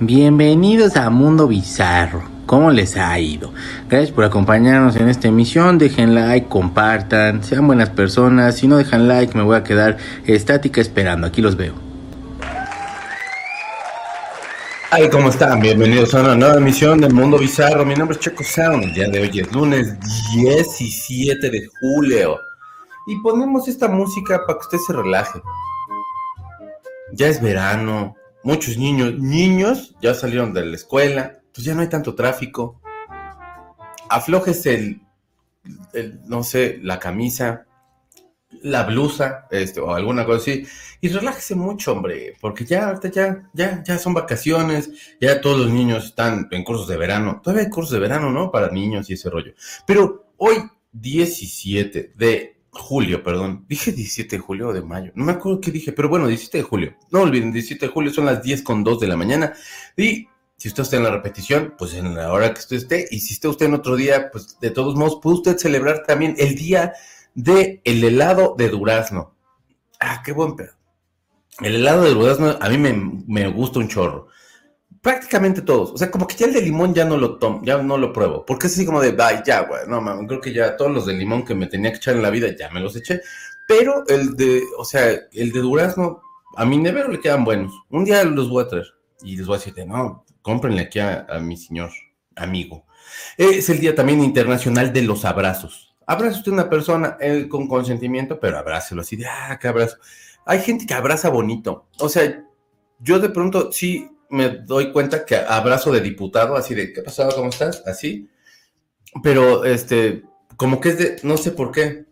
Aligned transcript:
Bienvenidos 0.00 0.96
a 0.96 1.08
Mundo 1.08 1.48
Bizarro. 1.48 2.22
¿Cómo 2.44 2.70
les 2.70 2.98
ha 2.98 3.18
ido? 3.18 3.52
Gracias 3.88 4.12
por 4.12 4.24
acompañarnos 4.24 4.94
en 4.96 5.08
esta 5.08 5.28
emisión. 5.28 5.78
Dejen 5.78 6.14
like, 6.14 6.48
compartan, 6.48 7.42
sean 7.42 7.66
buenas 7.66 7.88
personas. 7.88 8.56
Si 8.56 8.68
no 8.68 8.76
dejan 8.76 9.08
like, 9.08 9.34
me 9.34 9.42
voy 9.42 9.56
a 9.56 9.64
quedar 9.64 9.96
estática 10.26 10.82
esperando. 10.82 11.26
Aquí 11.26 11.40
los 11.40 11.56
veo. 11.56 11.72
Ay, 14.90 15.08
¿cómo 15.10 15.30
están? 15.30 15.60
Bienvenidos 15.60 16.14
a 16.14 16.20
una 16.20 16.34
nueva 16.34 16.58
emisión 16.58 17.00
del 17.00 17.14
Mundo 17.14 17.38
Bizarro. 17.38 17.84
Mi 17.86 17.94
nombre 17.94 18.16
es 18.16 18.22
Checo 18.22 18.44
Sound. 18.44 18.84
El 18.84 18.92
día 18.92 19.08
de 19.08 19.20
hoy 19.20 19.40
es 19.40 19.52
lunes 19.52 19.96
17 20.34 21.50
de 21.50 21.68
julio. 21.80 22.38
Y 23.06 23.16
ponemos 23.22 23.66
esta 23.66 23.88
música 23.88 24.42
para 24.46 24.58
que 24.58 24.66
usted 24.66 24.78
se 24.86 24.92
relaje. 24.92 25.40
Ya 27.14 27.28
es 27.28 27.40
verano, 27.40 28.14
muchos 28.46 28.78
niños, 28.78 29.18
niños 29.18 29.96
ya 30.00 30.14
salieron 30.14 30.54
de 30.54 30.64
la 30.64 30.76
escuela, 30.76 31.42
pues 31.52 31.64
ya 31.66 31.74
no 31.74 31.80
hay 31.80 31.88
tanto 31.88 32.14
tráfico. 32.14 32.80
Aflojes 34.08 34.64
el, 34.66 35.00
no 36.26 36.44
sé, 36.44 36.78
la 36.80 37.00
camisa, 37.00 37.66
la 38.62 38.84
blusa, 38.84 39.48
este, 39.50 39.80
o 39.80 39.92
alguna 39.92 40.24
cosa 40.24 40.38
así, 40.38 40.64
y 41.00 41.08
relájese 41.08 41.56
mucho, 41.56 41.90
hombre, 41.90 42.36
porque 42.40 42.64
ya 42.64 42.98
ya, 43.12 43.50
ya, 43.52 43.82
ya 43.82 43.98
son 43.98 44.14
vacaciones, 44.14 44.90
ya 45.20 45.40
todos 45.40 45.58
los 45.58 45.70
niños 45.72 46.04
están 46.04 46.46
en 46.52 46.62
cursos 46.62 46.86
de 46.86 46.96
verano. 46.96 47.40
Todavía 47.42 47.64
hay 47.64 47.70
cursos 47.70 47.94
de 47.94 47.98
verano, 47.98 48.30
¿no? 48.30 48.52
Para 48.52 48.70
niños 48.70 49.10
y 49.10 49.14
ese 49.14 49.28
rollo. 49.28 49.54
Pero 49.88 50.30
hoy, 50.36 50.70
17 50.92 52.12
de 52.14 52.55
julio, 52.78 53.22
perdón. 53.22 53.64
Dije 53.68 53.92
17 53.92 54.36
de 54.36 54.42
julio 54.42 54.68
o 54.68 54.72
de 54.72 54.82
mayo. 54.82 55.12
No 55.14 55.24
me 55.24 55.32
acuerdo 55.32 55.60
qué 55.60 55.70
dije, 55.70 55.92
pero 55.92 56.08
bueno, 56.08 56.26
17 56.26 56.58
de 56.58 56.64
julio. 56.64 56.96
No 57.10 57.22
olviden, 57.22 57.52
17 57.52 57.86
de 57.86 57.92
julio 57.92 58.12
son 58.12 58.26
las 58.26 58.42
10 58.42 58.62
con 58.62 58.84
2 58.84 59.00
de 59.00 59.08
la 59.08 59.16
mañana. 59.16 59.52
Y 59.96 60.28
si 60.56 60.68
usted 60.68 60.82
está 60.82 60.96
en 60.96 61.02
la 61.04 61.10
repetición, 61.10 61.74
pues 61.78 61.94
en 61.94 62.14
la 62.14 62.32
hora 62.32 62.52
que 62.52 62.60
usted 62.60 62.76
esté. 62.76 63.06
Y 63.10 63.20
si 63.20 63.34
está 63.34 63.48
usted 63.48 63.66
en 63.66 63.74
otro 63.74 63.96
día, 63.96 64.30
pues 64.30 64.58
de 64.60 64.70
todos 64.70 64.94
modos, 64.94 65.18
puede 65.22 65.36
usted 65.36 65.56
celebrar 65.58 66.04
también 66.06 66.34
el 66.38 66.54
día 66.54 66.92
de 67.34 67.80
el 67.84 68.02
helado 68.02 68.54
de 68.56 68.68
durazno. 68.68 69.34
Ah, 70.00 70.22
qué 70.24 70.32
buen 70.32 70.56
pedo. 70.56 70.72
El 71.60 71.76
helado 71.76 72.02
de 72.02 72.10
durazno 72.10 72.56
a 72.60 72.68
mí 72.68 72.78
me, 72.78 72.92
me 73.26 73.48
gusta 73.48 73.78
un 73.78 73.88
chorro 73.88 74.28
prácticamente 75.06 75.62
todos. 75.62 75.92
O 75.92 75.96
sea, 75.96 76.10
como 76.10 76.26
que 76.26 76.34
ya 76.34 76.46
el 76.46 76.52
de 76.52 76.62
limón 76.62 76.92
ya 76.92 77.04
no 77.04 77.16
lo 77.16 77.38
tomo, 77.38 77.60
ya 77.62 77.80
no 77.80 77.96
lo 77.96 78.12
pruebo. 78.12 78.44
Porque 78.44 78.66
es 78.66 78.72
así 78.72 78.84
como 78.84 79.00
de, 79.00 79.16
ay, 79.22 79.38
ya, 79.46 79.60
güey, 79.60 79.82
no, 79.86 80.00
mames, 80.00 80.26
creo 80.26 80.40
que 80.40 80.52
ya 80.52 80.76
todos 80.76 80.90
los 80.90 81.06
de 81.06 81.12
limón 81.12 81.44
que 81.44 81.54
me 81.54 81.68
tenía 81.68 81.92
que 81.92 81.98
echar 81.98 82.16
en 82.16 82.22
la 82.22 82.30
vida 82.30 82.48
ya 82.58 82.70
me 82.70 82.80
los 82.80 82.96
eché. 82.96 83.20
Pero 83.68 84.02
el 84.08 84.34
de, 84.34 84.64
o 84.76 84.84
sea, 84.84 85.08
el 85.32 85.52
de 85.52 85.60
durazno, 85.60 86.22
a 86.56 86.64
mi 86.64 86.76
nevero 86.76 87.08
le 87.08 87.20
quedan 87.20 87.44
buenos. 87.44 87.72
Un 87.88 88.04
día 88.04 88.24
los 88.24 88.50
voy 88.50 88.64
a 88.64 88.66
traer 88.66 88.86
y 89.22 89.36
les 89.36 89.46
voy 89.46 89.54
a 89.54 89.58
decir, 89.60 89.86
no, 89.86 90.24
cómprenle 90.42 90.80
aquí 90.80 90.98
a, 90.98 91.24
mi 91.40 91.56
señor 91.56 91.90
amigo. 92.34 92.84
Es 93.38 93.70
el 93.70 93.78
día 93.78 93.94
también 93.94 94.24
internacional 94.24 94.92
de 94.92 95.02
los 95.02 95.24
abrazos. 95.24 95.94
Abraza 96.04 96.38
usted 96.38 96.50
a 96.50 96.54
una 96.54 96.68
persona 96.68 97.16
con 97.48 97.68
consentimiento, 97.68 98.40
pero 98.40 98.58
abrácelo 98.58 99.02
así 99.02 99.14
de, 99.14 99.26
ah, 99.28 99.56
qué 99.60 99.68
abrazo. 99.68 99.98
Hay 100.46 100.62
gente 100.62 100.84
que 100.84 100.94
abraza 100.94 101.28
bonito. 101.28 101.86
O 102.00 102.08
sea, 102.08 102.44
yo 102.98 103.20
de 103.20 103.28
pronto 103.28 103.70
sí 103.70 104.10
me 104.30 104.48
doy 104.48 104.92
cuenta 104.92 105.24
que 105.24 105.36
abrazo 105.36 105.92
de 105.92 106.00
diputado, 106.00 106.56
así 106.56 106.74
de, 106.74 106.92
¿qué 106.92 107.02
pasado? 107.02 107.34
¿Cómo 107.34 107.50
estás? 107.50 107.82
Así. 107.86 108.28
Pero, 109.22 109.64
este, 109.64 110.22
como 110.56 110.80
que 110.80 110.88
es 110.90 110.98
de, 110.98 111.16
no 111.22 111.36
sé 111.36 111.52
por 111.52 111.72
qué. 111.72 112.06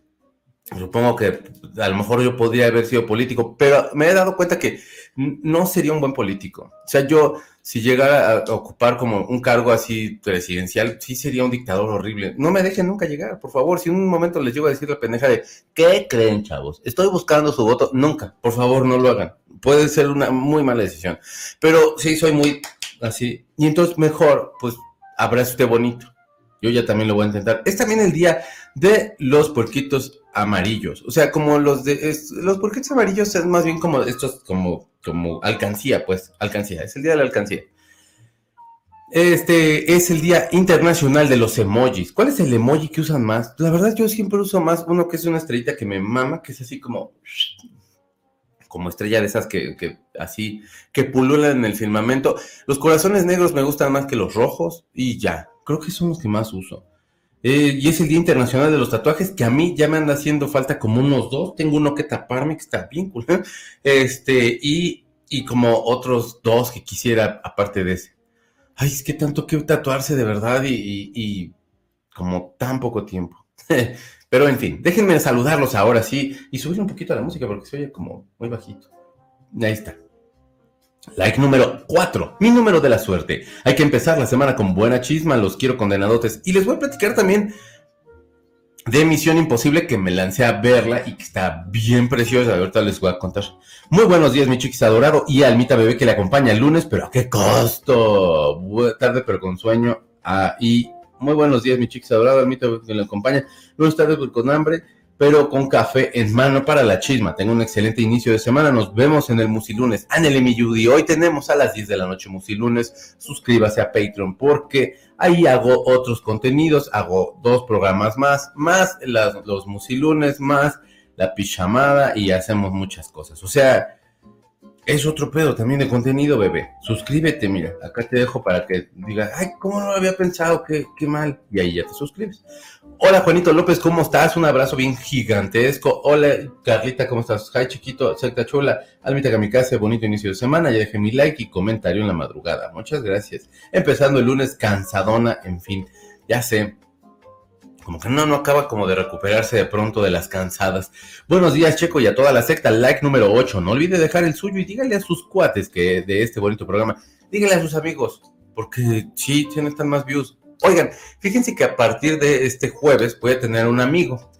Supongo 0.77 1.15
que 1.15 1.39
a 1.77 1.89
lo 1.89 1.95
mejor 1.95 2.23
yo 2.23 2.35
podría 2.35 2.67
haber 2.67 2.87
sido 2.87 3.05
político, 3.05 3.55
pero 3.55 3.89
me 3.93 4.07
he 4.07 4.13
dado 4.13 4.35
cuenta 4.35 4.57
que 4.57 4.79
no 5.15 5.67
sería 5.67 5.93
un 5.93 5.99
buen 5.99 6.13
político. 6.13 6.71
O 6.83 6.87
sea, 6.87 7.07
yo, 7.07 7.35
si 7.61 7.81
llegara 7.81 8.37
a 8.39 8.53
ocupar 8.53 8.97
como 8.97 9.27
un 9.27 9.41
cargo 9.41 9.71
así 9.71 10.19
presidencial, 10.23 10.97
sí 10.99 11.15
sería 11.15 11.43
un 11.43 11.51
dictador 11.51 11.89
horrible. 11.89 12.33
No 12.37 12.49
me 12.49 12.63
dejen 12.63 12.87
nunca 12.87 13.05
llegar, 13.05 13.39
por 13.39 13.51
favor. 13.51 13.79
Si 13.79 13.89
en 13.89 13.95
un 13.95 14.07
momento 14.07 14.41
les 14.41 14.55
llego 14.55 14.65
a 14.65 14.71
decir 14.71 14.89
la 14.89 14.99
pendeja 14.99 15.27
de, 15.27 15.43
¿qué 15.73 16.07
creen, 16.09 16.43
chavos? 16.43 16.81
Estoy 16.83 17.07
buscando 17.09 17.51
su 17.51 17.63
voto. 17.63 17.91
Nunca, 17.93 18.35
por 18.41 18.53
favor, 18.53 18.85
no 18.85 18.97
lo 18.97 19.09
hagan 19.09 19.35
puede 19.65 19.89
ser 19.89 20.07
una 20.09 20.29
muy 20.29 20.63
mala 20.63 20.83
decisión. 20.83 21.19
Pero 21.59 21.95
sí, 21.97 22.15
soy 22.15 22.31
muy 22.31 22.61
así. 23.01 23.45
Y 23.57 23.65
entonces 23.65 23.97
mejor, 23.97 24.53
pues, 24.61 24.75
abrazo 25.17 25.51
usted 25.51 25.67
bonito. 25.67 26.13
Yo 26.61 26.69
ya 26.69 26.85
también 26.85 27.07
lo 27.07 27.15
voy 27.15 27.23
a 27.23 27.27
intentar. 27.27 27.63
Es 27.65 27.75
también 27.75 27.99
el 27.99 28.13
día 28.13 28.43
de 28.75 29.15
los 29.17 29.49
puerquitos 29.49 30.21
amarillos. 30.33 31.03
O 31.07 31.11
sea, 31.11 31.31
como 31.31 31.57
los 31.59 31.83
de 31.83 32.15
los 32.31 32.59
puerquitos 32.59 32.91
amarillos 32.91 33.33
es 33.35 33.45
más 33.45 33.65
bien 33.65 33.79
como 33.79 34.03
estos, 34.03 34.43
como, 34.43 34.89
como 35.03 35.41
alcancía, 35.43 36.05
pues, 36.05 36.31
alcancía. 36.39 36.83
Es 36.83 36.95
el 36.95 37.01
día 37.01 37.11
de 37.11 37.17
la 37.17 37.23
alcancía. 37.23 37.63
Este 39.11 39.95
es 39.95 40.11
el 40.11 40.21
Día 40.21 40.47
Internacional 40.51 41.27
de 41.27 41.37
los 41.37 41.57
Emojis. 41.57 42.11
¿Cuál 42.11 42.29
es 42.29 42.39
el 42.39 42.53
emoji 42.53 42.89
que 42.89 43.01
usan 43.01 43.23
más? 43.23 43.53
La 43.59 43.69
verdad, 43.69 43.95
yo 43.95 44.09
siempre 44.09 44.39
uso 44.39 44.59
más 44.61 44.83
uno 44.87 45.07
que 45.07 45.15
es 45.15 45.25
una 45.25 45.37
estrellita 45.37 45.75
que 45.77 45.85
me 45.85 45.99
mama, 45.99 46.41
que 46.41 46.51
es 46.51 46.61
así 46.61 46.79
como 46.79 47.13
como 48.67 48.89
estrella 48.89 49.19
de 49.19 49.27
esas 49.27 49.47
que, 49.47 49.97
así, 50.19 50.61
que 50.91 51.03
pululan 51.03 51.57
en 51.57 51.65
el 51.65 51.75
firmamento. 51.75 52.35
Los 52.67 52.79
corazones 52.79 53.25
negros 53.25 53.53
me 53.53 53.63
gustan 53.63 53.91
más 53.91 54.05
que 54.05 54.15
los 54.15 54.33
rojos 54.33 54.85
y 54.93 55.17
ya, 55.17 55.49
creo 55.65 55.79
que 55.79 55.91
son 55.91 56.09
los 56.09 56.19
que 56.19 56.27
más 56.27 56.53
uso. 56.53 56.85
Eh, 57.43 57.77
y 57.79 57.89
es 57.89 58.01
el 58.01 58.07
Día 58.07 58.17
Internacional 58.17 58.71
de 58.71 58.79
los 58.79 58.89
Tatuajes, 58.89 59.31
que 59.31 59.43
a 59.43 59.51
mí 59.51 59.75
ya 59.77 59.87
me 59.87 59.97
anda 59.97 60.15
haciendo 60.15 60.47
falta 60.47 60.79
como 60.79 60.99
unos 60.99 61.29
dos. 61.29 61.55
Tengo 61.55 61.77
uno 61.77 61.93
que 61.93 62.03
taparme, 62.03 62.57
que 62.57 62.63
está 62.63 62.87
bien. 62.89 63.13
Este, 63.83 64.59
y, 64.61 65.05
y 65.29 65.45
como 65.45 65.83
otros 65.83 66.41
dos 66.41 66.71
que 66.71 66.83
quisiera 66.83 67.41
aparte 67.43 67.83
de 67.83 67.93
ese. 67.93 68.15
Ay, 68.75 68.87
es 68.87 69.03
que 69.03 69.13
tanto 69.13 69.45
que 69.45 69.57
tatuarse 69.57 70.15
de 70.15 70.23
verdad 70.23 70.63
y, 70.63 71.11
y 71.13 71.53
como 72.15 72.55
tan 72.57 72.79
poco 72.79 73.05
tiempo. 73.05 73.45
Pero 74.35 74.49
en 74.49 74.59
fin, 74.59 74.79
déjenme 74.81 75.17
saludarlos 75.21 75.75
ahora 75.75 76.03
sí 76.03 76.37
y 76.51 76.59
subir 76.59 76.81
un 76.81 76.87
poquito 76.87 77.13
a 77.13 77.15
la 77.15 77.21
música 77.21 77.47
porque 77.47 77.67
se 77.67 77.77
oye 77.77 77.89
como 77.93 78.27
muy 78.37 78.49
bajito. 78.49 78.89
Ahí 79.61 79.71
está. 79.71 79.95
Like 81.15 81.39
número 81.39 81.85
4, 81.87 82.35
mi 82.41 82.49
número 82.51 82.81
de 82.81 82.89
la 82.89 82.99
suerte. 82.99 83.45
Hay 83.63 83.75
que 83.75 83.83
empezar 83.83 84.17
la 84.17 84.25
semana 84.25 84.57
con 84.57 84.75
buena 84.75 84.99
chisma, 84.99 85.37
los 85.37 85.55
quiero 85.55 85.77
condenadotes. 85.77 86.41
Y 86.43 86.51
les 86.51 86.65
voy 86.65 86.75
a 86.75 86.79
platicar 86.79 87.15
también 87.15 87.53
de 88.85 89.05
Misión 89.05 89.37
Imposible 89.37 89.87
que 89.87 89.97
me 89.97 90.11
lancé 90.11 90.43
a 90.43 90.59
verla 90.59 91.03
y 91.05 91.13
que 91.13 91.23
está 91.23 91.63
bien 91.69 92.09
preciosa. 92.09 92.57
Ahorita 92.57 92.81
les 92.81 92.99
voy 92.99 93.11
a 93.11 93.19
contar. 93.19 93.45
Muy 93.89 94.03
buenos 94.03 94.33
días, 94.33 94.49
mi 94.49 94.57
chiquis 94.57 94.83
adorado 94.83 95.23
y 95.29 95.43
Almita 95.43 95.77
Bebé 95.77 95.95
que 95.95 96.03
le 96.03 96.11
acompaña 96.11 96.51
el 96.51 96.59
lunes, 96.59 96.85
pero 96.85 97.05
a 97.05 97.09
qué 97.09 97.29
costo. 97.29 98.59
Buena 98.59 98.97
tarde, 98.97 99.23
pero 99.25 99.39
con 99.39 99.57
sueño. 99.57 100.01
Ah, 100.25 100.57
muy 101.19 101.33
buenos 101.33 101.63
días, 101.63 101.79
mi 101.79 101.87
chiquis 101.87 102.11
adorado, 102.11 102.41
a 102.41 102.45
mí 102.45 102.57
que 102.57 102.93
le 102.93 103.03
acompaña. 103.03 103.45
Buenas 103.77 103.95
tardes 103.95 104.17
con 104.31 104.49
hambre, 104.49 104.83
pero 105.17 105.49
con 105.49 105.69
café 105.69 106.19
en 106.19 106.33
mano 106.33 106.65
para 106.65 106.83
la 106.83 106.99
chisma. 106.99 107.35
Tengo 107.35 107.53
un 107.53 107.61
excelente 107.61 108.01
inicio 108.01 108.31
de 108.31 108.39
semana. 108.39 108.71
Nos 108.71 108.93
vemos 108.93 109.29
en 109.29 109.39
el 109.39 109.47
Musilunes. 109.47 110.07
Anel 110.09 110.41
mi 110.41 110.59
Judy. 110.59 110.87
Hoy 110.87 111.03
tenemos 111.03 111.49
a 111.49 111.55
las 111.55 111.73
10 111.73 111.87
de 111.87 111.97
la 111.97 112.07
noche 112.07 112.29
Musilunes. 112.29 113.15
Suscríbase 113.17 113.81
a 113.81 113.91
Patreon 113.91 114.37
porque 114.37 114.95
ahí 115.17 115.47
hago 115.47 115.83
otros 115.85 116.21
contenidos. 116.21 116.89
Hago 116.91 117.39
dos 117.41 117.63
programas 117.63 118.17
más, 118.17 118.51
más 118.55 118.97
los 119.05 119.67
Musilunes, 119.67 120.39
más 120.39 120.79
la 121.15 121.33
pijamada 121.33 122.17
y 122.17 122.31
hacemos 122.31 122.71
muchas 122.71 123.09
cosas. 123.09 123.41
O 123.43 123.47
sea, 123.47 123.99
es 124.85 125.05
otro 125.05 125.31
pedo 125.31 125.55
también 125.55 125.79
de 125.79 125.87
contenido, 125.87 126.37
bebé. 126.37 126.71
Suscríbete, 126.81 127.49
mira, 127.49 127.73
acá 127.83 128.03
te 128.03 128.19
dejo 128.19 128.43
para 128.43 128.65
que 128.65 128.89
digas, 128.93 129.31
ay, 129.35 129.51
¿cómo 129.59 129.79
no 129.79 129.87
lo 129.87 129.93
había 129.93 130.15
pensado? 130.15 130.63
Qué, 130.63 130.85
qué 130.95 131.07
mal. 131.07 131.39
Y 131.51 131.59
ahí 131.59 131.73
ya 131.73 131.83
te 131.83 131.93
suscribes. 131.93 132.43
Hola, 132.99 133.21
Juanito 133.21 133.51
López, 133.51 133.79
¿cómo 133.79 134.01
estás? 134.01 134.37
Un 134.37 134.45
abrazo 134.45 134.75
bien 134.75 134.95
gigantesco. 134.95 136.01
Hola, 136.03 136.35
Carlita, 136.63 137.07
¿cómo 137.07 137.21
estás? 137.21 137.51
Hi, 137.55 137.67
chiquito, 137.67 138.15
cerca 138.15 138.45
chula. 138.45 138.79
Almita 139.01 139.31
Kamikaze, 139.31 139.77
bonito 139.77 140.05
inicio 140.05 140.29
de 140.29 140.35
semana. 140.35 140.71
Ya 140.71 140.77
dejé 140.77 140.99
mi 140.99 141.11
like 141.11 141.41
y 141.41 141.49
comentario 141.49 142.01
en 142.01 142.07
la 142.07 142.13
madrugada. 142.13 142.71
Muchas 142.71 143.01
gracias. 143.01 143.49
Empezando 143.71 144.19
el 144.19 144.25
lunes, 144.25 144.55
cansadona, 144.55 145.39
en 145.43 145.59
fin. 145.61 145.87
Ya 146.29 146.41
sé, 146.41 146.75
como 147.85 147.99
que 147.99 148.09
no, 148.09 148.25
no 148.25 148.35
acaba 148.35 148.67
como 148.67 148.87
de 148.87 148.95
recuperarse 148.95 149.57
de 149.57 149.65
pronto 149.65 150.01
de 150.01 150.09
las 150.09 150.27
cansadas. 150.27 150.91
Buenos 151.27 151.53
días, 151.53 151.75
Checo, 151.75 151.99
y 151.99 152.07
a 152.07 152.15
toda 152.15 152.33
la 152.33 152.41
secta, 152.41 152.71
like 152.71 153.01
número 153.03 153.31
8. 153.31 153.61
No 153.61 153.71
olvide 153.71 153.99
dejar 153.99 154.23
el 154.23 154.33
suyo 154.33 154.57
y 154.57 154.65
dígale 154.65 154.95
a 154.95 154.99
sus 154.99 155.27
cuates 155.27 155.69
que 155.69 156.01
de 156.01 156.23
este 156.23 156.39
bonito 156.39 156.65
programa, 156.65 156.99
dígale 157.31 157.53
a 157.53 157.61
sus 157.61 157.75
amigos, 157.75 158.23
porque 158.55 159.07
sí, 159.13 159.47
tienen 159.53 159.75
tan 159.75 159.87
más 159.87 160.03
views. 160.03 160.35
Oigan, 160.63 160.89
fíjense 161.19 161.53
que 161.53 161.63
a 161.63 161.75
partir 161.75 162.17
de 162.17 162.47
este 162.47 162.69
jueves 162.69 163.19
voy 163.19 163.33
a 163.33 163.39
tener 163.39 163.67
un 163.67 163.79
amigo 163.79 164.31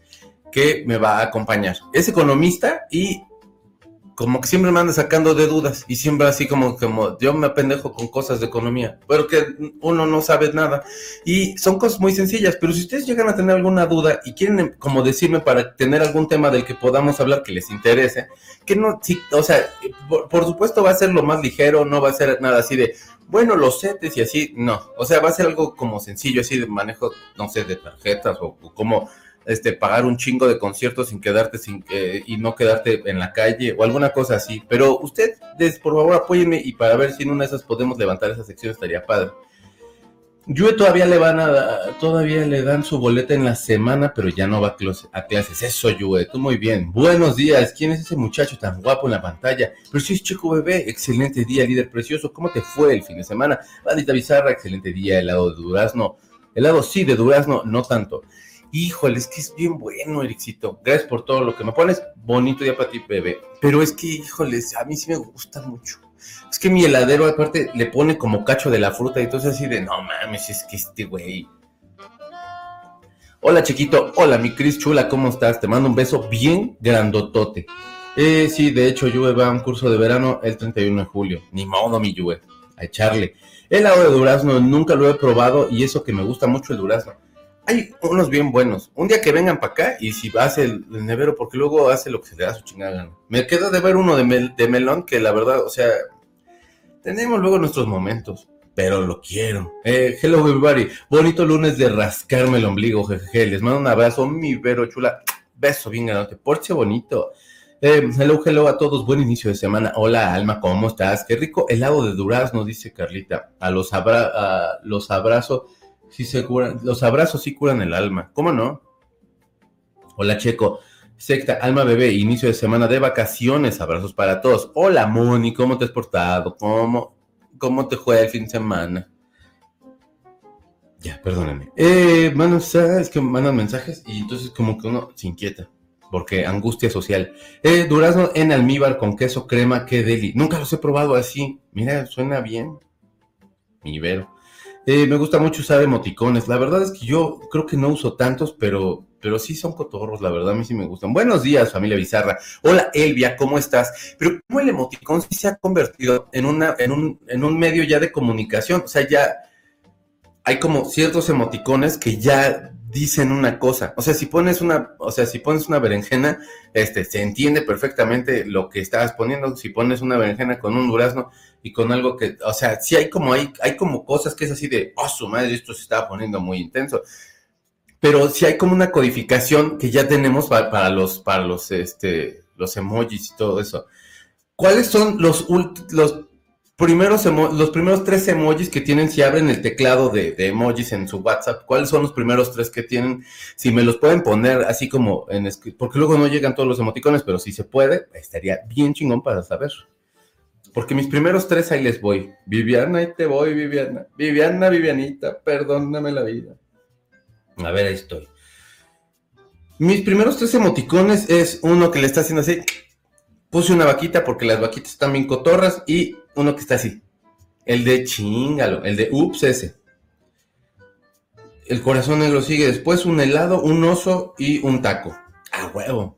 que 0.52 0.84
me 0.88 0.98
va 0.98 1.20
a 1.20 1.26
acompañar. 1.26 1.78
Es 1.94 2.10
economista 2.10 2.88
y 2.90 3.22
como 4.16 4.40
que 4.40 4.48
siempre 4.48 4.72
me 4.72 4.80
anda 4.80 4.94
sacando 4.94 5.36
de 5.36 5.46
dudas 5.46 5.84
y 5.88 5.98
siempre 5.98 6.28
así 6.28 6.48
como, 6.48 6.78
como 6.78 7.20
yo 7.20 7.34
me 7.34 7.48
apendejo 7.48 7.92
con 7.92 8.08
cosas 8.08 8.40
de 8.40 8.46
economía, 8.46 8.98
pero 9.08 9.28
que 9.28 9.46
uno 9.82 10.06
no 10.06 10.22
sabe 10.22 10.52
nada. 10.54 10.84
Y 11.26 11.58
son 11.58 11.78
cosas 11.78 12.00
muy 12.00 12.14
sencillas, 12.14 12.58
pero 12.60 12.72
si 12.72 12.82
ustedes 12.82 13.06
llegan 13.06 13.28
a 13.28 13.36
tener 13.36 13.58
alguna 13.58 13.86
duda 13.86 14.22
y 14.26 14.34
quieren 14.34 14.60
em, 14.60 14.74
como 14.80 15.04
decirme 15.04 15.42
para 15.42 15.76
tener 15.76 16.02
algún 16.02 16.28
tema 16.28 16.50
del 16.50 16.66
que 16.66 16.76
podamos 16.76 17.20
hablar 17.20 17.44
que 17.44 17.52
les 17.52 17.70
interese, 17.70 18.28
que 18.66 18.76
no, 18.76 19.00
sí, 19.04 19.22
o 19.32 19.44
sea, 19.44 19.70
por, 20.10 20.46
supuesto 20.46 20.82
va 20.82 20.92
a 20.92 20.96
ser 20.96 21.12
lo 21.12 21.22
más 21.22 21.42
ligero, 21.42 21.84
no 21.84 22.02
va 22.02 22.10
a 22.10 22.14
ser 22.14 22.42
nada 22.42 22.60
así 22.60 22.78
de, 22.78 22.96
bueno, 23.28 23.56
los 23.56 23.82
setes 23.82 24.16
y 24.16 24.22
así, 24.22 24.54
no, 24.56 24.82
o 24.98 25.06
sea, 25.06 25.20
va 25.20 25.30
a 25.30 25.34
ser 25.34 25.48
algo 25.48 25.76
como 25.76 26.00
sencillo, 26.00 26.42
así 26.42 26.58
de 26.58 26.68
manejo, 26.68 27.12
no 27.38 27.50
sé, 27.50 27.66
de 27.66 27.76
tarjetas 27.76 28.38
o 28.40 28.56
como 28.74 29.10
este, 29.46 29.74
pagar 29.74 30.06
un 30.06 30.18
chingo 30.18 30.48
de 30.48 30.58
conciertos 30.58 31.10
sin 31.10 31.22
quedarte 31.22 31.58
sin, 31.58 31.86
eh, 31.92 32.24
y 32.26 32.38
no 32.38 32.56
quedarte 32.56 33.02
en 33.06 33.20
la 33.20 33.34
calle 33.34 33.76
o 33.78 33.84
alguna 33.84 34.12
cosa 34.12 34.36
así. 34.36 34.64
Pero 34.68 35.00
ustedes, 35.00 35.80
por 35.80 35.94
favor, 35.94 36.16
apóyenme 36.16 36.62
y 36.64 36.74
para 36.74 36.96
ver 36.96 37.14
si 37.14 37.24
en 37.24 37.32
una 37.32 37.44
de 37.44 37.48
esas 37.48 37.64
podemos 37.64 37.98
levantar 37.98 38.32
esa 38.32 38.44
sección 38.44 38.72
estaría 38.72 39.06
padre. 39.06 39.32
Yue 40.48 40.74
todavía 40.74 41.08
le 41.08 41.18
van 41.18 41.40
a 41.40 41.98
todavía 42.00 42.46
le 42.46 42.62
dan 42.62 42.84
su 42.84 43.00
boleta 43.00 43.34
en 43.34 43.46
la 43.46 43.56
semana, 43.56 44.14
pero 44.14 44.30
ya 44.30 44.46
no 44.46 44.62
va 44.62 44.76
a, 45.12 45.26
clases. 45.26 45.64
Eso, 45.64 45.90
Yue, 45.90 46.26
tú 46.26 46.38
muy 46.38 46.58
bien. 46.58 46.92
Buenos 46.92 47.36
días. 47.36 47.74
¿Quién 47.76 47.92
es 47.92 48.02
ese 48.02 48.16
muchacho 48.16 48.56
tan 48.60 48.80
guapo 48.80 49.08
en 49.08 49.14
la 49.14 49.24
pantalla? 49.24 49.74
Pero 49.92 50.04
si 50.04 50.14
es 50.14 50.22
chico 50.22 50.52
bebé, 50.52 50.88
excelente 50.88 51.46
día, 51.46 51.66
líder 51.66 51.90
precioso. 51.90 52.32
¿Cómo 52.32 52.52
te 52.52 52.62
fue 52.62 52.94
el 52.94 53.02
fin 53.02 53.18
de 53.18 53.24
semana? 53.24 53.60
Bandita 53.84 54.14
Bizarra, 54.14 54.52
excelente 54.52 54.94
día, 54.94 55.20
helado 55.20 55.50
de 55.50 55.56
durazno. 55.56 56.18
Helado 56.54 56.84
sí 56.84 57.04
de 57.06 57.16
durazno, 57.16 57.64
no 57.66 57.82
tanto. 57.82 58.22
Híjole, 58.78 59.20
es 59.20 59.28
que 59.28 59.40
es 59.40 59.56
bien 59.56 59.78
bueno, 59.78 60.22
Ericito. 60.22 60.82
Gracias 60.84 61.08
por 61.08 61.24
todo 61.24 61.40
lo 61.40 61.56
que 61.56 61.64
me 61.64 61.72
pones. 61.72 62.04
Bonito 62.18 62.66
día 62.66 62.76
para 62.76 62.90
ti, 62.90 63.02
bebé. 63.08 63.40
Pero 63.62 63.82
es 63.82 63.94
que, 63.94 64.06
híjole, 64.06 64.60
a 64.78 64.84
mí 64.84 64.98
sí 64.98 65.10
me 65.10 65.16
gusta 65.16 65.62
mucho. 65.62 66.02
Es 66.52 66.60
que 66.60 66.70
mi 66.70 66.84
heladero, 66.84 67.26
aparte, 67.26 67.72
le 67.74 67.86
pone 67.86 68.18
como 68.18 68.44
cacho 68.44 68.70
de 68.70 68.80
la 68.80 68.92
fruta 68.92 69.22
y 69.22 69.24
entonces 69.24 69.54
así 69.54 69.68
de, 69.68 69.80
no 69.80 69.94
mames, 70.02 70.50
es 70.50 70.66
que 70.70 70.76
este 70.76 71.06
güey. 71.06 71.48
Hola, 73.40 73.64
chiquito. 73.64 74.12
Hola, 74.18 74.38
mi 74.40 74.52
Cris 74.52 74.78
chula, 74.78 75.08
¿cómo 75.08 75.30
estás? 75.30 75.62
Te 75.62 75.70
mando 75.70 75.88
un 75.88 75.96
beso 75.96 76.28
bien 76.28 76.76
grandotote. 76.82 77.68
Eh, 78.18 78.50
sí, 78.54 78.72
de 78.72 78.90
hecho, 78.90 79.08
Yue 79.08 79.32
va 79.32 79.48
a 79.48 79.52
un 79.52 79.62
curso 79.62 79.90
de 79.90 79.98
verano 79.98 80.42
el 80.44 80.58
31 80.58 81.02
de 81.02 81.08
julio. 81.08 81.42
Ni 81.54 81.66
modo, 81.66 81.98
mi 82.02 82.14
Yue. 82.14 82.42
A 82.76 82.84
echarle. 82.84 83.36
El 83.70 83.80
helado 83.80 84.04
de 84.04 84.10
durazno 84.10 84.60
nunca 84.60 84.96
lo 84.96 85.10
he 85.10 85.14
probado 85.14 85.70
y 85.72 85.86
eso 85.86 86.04
que 86.04 86.12
me 86.12 86.24
gusta 86.24 86.46
mucho 86.46 86.74
el 86.74 86.80
durazno 86.80 87.14
hay 87.68 87.94
unos 88.02 88.30
bien 88.30 88.52
buenos. 88.52 88.92
Un 88.96 89.08
día 89.08 89.22
que 89.22 89.32
vengan 89.32 89.60
para 89.60 89.74
acá 89.74 89.98
y 90.00 90.14
si 90.14 90.32
hace 90.38 90.64
el, 90.64 90.86
nevero, 90.90 91.36
porque 91.36 91.58
luego 91.58 91.90
hace 91.90 92.10
lo 92.10 92.22
que 92.22 92.30
se 92.30 92.36
le 92.36 92.46
da 92.46 92.54
su 92.54 92.64
chingada 92.64 93.10
Me 93.30 93.48
queda 93.48 93.70
de 93.70 93.80
ver 93.80 93.98
uno 93.98 94.16
de, 94.16 94.52
de 94.56 94.68
melón 94.68 95.04
que 95.04 95.20
la 95.20 95.32
verdad, 95.32 95.64
o 95.64 95.70
sea, 95.70 95.88
tenemos 97.02 97.40
luego 97.40 97.58
nuestros 97.58 97.88
momentos, 97.88 98.48
pero 98.74 99.02
lo 99.02 99.22
quiero. 99.22 99.74
Eh, 99.84 100.18
hello 100.22 100.40
everybody, 100.40 100.88
bonito 101.10 101.46
lunes 101.46 101.78
de 101.78 101.90
rascarme 101.90 102.58
el 102.58 102.66
ombligo, 102.66 103.06
jeje. 103.06 103.48
Les 103.48 103.62
mando 103.62 103.80
un 103.80 103.88
abrazo, 103.88 104.28
mi 104.28 104.56
vero 104.56 104.86
chula. 104.88 105.24
Beso 105.56 105.90
bien 105.90 106.08
grande, 106.08 106.36
porche 106.36 106.74
bonito. 106.74 107.32
Eh, 107.82 108.10
hello, 108.18 108.42
hello 108.46 108.68
a 108.68 108.78
todos, 108.78 109.06
buen 109.06 109.22
inicio 109.22 109.50
de 109.50 109.56
semana. 109.56 109.94
Hola 109.96 110.34
Alma, 110.34 110.60
¿cómo 110.60 110.88
estás? 110.88 111.26
Qué 111.28 111.36
rico 111.36 111.66
helado 111.70 112.06
de 112.06 112.14
durazno, 112.14 112.64
dice 112.64 112.94
Carlita. 112.94 113.52
A 113.60 113.72
los, 113.72 113.94
abra 113.94 114.32
a 114.34 114.80
los 114.84 115.10
abrazo 115.12 115.68
Sí 116.16 116.24
se 116.24 116.46
curan, 116.46 116.80
los 116.82 117.04
abrazos 117.04 117.44
sí 117.44 117.54
curan 117.54 117.82
el 117.82 117.94
alma, 117.94 118.32
¿cómo 118.32 118.54
no? 118.54 118.82
Hola 120.16 120.38
Checo, 120.38 120.80
secta, 121.18 121.56
alma 121.62 121.84
bebé, 121.84 122.14
inicio 122.14 122.48
de 122.48 122.54
semana 122.54 122.88
de 122.88 123.00
vacaciones, 123.00 123.82
abrazos 123.82 124.14
para 124.14 124.40
todos. 124.40 124.72
Hola 124.76 125.08
Moni, 125.08 125.54
¿cómo 125.54 125.78
te 125.78 125.84
has 125.84 125.92
portado? 125.92 126.56
¿Cómo, 126.56 127.18
cómo 127.58 127.90
te 127.90 127.98
fue 127.98 128.24
el 128.24 128.30
fin 128.30 128.46
de 128.46 128.50
semana? 128.50 129.12
Ya, 131.00 131.22
perdóname. 131.22 131.74
Eh, 131.76 132.32
mano, 132.34 132.60
es 132.60 133.10
que 133.10 133.20
mandan 133.20 133.58
mensajes 133.58 134.02
y 134.08 134.20
entonces 134.20 134.52
como 134.52 134.78
que 134.78 134.88
uno 134.88 135.10
se 135.16 135.28
inquieta. 135.28 135.70
Porque 136.12 136.46
angustia 136.46 136.90
social. 136.90 137.34
Eh, 137.62 137.88
durazno 137.90 138.30
en 138.36 138.54
almíbar 138.54 138.98
con 138.98 139.18
queso 139.18 139.48
crema, 139.48 139.86
qué 139.86 140.02
deli. 140.02 140.32
Nunca 140.34 140.60
los 140.60 140.72
he 140.72 140.78
probado 140.78 141.16
así. 141.16 141.60
Mira, 141.74 142.06
suena 142.06 142.40
bien. 142.40 142.80
Mi 143.84 144.00
vero. 144.00 144.34
Eh, 144.88 145.08
me 145.08 145.16
gusta 145.16 145.40
mucho 145.40 145.62
usar 145.62 145.82
emoticones. 145.82 146.48
La 146.48 146.58
verdad 146.58 146.84
es 146.84 146.92
que 146.92 147.08
yo 147.08 147.40
creo 147.50 147.66
que 147.66 147.76
no 147.76 147.90
uso 147.90 148.14
tantos, 148.14 148.54
pero, 148.54 149.08
pero 149.20 149.40
sí 149.40 149.56
son 149.56 149.74
cotorros, 149.74 150.22
la 150.22 150.30
verdad, 150.30 150.52
a 150.52 150.56
mí 150.56 150.64
sí 150.64 150.76
me 150.76 150.86
gustan. 150.86 151.12
Buenos 151.12 151.42
días, 151.42 151.72
familia 151.72 151.98
Bizarra. 151.98 152.38
Hola, 152.62 152.92
Elvia, 152.94 153.36
¿cómo 153.36 153.58
estás? 153.58 154.16
Pero 154.20 154.40
¿cómo 154.48 154.60
el 154.60 154.70
emoticón 154.70 155.24
sí 155.24 155.30
se 155.32 155.48
ha 155.48 155.56
convertido 155.56 156.30
en, 156.32 156.46
una, 156.46 156.76
en, 156.78 156.92
un, 156.92 157.20
en 157.28 157.44
un 157.44 157.58
medio 157.58 157.84
ya 157.84 158.00
de 158.00 158.12
comunicación? 158.12 158.84
O 158.86 158.88
sea, 158.88 159.08
ya 159.08 159.36
hay 160.44 160.60
como 160.60 160.86
ciertos 160.86 161.30
emoticones 161.30 161.98
que 161.98 162.18
ya 162.18 162.75
dicen 162.96 163.34
una 163.34 163.60
cosa. 163.60 163.94
O 163.98 164.02
sea, 164.02 164.14
si 164.14 164.28
pones 164.28 164.62
una, 164.62 164.96
o 165.00 165.12
sea, 165.12 165.26
si 165.26 165.40
pones 165.40 165.68
una 165.68 165.80
berenjena, 165.80 166.40
este, 166.74 167.04
se 167.04 167.22
entiende 167.22 167.62
perfectamente 167.62 168.46
lo 168.46 168.70
que 168.70 168.80
estás 168.80 169.12
poniendo. 169.12 169.54
Si 169.58 169.68
pones 169.68 170.00
una 170.00 170.18
berenjena 170.18 170.60
con 170.60 170.78
un 170.78 170.88
durazno 170.88 171.30
y 171.62 171.74
con 171.74 171.92
algo 171.92 172.16
que, 172.16 172.38
o 172.42 172.54
sea, 172.54 172.80
sí 172.80 172.96
hay 172.96 173.10
como, 173.10 173.34
hay, 173.34 173.52
hay 173.62 173.76
como 173.76 174.06
cosas 174.06 174.34
que 174.34 174.46
es 174.46 174.52
así 174.52 174.70
de, 174.70 174.94
oh, 174.96 175.10
su 175.10 175.28
madre, 175.28 175.54
esto 175.54 175.74
se 175.74 175.82
está 175.82 176.08
poniendo 176.08 176.40
muy 176.40 176.58
intenso. 176.60 177.02
Pero 178.00 178.30
sí 178.30 178.46
hay 178.46 178.58
como 178.58 178.74
una 178.74 178.92
codificación 178.92 179.78
que 179.78 179.92
ya 179.92 180.08
tenemos 180.08 180.48
para, 180.48 180.72
para 180.72 180.90
los, 180.90 181.20
para 181.20 181.46
los, 181.46 181.72
este, 181.72 182.44
los 182.56 182.78
emojis 182.78 183.32
y 183.32 183.36
todo 183.36 183.60
eso. 183.60 183.88
¿Cuáles 184.56 184.88
son 184.88 185.22
los, 185.22 185.46
los 185.92 186.22
primeros 186.76 187.26
los 187.26 187.70
primeros 187.70 188.04
tres 188.04 188.28
emojis 188.28 188.70
que 188.70 188.82
tienen 188.82 189.10
si 189.10 189.22
abren 189.22 189.50
el 189.50 189.62
teclado 189.62 190.10
de, 190.10 190.36
emojis 190.38 190.92
en 190.92 191.08
su 191.08 191.18
WhatsApp, 191.18 191.66
¿cuáles 191.66 191.90
son 191.90 192.02
los 192.02 192.12
primeros 192.12 192.52
tres 192.54 192.70
que 192.70 192.84
tienen? 192.84 193.24
Si 193.56 193.72
me 193.72 193.84
los 193.84 193.98
pueden 193.98 194.24
poner 194.24 194.64
así 194.64 194.90
como 194.90 195.26
en 195.30 195.50
porque 195.78 196.00
luego 196.00 196.18
no 196.18 196.28
llegan 196.28 196.56
todos 196.56 196.68
los 196.68 196.80
emoticones, 196.80 197.24
pero 197.24 197.40
si 197.40 197.52
se 197.52 197.64
puede, 197.64 198.08
estaría 198.14 198.60
bien 198.68 198.94
chingón 198.94 199.22
para 199.24 199.44
saber. 199.44 199.72
Porque 200.74 200.94
mis 200.94 201.08
primeros 201.08 201.48
tres 201.48 201.72
ahí 201.72 201.82
les 201.82 202.02
voy. 202.02 202.34
Viviana, 202.46 203.00
ahí 203.00 203.14
te 203.16 203.26
voy, 203.26 203.54
Viviana. 203.54 204.08
Viviana, 204.18 204.68
Vivianita, 204.68 205.40
perdóname 205.40 206.12
la 206.12 206.24
vida. 206.24 206.58
A 207.58 207.72
ver, 207.72 207.88
ahí 207.88 207.94
estoy. 207.94 208.28
Mis 209.80 210.02
primeros 210.02 210.38
tres 210.38 210.54
emoticones 210.54 211.30
es 211.30 211.60
uno 211.62 211.92
que 211.92 212.00
le 212.00 212.08
está 212.08 212.22
haciendo 212.22 212.42
así. 212.42 212.62
Puse 213.50 213.72
una 213.72 213.86
vaquita 213.86 214.26
porque 214.26 214.46
las 214.46 214.60
vaquitas 214.60 214.92
están 214.92 215.14
bien 215.14 215.28
cotorras 215.28 215.82
y 215.88 216.18
uno 216.36 216.56
que 216.56 216.62
está 216.62 216.76
así. 216.76 217.02
El 217.66 217.84
de 217.84 218.04
chingalo, 218.04 218.84
el 218.84 218.96
de 218.96 219.10
ups 219.12 219.44
ese. 219.44 219.76
El 221.68 221.82
corazón 221.82 222.20
negro 222.20 222.42
sigue 222.42 222.68
después, 222.68 223.06
un 223.06 223.20
helado, 223.20 223.62
un 223.62 223.84
oso 223.84 224.36
y 224.38 224.64
un 224.64 224.82
taco. 224.82 225.18
Ah, 225.52 225.72
huevo. 225.74 226.18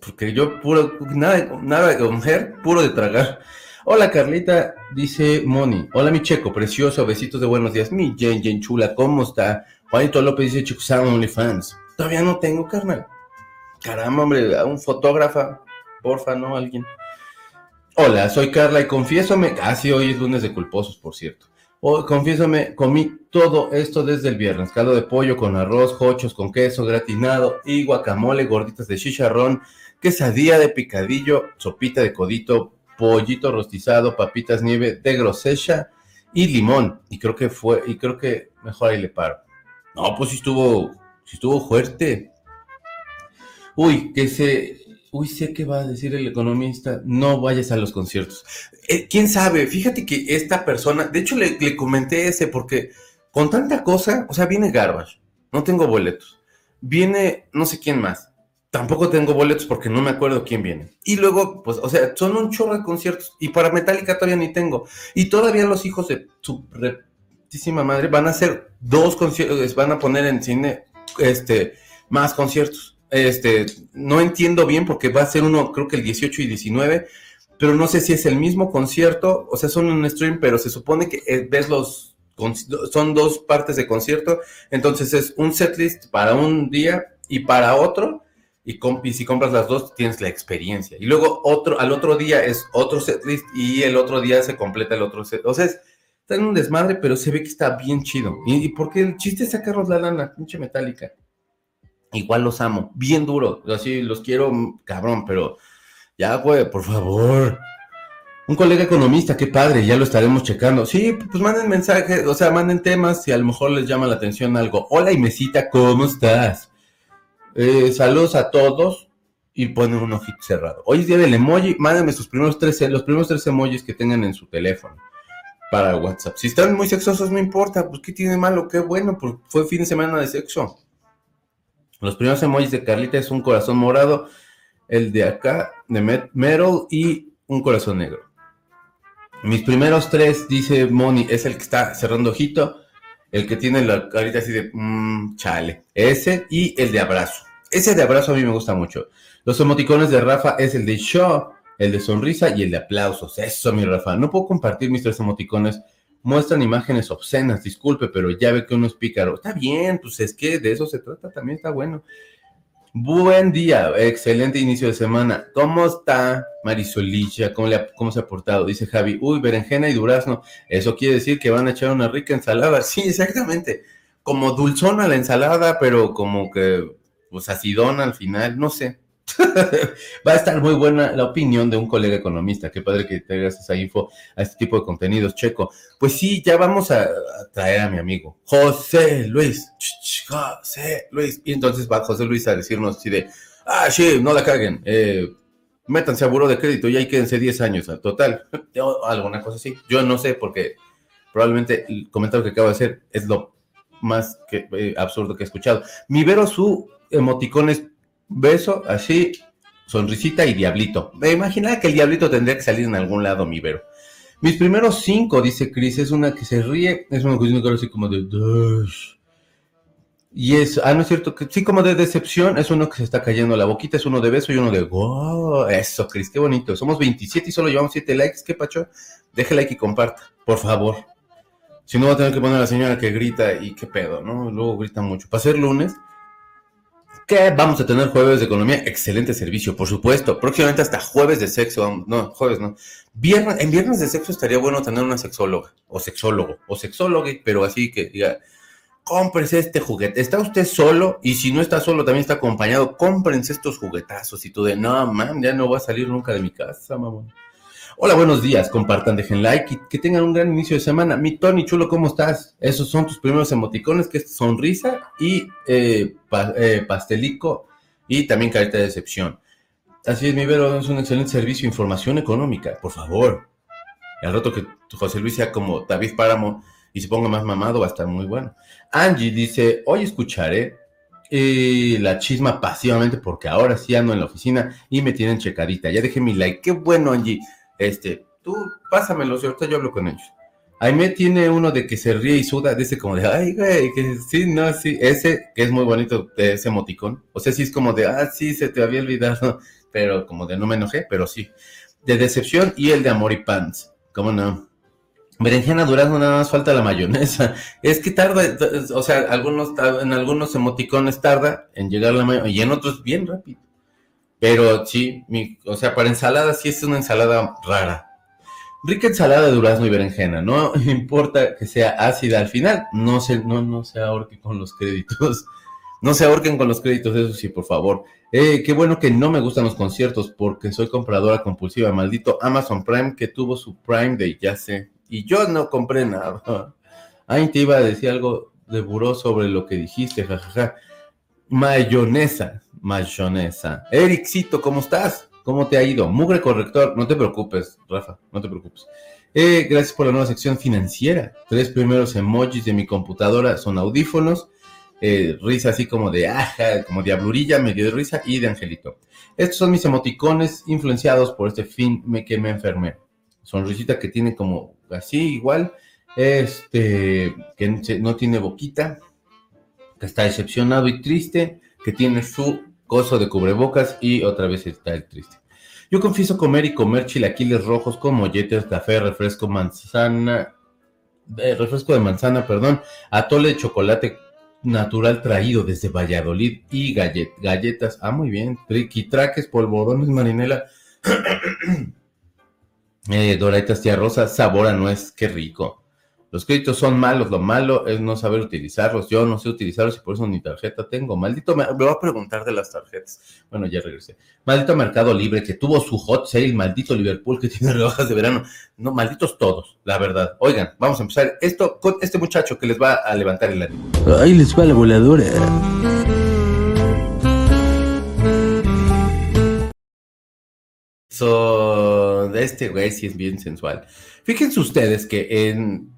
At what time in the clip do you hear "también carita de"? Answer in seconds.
268.26-268.86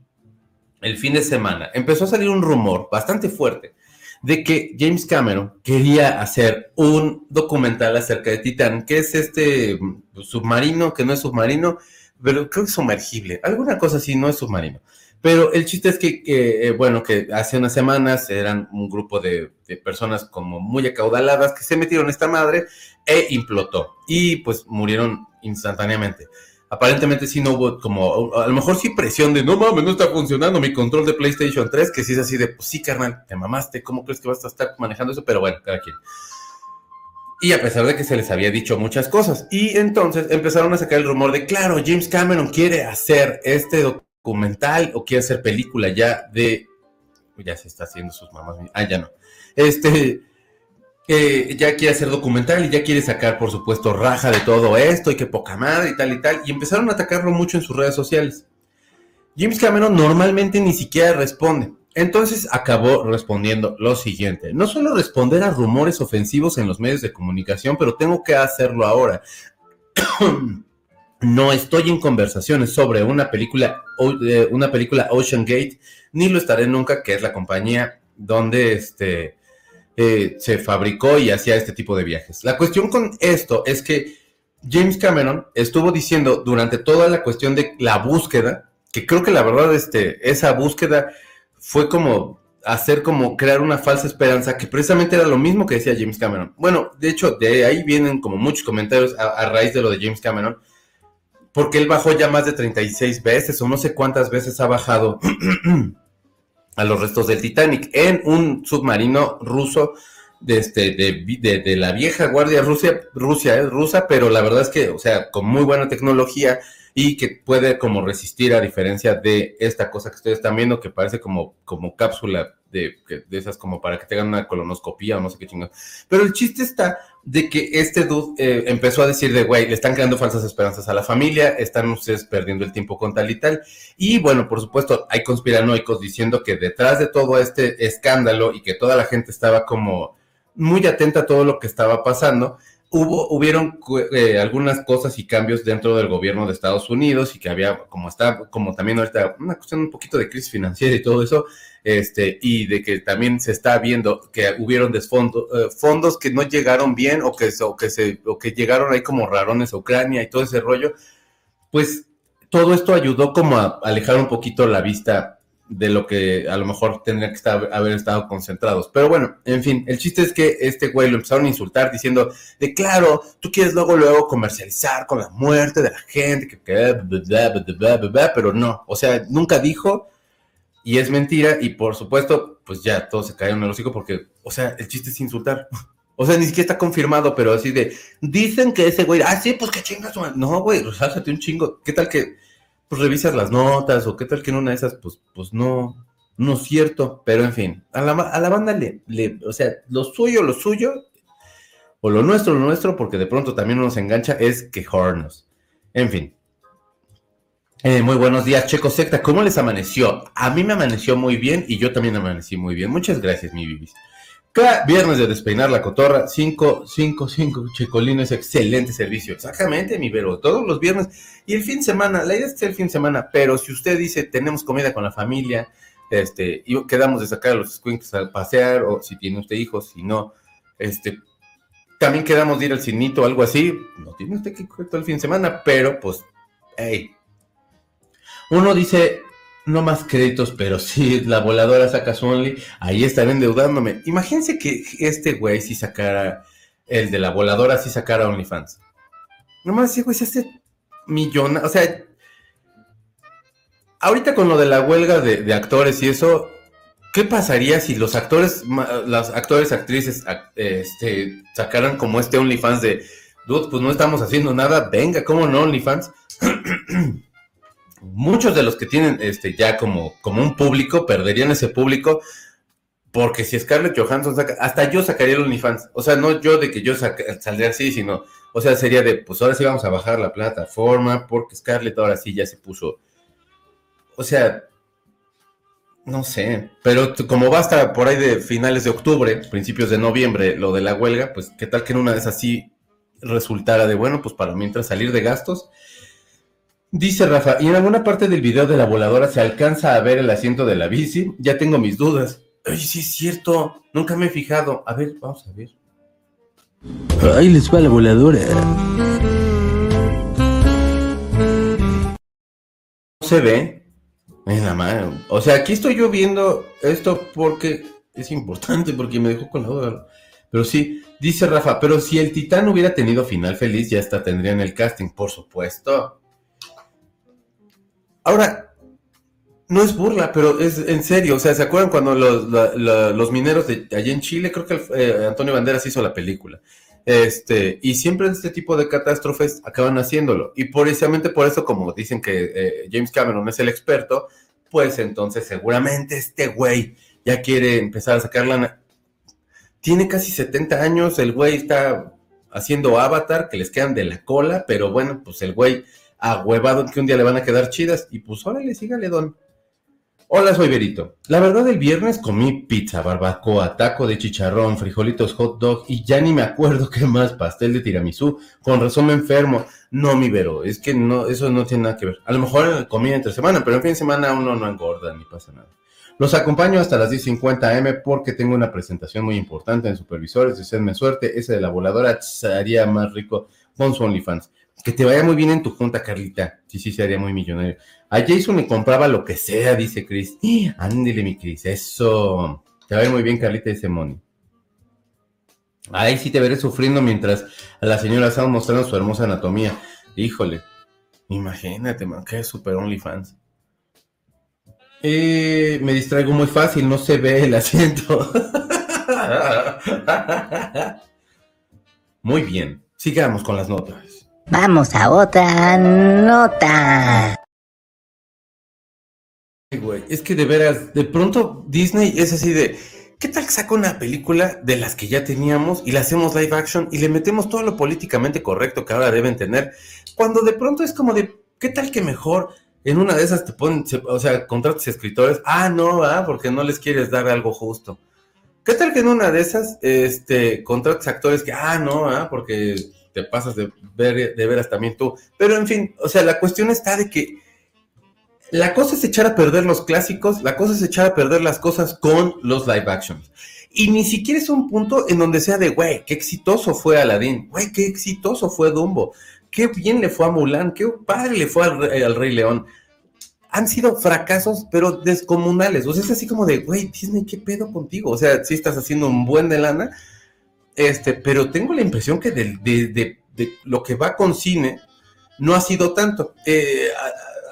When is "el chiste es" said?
15.54-15.98, 169.86-170.32, 184.78-185.20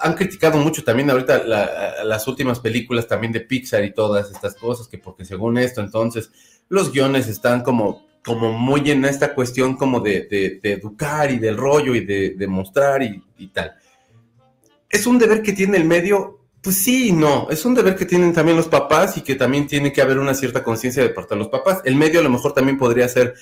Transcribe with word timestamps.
han 0.01 0.15
criticado 0.15 0.59
mucho 0.59 0.83
también 0.83 1.11
ahorita 1.11 1.45
las 1.45 2.27
últimas 2.27 2.59
películas 2.59 3.07
también 3.07 3.33
de 3.33 3.41
Pixar 3.41 3.85
y 3.85 3.93
todas 3.93 4.31
estas 4.31 4.55
cosas, 4.57 4.89
que 4.89 4.99
porque 4.99 5.25
según 5.25 5.59
esto 5.59 5.81
entonces 5.81 6.31
los 6.69 6.93
guiones 6.93 7.29
están 7.29 7.63
como, 7.63 8.07
como 8.25 8.53
muy 8.53 8.91
en 8.91 9.05
esta 9.05 9.35
cuestión 9.35 9.77
como 9.77 10.01
de, 10.01 10.61
educar 10.63 11.31
y 11.31 11.39
del 11.39 11.57
rollo 11.57 11.95
y 11.95 12.05
de, 12.05 12.47
mostrar 12.49 13.03
y 13.03 13.47
tal. 13.49 13.75
Es 14.89 15.07
un 15.07 15.19
deber 15.19 15.43
que 15.43 15.53
tiene 15.53 15.77
el 15.77 15.85
medio 15.85 16.42
pues 16.63 16.83
sí 16.85 17.13
no. 17.13 17.49
Es 17.51 17.65
un 17.65 17.75
deber 17.75 17.97
que 17.97 18.07
tienen 18.07 18.33
también 18.33 18.57
los 18.57 18.69
papás 18.69 19.17
y 19.17 19.23
que 19.23 19.35
también 19.35 19.67
tiene 19.67 19.93
que 19.93 20.01
haber 20.01 20.19
una 20.19 20.35
cierta 20.35 20.63
conciencia 20.63 21.03
de 21.03 21.11
parte 21.11 21.35
de 21.35 21.41
los 21.41 21.49
papás. 21.49 21.81
El 21.85 21.97
medio 21.97 22.21
a 22.21 22.23
lo 22.23 22.31
mejor 22.31 22.53
también 22.53 22.79
podría 22.79 23.09
ser 23.09 23.35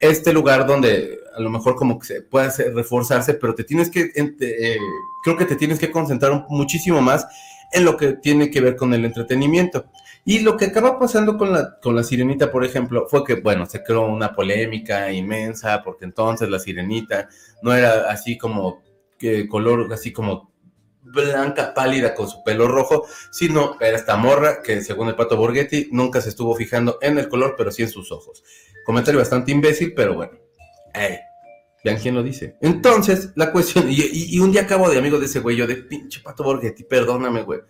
este 0.00 0.32
lugar 0.32 0.66
donde 0.66 1.20
a 1.36 1.40
lo 1.40 1.50
mejor 1.50 1.76
como 1.76 1.98
que 1.98 2.06
se 2.06 2.22
puede 2.22 2.50
reforzarse, 2.72 3.34
pero 3.34 3.54
te 3.54 3.64
tienes 3.64 3.90
que, 3.90 4.12
eh, 4.14 4.78
creo 5.22 5.36
que 5.36 5.44
te 5.44 5.56
tienes 5.56 5.78
que 5.78 5.90
concentrar 5.90 6.46
muchísimo 6.48 7.00
más 7.00 7.26
en 7.72 7.84
lo 7.84 7.96
que 7.96 8.14
tiene 8.14 8.50
que 8.50 8.60
ver 8.60 8.76
con 8.76 8.92
el 8.92 9.04
entretenimiento. 9.04 9.86
Y 10.24 10.40
lo 10.40 10.56
que 10.56 10.66
acaba 10.66 10.98
pasando 10.98 11.36
con 11.36 11.52
la, 11.52 11.78
con 11.80 11.94
la 11.94 12.02
sirenita, 12.02 12.50
por 12.50 12.64
ejemplo, 12.64 13.06
fue 13.08 13.24
que, 13.24 13.34
bueno, 13.34 13.66
se 13.66 13.82
creó 13.82 14.06
una 14.06 14.34
polémica 14.34 15.12
inmensa, 15.12 15.82
porque 15.84 16.06
entonces 16.06 16.48
la 16.48 16.58
sirenita 16.58 17.28
no 17.62 17.74
era 17.74 18.10
así 18.10 18.38
como 18.38 18.82
que 19.18 19.46
color, 19.48 19.92
así 19.92 20.12
como 20.12 20.53
blanca, 21.04 21.74
pálida, 21.74 22.14
con 22.14 22.28
su 22.28 22.42
pelo 22.42 22.66
rojo, 22.66 23.06
sino 23.30 23.76
era 23.80 23.96
esta 23.96 24.16
morra 24.16 24.62
que, 24.62 24.80
según 24.80 25.08
el 25.08 25.14
pato 25.14 25.36
Borghetti, 25.36 25.88
nunca 25.92 26.20
se 26.20 26.30
estuvo 26.30 26.54
fijando 26.54 26.98
en 27.00 27.18
el 27.18 27.28
color, 27.28 27.54
pero 27.56 27.70
sí 27.70 27.82
en 27.82 27.90
sus 27.90 28.10
ojos. 28.10 28.42
Comentario 28.84 29.20
bastante 29.20 29.52
imbécil, 29.52 29.92
pero 29.94 30.14
bueno. 30.14 30.32
Eh, 30.94 31.20
vean 31.84 31.98
quién 31.98 32.14
lo 32.14 32.22
dice. 32.22 32.56
Entonces, 32.60 33.30
la 33.36 33.52
cuestión, 33.52 33.86
y, 33.88 34.38
un 34.40 34.50
día 34.50 34.62
acabo 34.62 34.90
de 34.90 34.98
amigo 34.98 35.18
de 35.18 35.26
ese 35.26 35.40
güey, 35.40 35.56
yo 35.56 35.66
de 35.66 35.76
pinche 35.76 36.20
pato 36.20 36.42
Borghetti, 36.42 36.84
perdóname, 36.84 37.42
güey. 37.42 37.60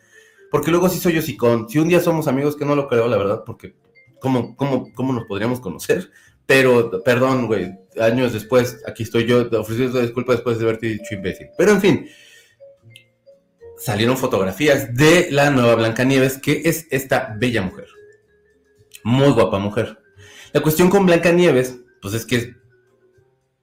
Porque 0.50 0.70
luego 0.70 0.88
sí 0.88 0.98
soy 0.98 1.14
yo 1.14 1.36
con 1.36 1.68
Si 1.68 1.78
un 1.78 1.88
día 1.88 2.00
somos 2.00 2.28
amigos, 2.28 2.56
que 2.56 2.64
no 2.64 2.76
lo 2.76 2.88
creo, 2.88 3.08
la 3.08 3.16
verdad, 3.16 3.42
porque 3.44 3.74
¿cómo, 4.20 4.54
cómo, 4.56 4.92
cómo 4.94 5.12
nos 5.12 5.24
podríamos 5.24 5.60
conocer? 5.60 6.10
Pero, 6.46 7.02
perdón, 7.02 7.46
güey, 7.46 7.72
años 8.00 8.32
después, 8.32 8.82
aquí 8.86 9.02
estoy 9.02 9.26
yo 9.26 9.48
ofreciendo 9.58 10.00
disculpas 10.00 10.36
después 10.36 10.58
de 10.58 10.64
haberte 10.64 10.86
dicho 10.86 11.14
imbécil. 11.14 11.48
Pero 11.56 11.72
en 11.72 11.80
fin, 11.80 12.08
salieron 13.84 14.16
fotografías 14.16 14.94
de 14.94 15.28
la 15.30 15.50
nueva 15.50 15.74
Blancanieves, 15.74 16.38
que 16.38 16.62
es 16.64 16.86
esta 16.90 17.34
bella 17.38 17.60
mujer. 17.60 17.86
Muy 19.02 19.30
guapa 19.30 19.58
mujer. 19.58 19.98
La 20.52 20.62
cuestión 20.62 20.88
con 20.88 21.04
Blancanieves, 21.04 21.76
pues 22.00 22.14
es 22.14 22.24
que 22.24 22.36
es 22.36 22.48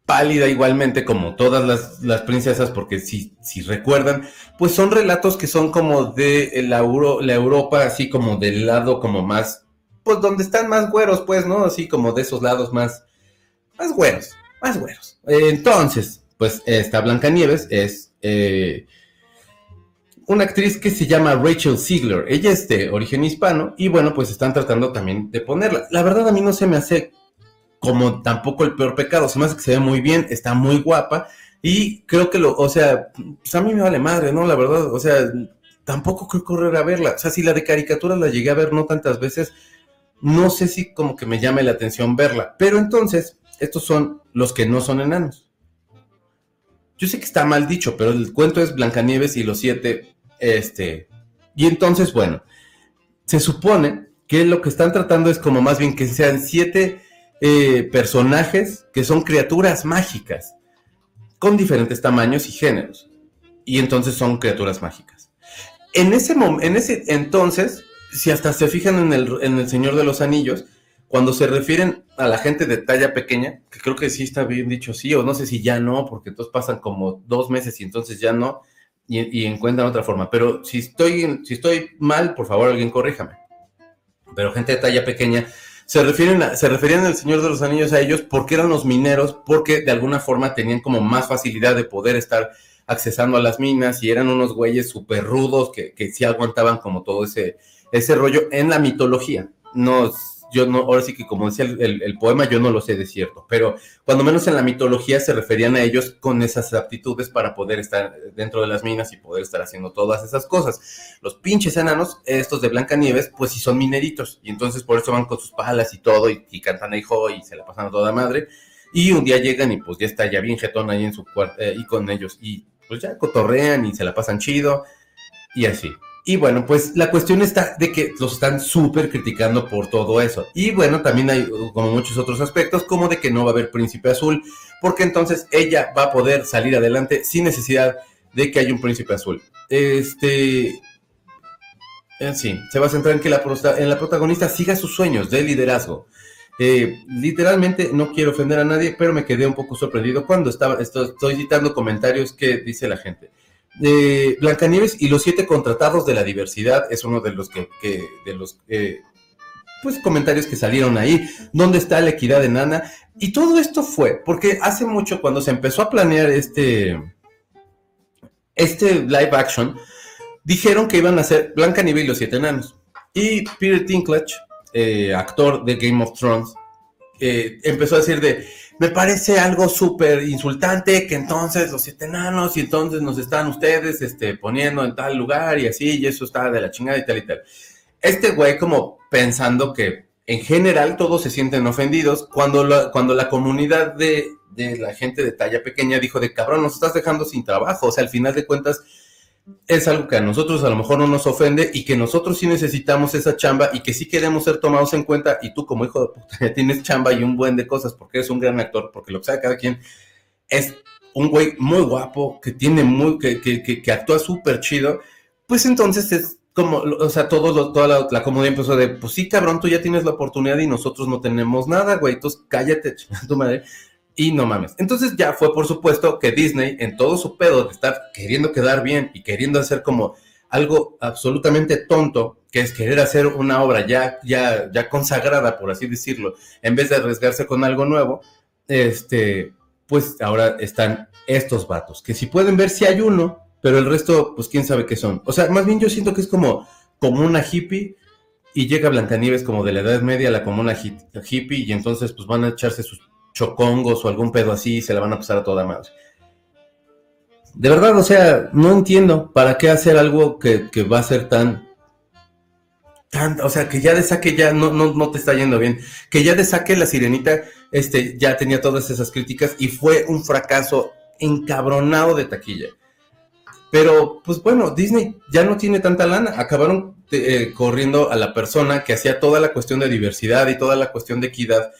pálida 0.05 0.47
igualmente 0.47 1.05
como 1.05 1.35
todas 1.35 1.99
las, 2.01 2.21
princesas, 2.21 2.69
porque 2.69 2.99
si, 2.99 3.35
si, 3.41 3.61
recuerdan, 3.61 4.27
pues 4.59 4.73
son 4.73 4.91
relatos 4.91 5.37
que 5.37 5.47
son 5.47 5.71
como 5.71 6.11
de 6.11 6.65
la, 6.67 6.81
la 6.81 7.33
Europa, 7.33 7.83
así 7.83 8.07
como 8.07 8.37
del 8.37 8.67
lado 8.67 8.99
como 8.99 9.25
más, 9.25 9.65
pues 10.03 10.21
donde 10.21 10.43
están 10.43 10.67
más 10.69 10.91
güeros, 10.91 11.21
pues, 11.21 11.47
¿no? 11.47 11.65
Así 11.65 11.87
como 11.87 12.11
de 12.11 12.21
esos 12.21 12.43
lados 12.43 12.71
más, 12.71 13.05
más 13.79 13.93
güeros, 13.93 14.31
más 14.61 14.79
güeros. 14.79 15.19
Entonces, 15.25 16.23
pues 16.37 16.61
esta 16.67 17.01
Blancanieves 17.01 17.67
es 17.71 18.13
eh, 18.21 18.85
una 20.31 20.45
actriz 20.45 20.77
que 20.77 20.91
se 20.91 21.07
llama 21.07 21.35
Rachel 21.35 21.77
Ziegler. 21.77 22.25
Ella 22.27 22.51
es 22.51 22.67
de 22.67 22.89
origen 22.89 23.23
hispano 23.23 23.75
y 23.77 23.89
bueno, 23.89 24.13
pues 24.13 24.29
están 24.29 24.53
tratando 24.53 24.91
también 24.91 25.29
de 25.29 25.41
ponerla. 25.41 25.87
La 25.91 26.03
verdad 26.03 26.27
a 26.27 26.31
mí 26.31 26.41
no 26.41 26.53
se 26.53 26.67
me 26.67 26.77
hace 26.77 27.11
como 27.79 28.21
tampoco 28.21 28.63
el 28.63 28.75
peor 28.75 28.95
pecado. 28.95 29.27
Se 29.27 29.39
me 29.39 29.45
hace 29.45 29.55
que 29.55 29.61
se 29.61 29.71
ve 29.71 29.79
muy 29.79 30.01
bien, 30.01 30.27
está 30.29 30.53
muy 30.53 30.81
guapa. 30.81 31.27
Y 31.61 32.03
creo 32.03 32.29
que 32.29 32.39
lo, 32.39 32.55
o 32.55 32.69
sea, 32.69 33.09
pues 33.13 33.53
a 33.55 33.61
mí 33.61 33.73
me 33.73 33.81
vale 33.81 33.99
madre, 33.99 34.31
¿no? 34.31 34.45
La 34.47 34.55
verdad, 34.55 34.93
o 34.93 34.99
sea, 34.99 35.31
tampoco 35.83 36.27
creo 36.27 36.43
correr 36.43 36.75
a 36.75 36.83
verla. 36.83 37.11
O 37.15 37.17
sea, 37.17 37.29
si 37.29 37.43
la 37.43 37.53
de 37.53 37.63
caricatura 37.63 38.15
la 38.15 38.29
llegué 38.29 38.49
a 38.49 38.55
ver 38.55 38.71
no 38.71 38.85
tantas 38.85 39.19
veces, 39.19 39.53
no 40.21 40.49
sé 40.49 40.67
si 40.67 40.93
como 40.93 41.15
que 41.15 41.25
me 41.25 41.39
llame 41.39 41.63
la 41.63 41.71
atención 41.71 42.15
verla. 42.15 42.55
Pero 42.57 42.77
entonces, 42.77 43.37
estos 43.59 43.83
son 43.83 44.21
los 44.33 44.53
que 44.53 44.65
no 44.65 44.79
son 44.81 45.01
enanos. 45.01 45.51
Yo 47.01 47.07
sé 47.07 47.17
que 47.17 47.25
está 47.25 47.45
mal 47.45 47.67
dicho, 47.67 47.97
pero 47.97 48.11
el 48.11 48.31
cuento 48.31 48.61
es 48.61 48.75
Blancanieves 48.75 49.35
y 49.35 49.43
los 49.43 49.59
siete, 49.59 50.10
este. 50.41 51.07
Y 51.55 51.67
entonces, 51.67 52.11
bueno, 52.11 52.43
se 53.25 53.39
supone 53.39 54.07
que 54.27 54.43
lo 54.45 54.61
que 54.61 54.69
están 54.69 54.91
tratando 54.91 55.29
es 55.29 55.39
como 55.39 55.61
más 55.61 55.79
bien 55.79 55.95
que 55.95 56.07
sean 56.07 56.41
siete 56.41 57.01
eh, 57.39 57.83
personajes 57.91 58.85
que 58.93 59.03
son 59.03 59.21
criaturas 59.21 59.85
mágicas, 59.85 60.55
con 61.39 61.57
diferentes 61.57 62.01
tamaños 62.01 62.47
y 62.47 62.51
géneros. 62.51 63.09
Y 63.63 63.79
entonces 63.79 64.15
son 64.15 64.37
criaturas 64.37 64.81
mágicas. 64.81 65.31
En 65.93 66.13
ese, 66.13 66.33
en 66.33 66.75
ese 66.75 67.03
entonces, 67.07 67.83
si 68.11 68.31
hasta 68.31 68.53
se 68.53 68.67
fijan 68.67 68.99
en 68.99 69.13
el, 69.13 69.37
en 69.41 69.59
el 69.59 69.69
Señor 69.69 69.95
de 69.95 70.03
los 70.03 70.21
Anillos, 70.21 70.65
cuando 71.07 71.33
se 71.33 71.45
refieren 71.45 72.05
a 72.17 72.27
la 72.27 72.37
gente 72.37 72.65
de 72.65 72.77
talla 72.77 73.13
pequeña, 73.13 73.61
que 73.69 73.79
creo 73.79 73.97
que 73.97 74.09
sí 74.09 74.23
está 74.23 74.45
bien 74.45 74.69
dicho 74.69 74.93
sí, 74.93 75.13
o 75.13 75.23
no 75.23 75.33
sé 75.33 75.45
si 75.45 75.61
ya 75.61 75.79
no, 75.79 76.05
porque 76.05 76.29
entonces 76.29 76.51
pasan 76.53 76.79
como 76.79 77.21
dos 77.27 77.49
meses 77.49 77.79
y 77.81 77.83
entonces 77.83 78.19
ya 78.21 78.31
no, 78.31 78.61
y, 79.07 79.45
encuentran 79.45 79.87
otra 79.87 80.03
forma. 80.03 80.29
Pero 80.29 80.63
si 80.63 80.79
estoy, 80.79 81.41
si 81.43 81.55
estoy 81.55 81.91
mal, 81.99 82.33
por 82.33 82.45
favor 82.45 82.69
alguien 82.69 82.89
corríjame. 82.89 83.37
Pero 84.35 84.53
gente 84.53 84.73
de 84.73 84.81
talla 84.81 85.03
pequeña 85.03 85.47
se 85.85 86.03
refieren 86.03 86.55
se 86.55 86.69
referían 86.69 87.05
al 87.05 87.15
Señor 87.15 87.41
de 87.41 87.49
los 87.49 87.61
Anillos 87.61 87.91
a 87.91 87.99
ellos 87.99 88.21
porque 88.21 88.55
eran 88.55 88.69
los 88.69 88.85
mineros, 88.85 89.35
porque 89.45 89.81
de 89.81 89.91
alguna 89.91 90.19
forma 90.19 90.53
tenían 90.53 90.79
como 90.79 91.01
más 91.01 91.27
facilidad 91.27 91.75
de 91.75 91.83
poder 91.83 92.15
estar 92.15 92.51
accesando 92.87 93.37
a 93.37 93.41
las 93.41 93.59
minas 93.59 94.01
y 94.01 94.09
eran 94.09 94.29
unos 94.29 94.53
güeyes 94.53 94.89
súper 94.89 95.25
rudos 95.25 95.71
que, 95.71 95.93
que 95.93 96.11
sí 96.11 96.23
aguantaban 96.23 96.77
como 96.77 97.03
todo 97.03 97.25
ese, 97.25 97.57
ese 97.91 98.15
rollo 98.15 98.43
en 98.51 98.69
la 98.69 98.79
mitología. 98.79 99.49
No, 99.73 100.11
yo 100.51 100.65
no, 100.65 100.79
ahora 100.79 101.01
sí 101.01 101.13
que 101.13 101.25
como 101.25 101.49
decía 101.49 101.65
el, 101.65 102.17
poema, 102.19 102.47
yo 102.49 102.59
no 102.59 102.69
lo 102.71 102.81
sé 102.81 102.95
de 102.95 103.05
cierto, 103.05 103.45
pero 103.47 103.75
cuando 104.05 104.23
menos 104.23 104.47
en 104.47 104.55
la 104.55 104.61
mitología 104.61 105.19
se 105.19 105.33
referían 105.33 105.75
a 105.75 105.81
ellos 105.81 106.17
con 106.19 106.41
esas 106.41 106.73
aptitudes 106.73 107.29
para 107.29 107.55
poder 107.55 107.79
estar 107.79 108.15
dentro 108.35 108.61
de 108.61 108.67
las 108.67 108.83
minas 108.83 109.13
y 109.13 109.17
poder 109.17 109.43
estar 109.43 109.61
haciendo 109.61 109.93
todas 109.93 110.23
esas 110.23 110.45
cosas. 110.45 111.17
Los 111.21 111.35
pinches 111.35 111.77
enanos, 111.77 112.19
estos 112.25 112.61
de 112.61 112.69
Blancanieves, 112.69 113.31
pues 113.35 113.51
sí 113.51 113.59
son 113.59 113.77
mineritos, 113.77 114.39
y 114.43 114.49
entonces 114.49 114.83
por 114.83 114.99
eso 114.99 115.11
van 115.11 115.25
con 115.25 115.39
sus 115.39 115.51
palas 115.51 115.93
y 115.93 115.99
todo, 115.99 116.29
y, 116.29 116.61
cantan 116.61 116.93
ahí 116.93 117.03
y 117.37 117.41
se 117.43 117.55
la 117.55 117.65
pasan 117.65 117.87
a 117.87 117.91
toda 117.91 118.11
madre, 118.11 118.47
y 118.93 119.11
un 119.11 119.23
día 119.23 119.37
llegan 119.37 119.71
y 119.71 119.77
pues 119.77 119.97
ya 119.97 120.05
está 120.05 120.29
ya 120.29 120.41
bien 120.41 120.57
jetón 120.57 120.89
ahí 120.89 121.05
en 121.05 121.13
su 121.13 121.25
cuarto, 121.25 121.61
eh, 121.61 121.73
y 121.77 121.85
con 121.85 122.09
ellos, 122.09 122.37
y 122.41 122.65
pues 122.87 123.01
ya 123.01 123.17
cotorrean 123.17 123.85
y 123.85 123.95
se 123.95 124.03
la 124.03 124.13
pasan 124.13 124.39
chido, 124.39 124.83
y 125.55 125.65
así. 125.65 125.91
Y 126.23 126.35
bueno, 126.35 126.65
pues 126.67 126.95
la 126.95 127.09
cuestión 127.09 127.41
está 127.41 127.75
de 127.79 127.91
que 127.91 128.13
los 128.19 128.33
están 128.33 128.59
súper 128.59 129.09
criticando 129.09 129.67
por 129.67 129.87
todo 129.87 130.21
eso. 130.21 130.47
Y 130.53 130.71
bueno, 130.71 131.01
también 131.01 131.29
hay 131.31 131.49
como 131.73 131.91
muchos 131.91 132.17
otros 132.17 132.39
aspectos, 132.41 132.83
como 132.83 133.07
de 133.07 133.19
que 133.19 133.31
no 133.31 133.43
va 133.43 133.51
a 133.51 133.53
haber 133.53 133.71
príncipe 133.71 134.11
azul, 134.11 134.43
porque 134.81 135.03
entonces 135.03 135.47
ella 135.51 135.91
va 135.97 136.03
a 136.03 136.11
poder 136.11 136.45
salir 136.45 136.75
adelante 136.75 137.23
sin 137.23 137.45
necesidad 137.45 137.97
de 138.33 138.51
que 138.51 138.59
haya 138.59 138.73
un 138.73 138.81
príncipe 138.81 139.13
azul. 139.13 139.41
Este... 139.69 140.79
En 142.19 142.35
sí, 142.35 142.59
se 142.71 142.77
va 142.77 142.85
a 142.85 142.89
centrar 142.89 143.15
en 143.15 143.19
que 143.19 143.29
la, 143.29 143.41
en 143.79 143.89
la 143.89 143.97
protagonista 143.97 144.47
siga 144.47 144.75
sus 144.75 144.93
sueños 144.93 145.31
de 145.31 145.41
liderazgo. 145.41 146.05
Eh, 146.59 146.99
literalmente 147.07 147.89
no 147.91 148.11
quiero 148.11 148.29
ofender 148.29 148.59
a 148.59 148.63
nadie, 148.63 148.95
pero 148.95 149.11
me 149.11 149.25
quedé 149.25 149.47
un 149.47 149.55
poco 149.55 149.75
sorprendido 149.75 150.27
cuando 150.27 150.51
estaba, 150.51 150.79
estoy 150.79 151.35
citando 151.35 151.73
comentarios 151.73 152.33
que 152.33 152.57
dice 152.57 152.87
la 152.87 152.97
gente 152.97 153.31
de 153.75 154.37
Blancanieves 154.41 154.97
y 154.99 155.07
los 155.07 155.23
siete 155.23 155.45
contratados 155.45 156.05
de 156.05 156.13
la 156.13 156.23
diversidad 156.23 156.91
es 156.91 157.03
uno 157.03 157.21
de 157.21 157.31
los 157.31 157.49
que, 157.49 157.69
de 158.25 158.33
los 158.33 158.59
eh, 158.67 159.01
pues 159.81 159.99
comentarios 159.99 160.45
que 160.45 160.55
salieron 160.55 160.97
ahí, 160.97 161.27
dónde 161.53 161.77
está 161.77 162.01
la 162.01 162.11
equidad 162.11 162.43
enana 162.43 162.91
y 163.17 163.31
todo 163.31 163.57
esto 163.59 163.83
fue 163.83 164.21
porque 164.23 164.59
hace 164.61 164.85
mucho 164.85 165.21
cuando 165.21 165.41
se 165.41 165.51
empezó 165.51 165.81
a 165.81 165.89
planear 165.89 166.29
este 166.29 167.01
este 168.55 168.95
live 168.95 169.31
action 169.31 169.75
dijeron 170.43 170.87
que 170.87 170.97
iban 170.97 171.17
a 171.19 171.23
ser 171.23 171.53
Blancanieves 171.55 172.03
y 172.03 172.07
los 172.07 172.17
siete 172.17 172.37
enanos. 172.37 172.75
Y 173.13 173.43
Peter 173.59 173.85
Dinklage 173.85 174.35
eh, 174.73 175.13
actor 175.13 175.65
de 175.65 175.75
Game 175.75 176.03
of 176.03 176.17
Thrones 176.17 176.53
eh, 177.19 177.59
empezó 177.63 177.95
a 177.95 177.99
decir 177.99 178.21
de 178.21 178.47
me 178.81 178.89
parece 178.89 179.37
algo 179.37 179.69
súper 179.69 180.23
insultante 180.23 181.05
que 181.05 181.13
entonces 181.13 181.71
los 181.71 181.83
siete 181.83 182.05
enanos 182.05 182.57
y 182.57 182.61
entonces 182.61 182.99
nos 182.99 183.19
están 183.19 183.45
ustedes 183.45 184.01
este, 184.01 184.35
poniendo 184.35 184.83
en 184.83 184.95
tal 184.95 185.15
lugar 185.15 185.59
y 185.59 185.67
así, 185.67 185.99
y 185.99 186.07
eso 186.07 186.25
está 186.25 186.49
de 186.49 186.59
la 186.59 186.71
chingada 186.71 186.97
y 186.97 187.05
tal 187.05 187.17
y 187.19 187.27
tal. 187.27 187.43
Este 188.01 188.31
güey 188.31 188.57
como 188.57 188.97
pensando 189.11 189.71
que 189.71 190.07
en 190.25 190.39
general 190.39 190.97
todos 190.97 191.21
se 191.21 191.29
sienten 191.29 191.67
ofendidos 191.67 192.27
cuando 192.33 192.63
la, 192.63 192.89
cuando 192.89 193.13
la 193.13 193.29
comunidad 193.29 193.93
de, 193.93 194.29
de 194.49 194.79
la 194.79 194.95
gente 194.95 195.23
de 195.23 195.33
talla 195.33 195.61
pequeña 195.61 195.99
dijo 195.99 196.19
de 196.19 196.33
cabrón, 196.33 196.63
nos 196.63 196.73
estás 196.73 196.95
dejando 196.95 197.23
sin 197.23 197.45
trabajo, 197.45 197.85
o 197.85 197.91
sea, 197.91 198.03
al 198.03 198.09
final 198.09 198.33
de 198.33 198.47
cuentas 198.47 198.81
es 199.67 199.87
algo 199.87 200.07
que 200.07 200.17
a 200.17 200.21
nosotros 200.21 200.63
a 200.63 200.69
lo 200.69 200.75
mejor 200.75 200.99
no 200.99 201.07
nos 201.07 201.27
ofende 201.27 201.71
y 201.73 201.83
que 201.83 201.97
nosotros 201.97 202.37
sí 202.37 202.47
necesitamos 202.47 203.15
esa 203.15 203.35
chamba 203.35 203.69
y 203.73 203.81
que 203.81 203.93
sí 203.93 204.07
queremos 204.07 204.43
ser 204.43 204.57
tomados 204.59 204.93
en 204.93 205.03
cuenta 205.03 205.39
y 205.41 205.53
tú 205.53 205.65
como 205.65 205.85
hijo 205.85 206.01
de 206.01 206.07
puta 206.07 206.37
ya 206.39 206.53
tienes 206.53 206.83
chamba 206.83 207.13
y 207.13 207.23
un 207.23 207.35
buen 207.35 207.55
de 207.55 207.67
cosas 207.67 207.93
porque 207.93 208.19
eres 208.19 208.29
un 208.29 208.39
gran 208.39 208.59
actor, 208.59 208.91
porque 208.93 209.11
lo 209.11 209.19
que 209.19 209.25
sabe 209.25 209.41
cada 209.41 209.57
quien 209.57 209.79
es 210.47 210.75
un 211.13 211.29
güey 211.29 211.55
muy 211.57 211.81
guapo, 211.81 212.39
que 212.41 212.51
tiene 212.51 212.83
muy, 212.83 213.17
que, 213.17 213.41
que, 213.41 213.81
que, 213.81 213.91
actúa 213.91 214.19
súper 214.19 214.59
chido, 214.59 215.01
pues 215.47 215.65
entonces 215.65 216.11
es 216.11 216.37
como, 216.53 216.77
o 216.77 217.09
sea, 217.09 217.27
todo 217.29 217.71
toda 217.71 218.07
la, 218.09 218.23
comunidad 218.23 218.49
empezó 218.49 218.75
de, 218.75 218.89
pues 218.89 219.13
sí, 219.13 219.27
cabrón, 219.29 219.59
tú 219.59 219.67
ya 219.67 219.81
tienes 219.81 220.03
la 220.03 220.11
oportunidad 220.11 220.57
y 220.59 220.67
nosotros 220.67 221.07
no 221.07 221.21
tenemos 221.21 221.67
nada, 221.67 221.95
güey, 221.95 222.15
entonces 222.15 222.41
cállate, 222.47 222.95
tu 223.27 223.35
madre. 223.35 223.63
Y 224.15 224.31
no 224.31 224.45
mames. 224.45 224.75
Entonces 224.77 225.15
ya 225.15 225.33
fue 225.33 225.53
por 225.53 225.67
supuesto 225.67 226.19
que 226.19 226.31
Disney, 226.31 226.77
en 226.79 226.97
todo 226.97 227.17
su 227.17 227.37
pedo 227.37 227.63
de 227.63 227.71
estar 227.71 228.11
queriendo 228.13 228.51
quedar 228.51 228.83
bien 228.83 229.11
y 229.13 229.23
queriendo 229.23 229.59
hacer 229.59 229.83
como 229.83 230.15
algo 230.49 230.97
absolutamente 230.99 231.77
tonto, 231.77 232.37
que 232.51 232.59
es 232.59 232.73
querer 232.73 232.99
hacer 232.99 233.25
una 233.25 233.63
obra 233.63 233.87
ya, 233.87 234.19
ya, 234.23 234.69
ya 234.71 234.89
consagrada, 234.89 235.57
por 235.57 235.71
así 235.71 235.87
decirlo, 235.87 236.35
en 236.61 236.75
vez 236.75 236.89
de 236.89 236.97
arriesgarse 236.97 237.47
con 237.47 237.63
algo 237.63 237.85
nuevo, 237.85 238.21
este, 238.67 239.53
pues 239.87 240.17
ahora 240.19 240.57
están 240.59 241.07
estos 241.25 241.67
vatos, 241.67 242.01
que 242.01 242.13
si 242.13 242.25
pueden 242.25 242.57
ver 242.57 242.69
si 242.69 242.85
hay 242.85 242.99
uno, 242.99 243.39
pero 243.61 243.77
el 243.77 243.85
resto, 243.85 244.35
pues 244.35 244.49
quién 244.49 244.65
sabe 244.65 244.85
qué 244.85 244.97
son. 244.97 245.21
O 245.25 245.31
sea, 245.31 245.49
más 245.49 245.65
bien 245.65 245.79
yo 245.79 245.89
siento 245.89 246.13
que 246.13 246.21
es 246.21 246.27
como, 246.27 246.67
como 246.99 247.21
una 247.21 247.45
hippie 247.49 247.95
y 248.53 248.67
llega 248.67 248.89
Blancanieves 248.89 249.43
como 249.43 249.63
de 249.63 249.71
la 249.71 249.81
Edad 249.81 250.01
Media, 250.01 250.31
la 250.31 250.43
como 250.43 250.61
una 250.61 250.75
hippie, 250.75 251.59
y 251.59 251.71
entonces 251.71 252.11
pues 252.11 252.27
van 252.27 252.43
a 252.43 252.49
echarse 252.49 252.83
sus 252.83 252.99
chocongos 253.33 254.03
o 254.03 254.09
algún 254.09 254.31
pedo 254.31 254.51
así 254.51 254.81
se 254.81 254.93
la 254.93 254.99
van 254.99 255.13
a 255.13 255.17
pasar 255.17 255.37
a 255.37 255.43
toda 255.43 255.65
madre. 255.65 255.89
De 257.53 257.69
verdad, 257.69 257.97
o 257.97 258.03
sea, 258.03 258.49
no 258.53 258.71
entiendo 258.71 259.31
para 259.31 259.57
qué 259.57 259.69
hacer 259.69 259.97
algo 259.97 260.39
que, 260.39 260.69
va 260.83 260.99
a 260.99 261.03
ser 261.03 261.27
tan, 261.27 261.67
tan, 263.09 263.41
o 263.41 263.49
sea, 263.49 263.67
que 263.67 263.81
ya 263.81 263.93
de 263.93 264.03
saque 264.03 264.35
ya 264.35 264.53
no, 264.53 264.71
no, 264.71 264.93
no 264.93 265.11
te 265.11 265.17
está 265.17 265.33
yendo 265.33 265.59
bien, 265.59 265.79
que 266.09 266.23
ya 266.23 266.33
de 266.33 266.45
saque 266.45 266.77
la 266.77 266.85
sirenita, 266.85 267.41
este, 267.71 268.17
ya 268.17 268.37
tenía 268.37 268.61
todas 268.61 268.89
esas 268.89 269.11
críticas 269.11 269.55
y 269.59 269.67
fue 269.67 270.05
un 270.07 270.23
fracaso 270.23 270.93
encabronado 271.19 272.15
de 272.15 272.25
taquilla. 272.25 272.69
Pero, 273.71 274.21
pues 274.23 274.43
bueno, 274.43 274.71
Disney 274.71 275.15
ya 275.31 275.43
no 275.45 275.55
tiene 275.55 275.79
tanta 275.79 276.05
lana. 276.05 276.33
Acabaron 276.35 277.05
eh, 277.09 277.53
corriendo 277.55 278.11
a 278.11 278.17
la 278.17 278.33
persona 278.33 278.83
que 278.83 278.93
hacía 278.93 279.21
toda 279.21 279.39
la 279.39 279.53
cuestión 279.53 279.79
de 279.79 279.87
diversidad 279.87 280.49
y 280.49 280.57
toda 280.57 280.75
la 280.75 280.91
cuestión 280.91 281.21
de 281.21 281.27
equidad 281.27 281.71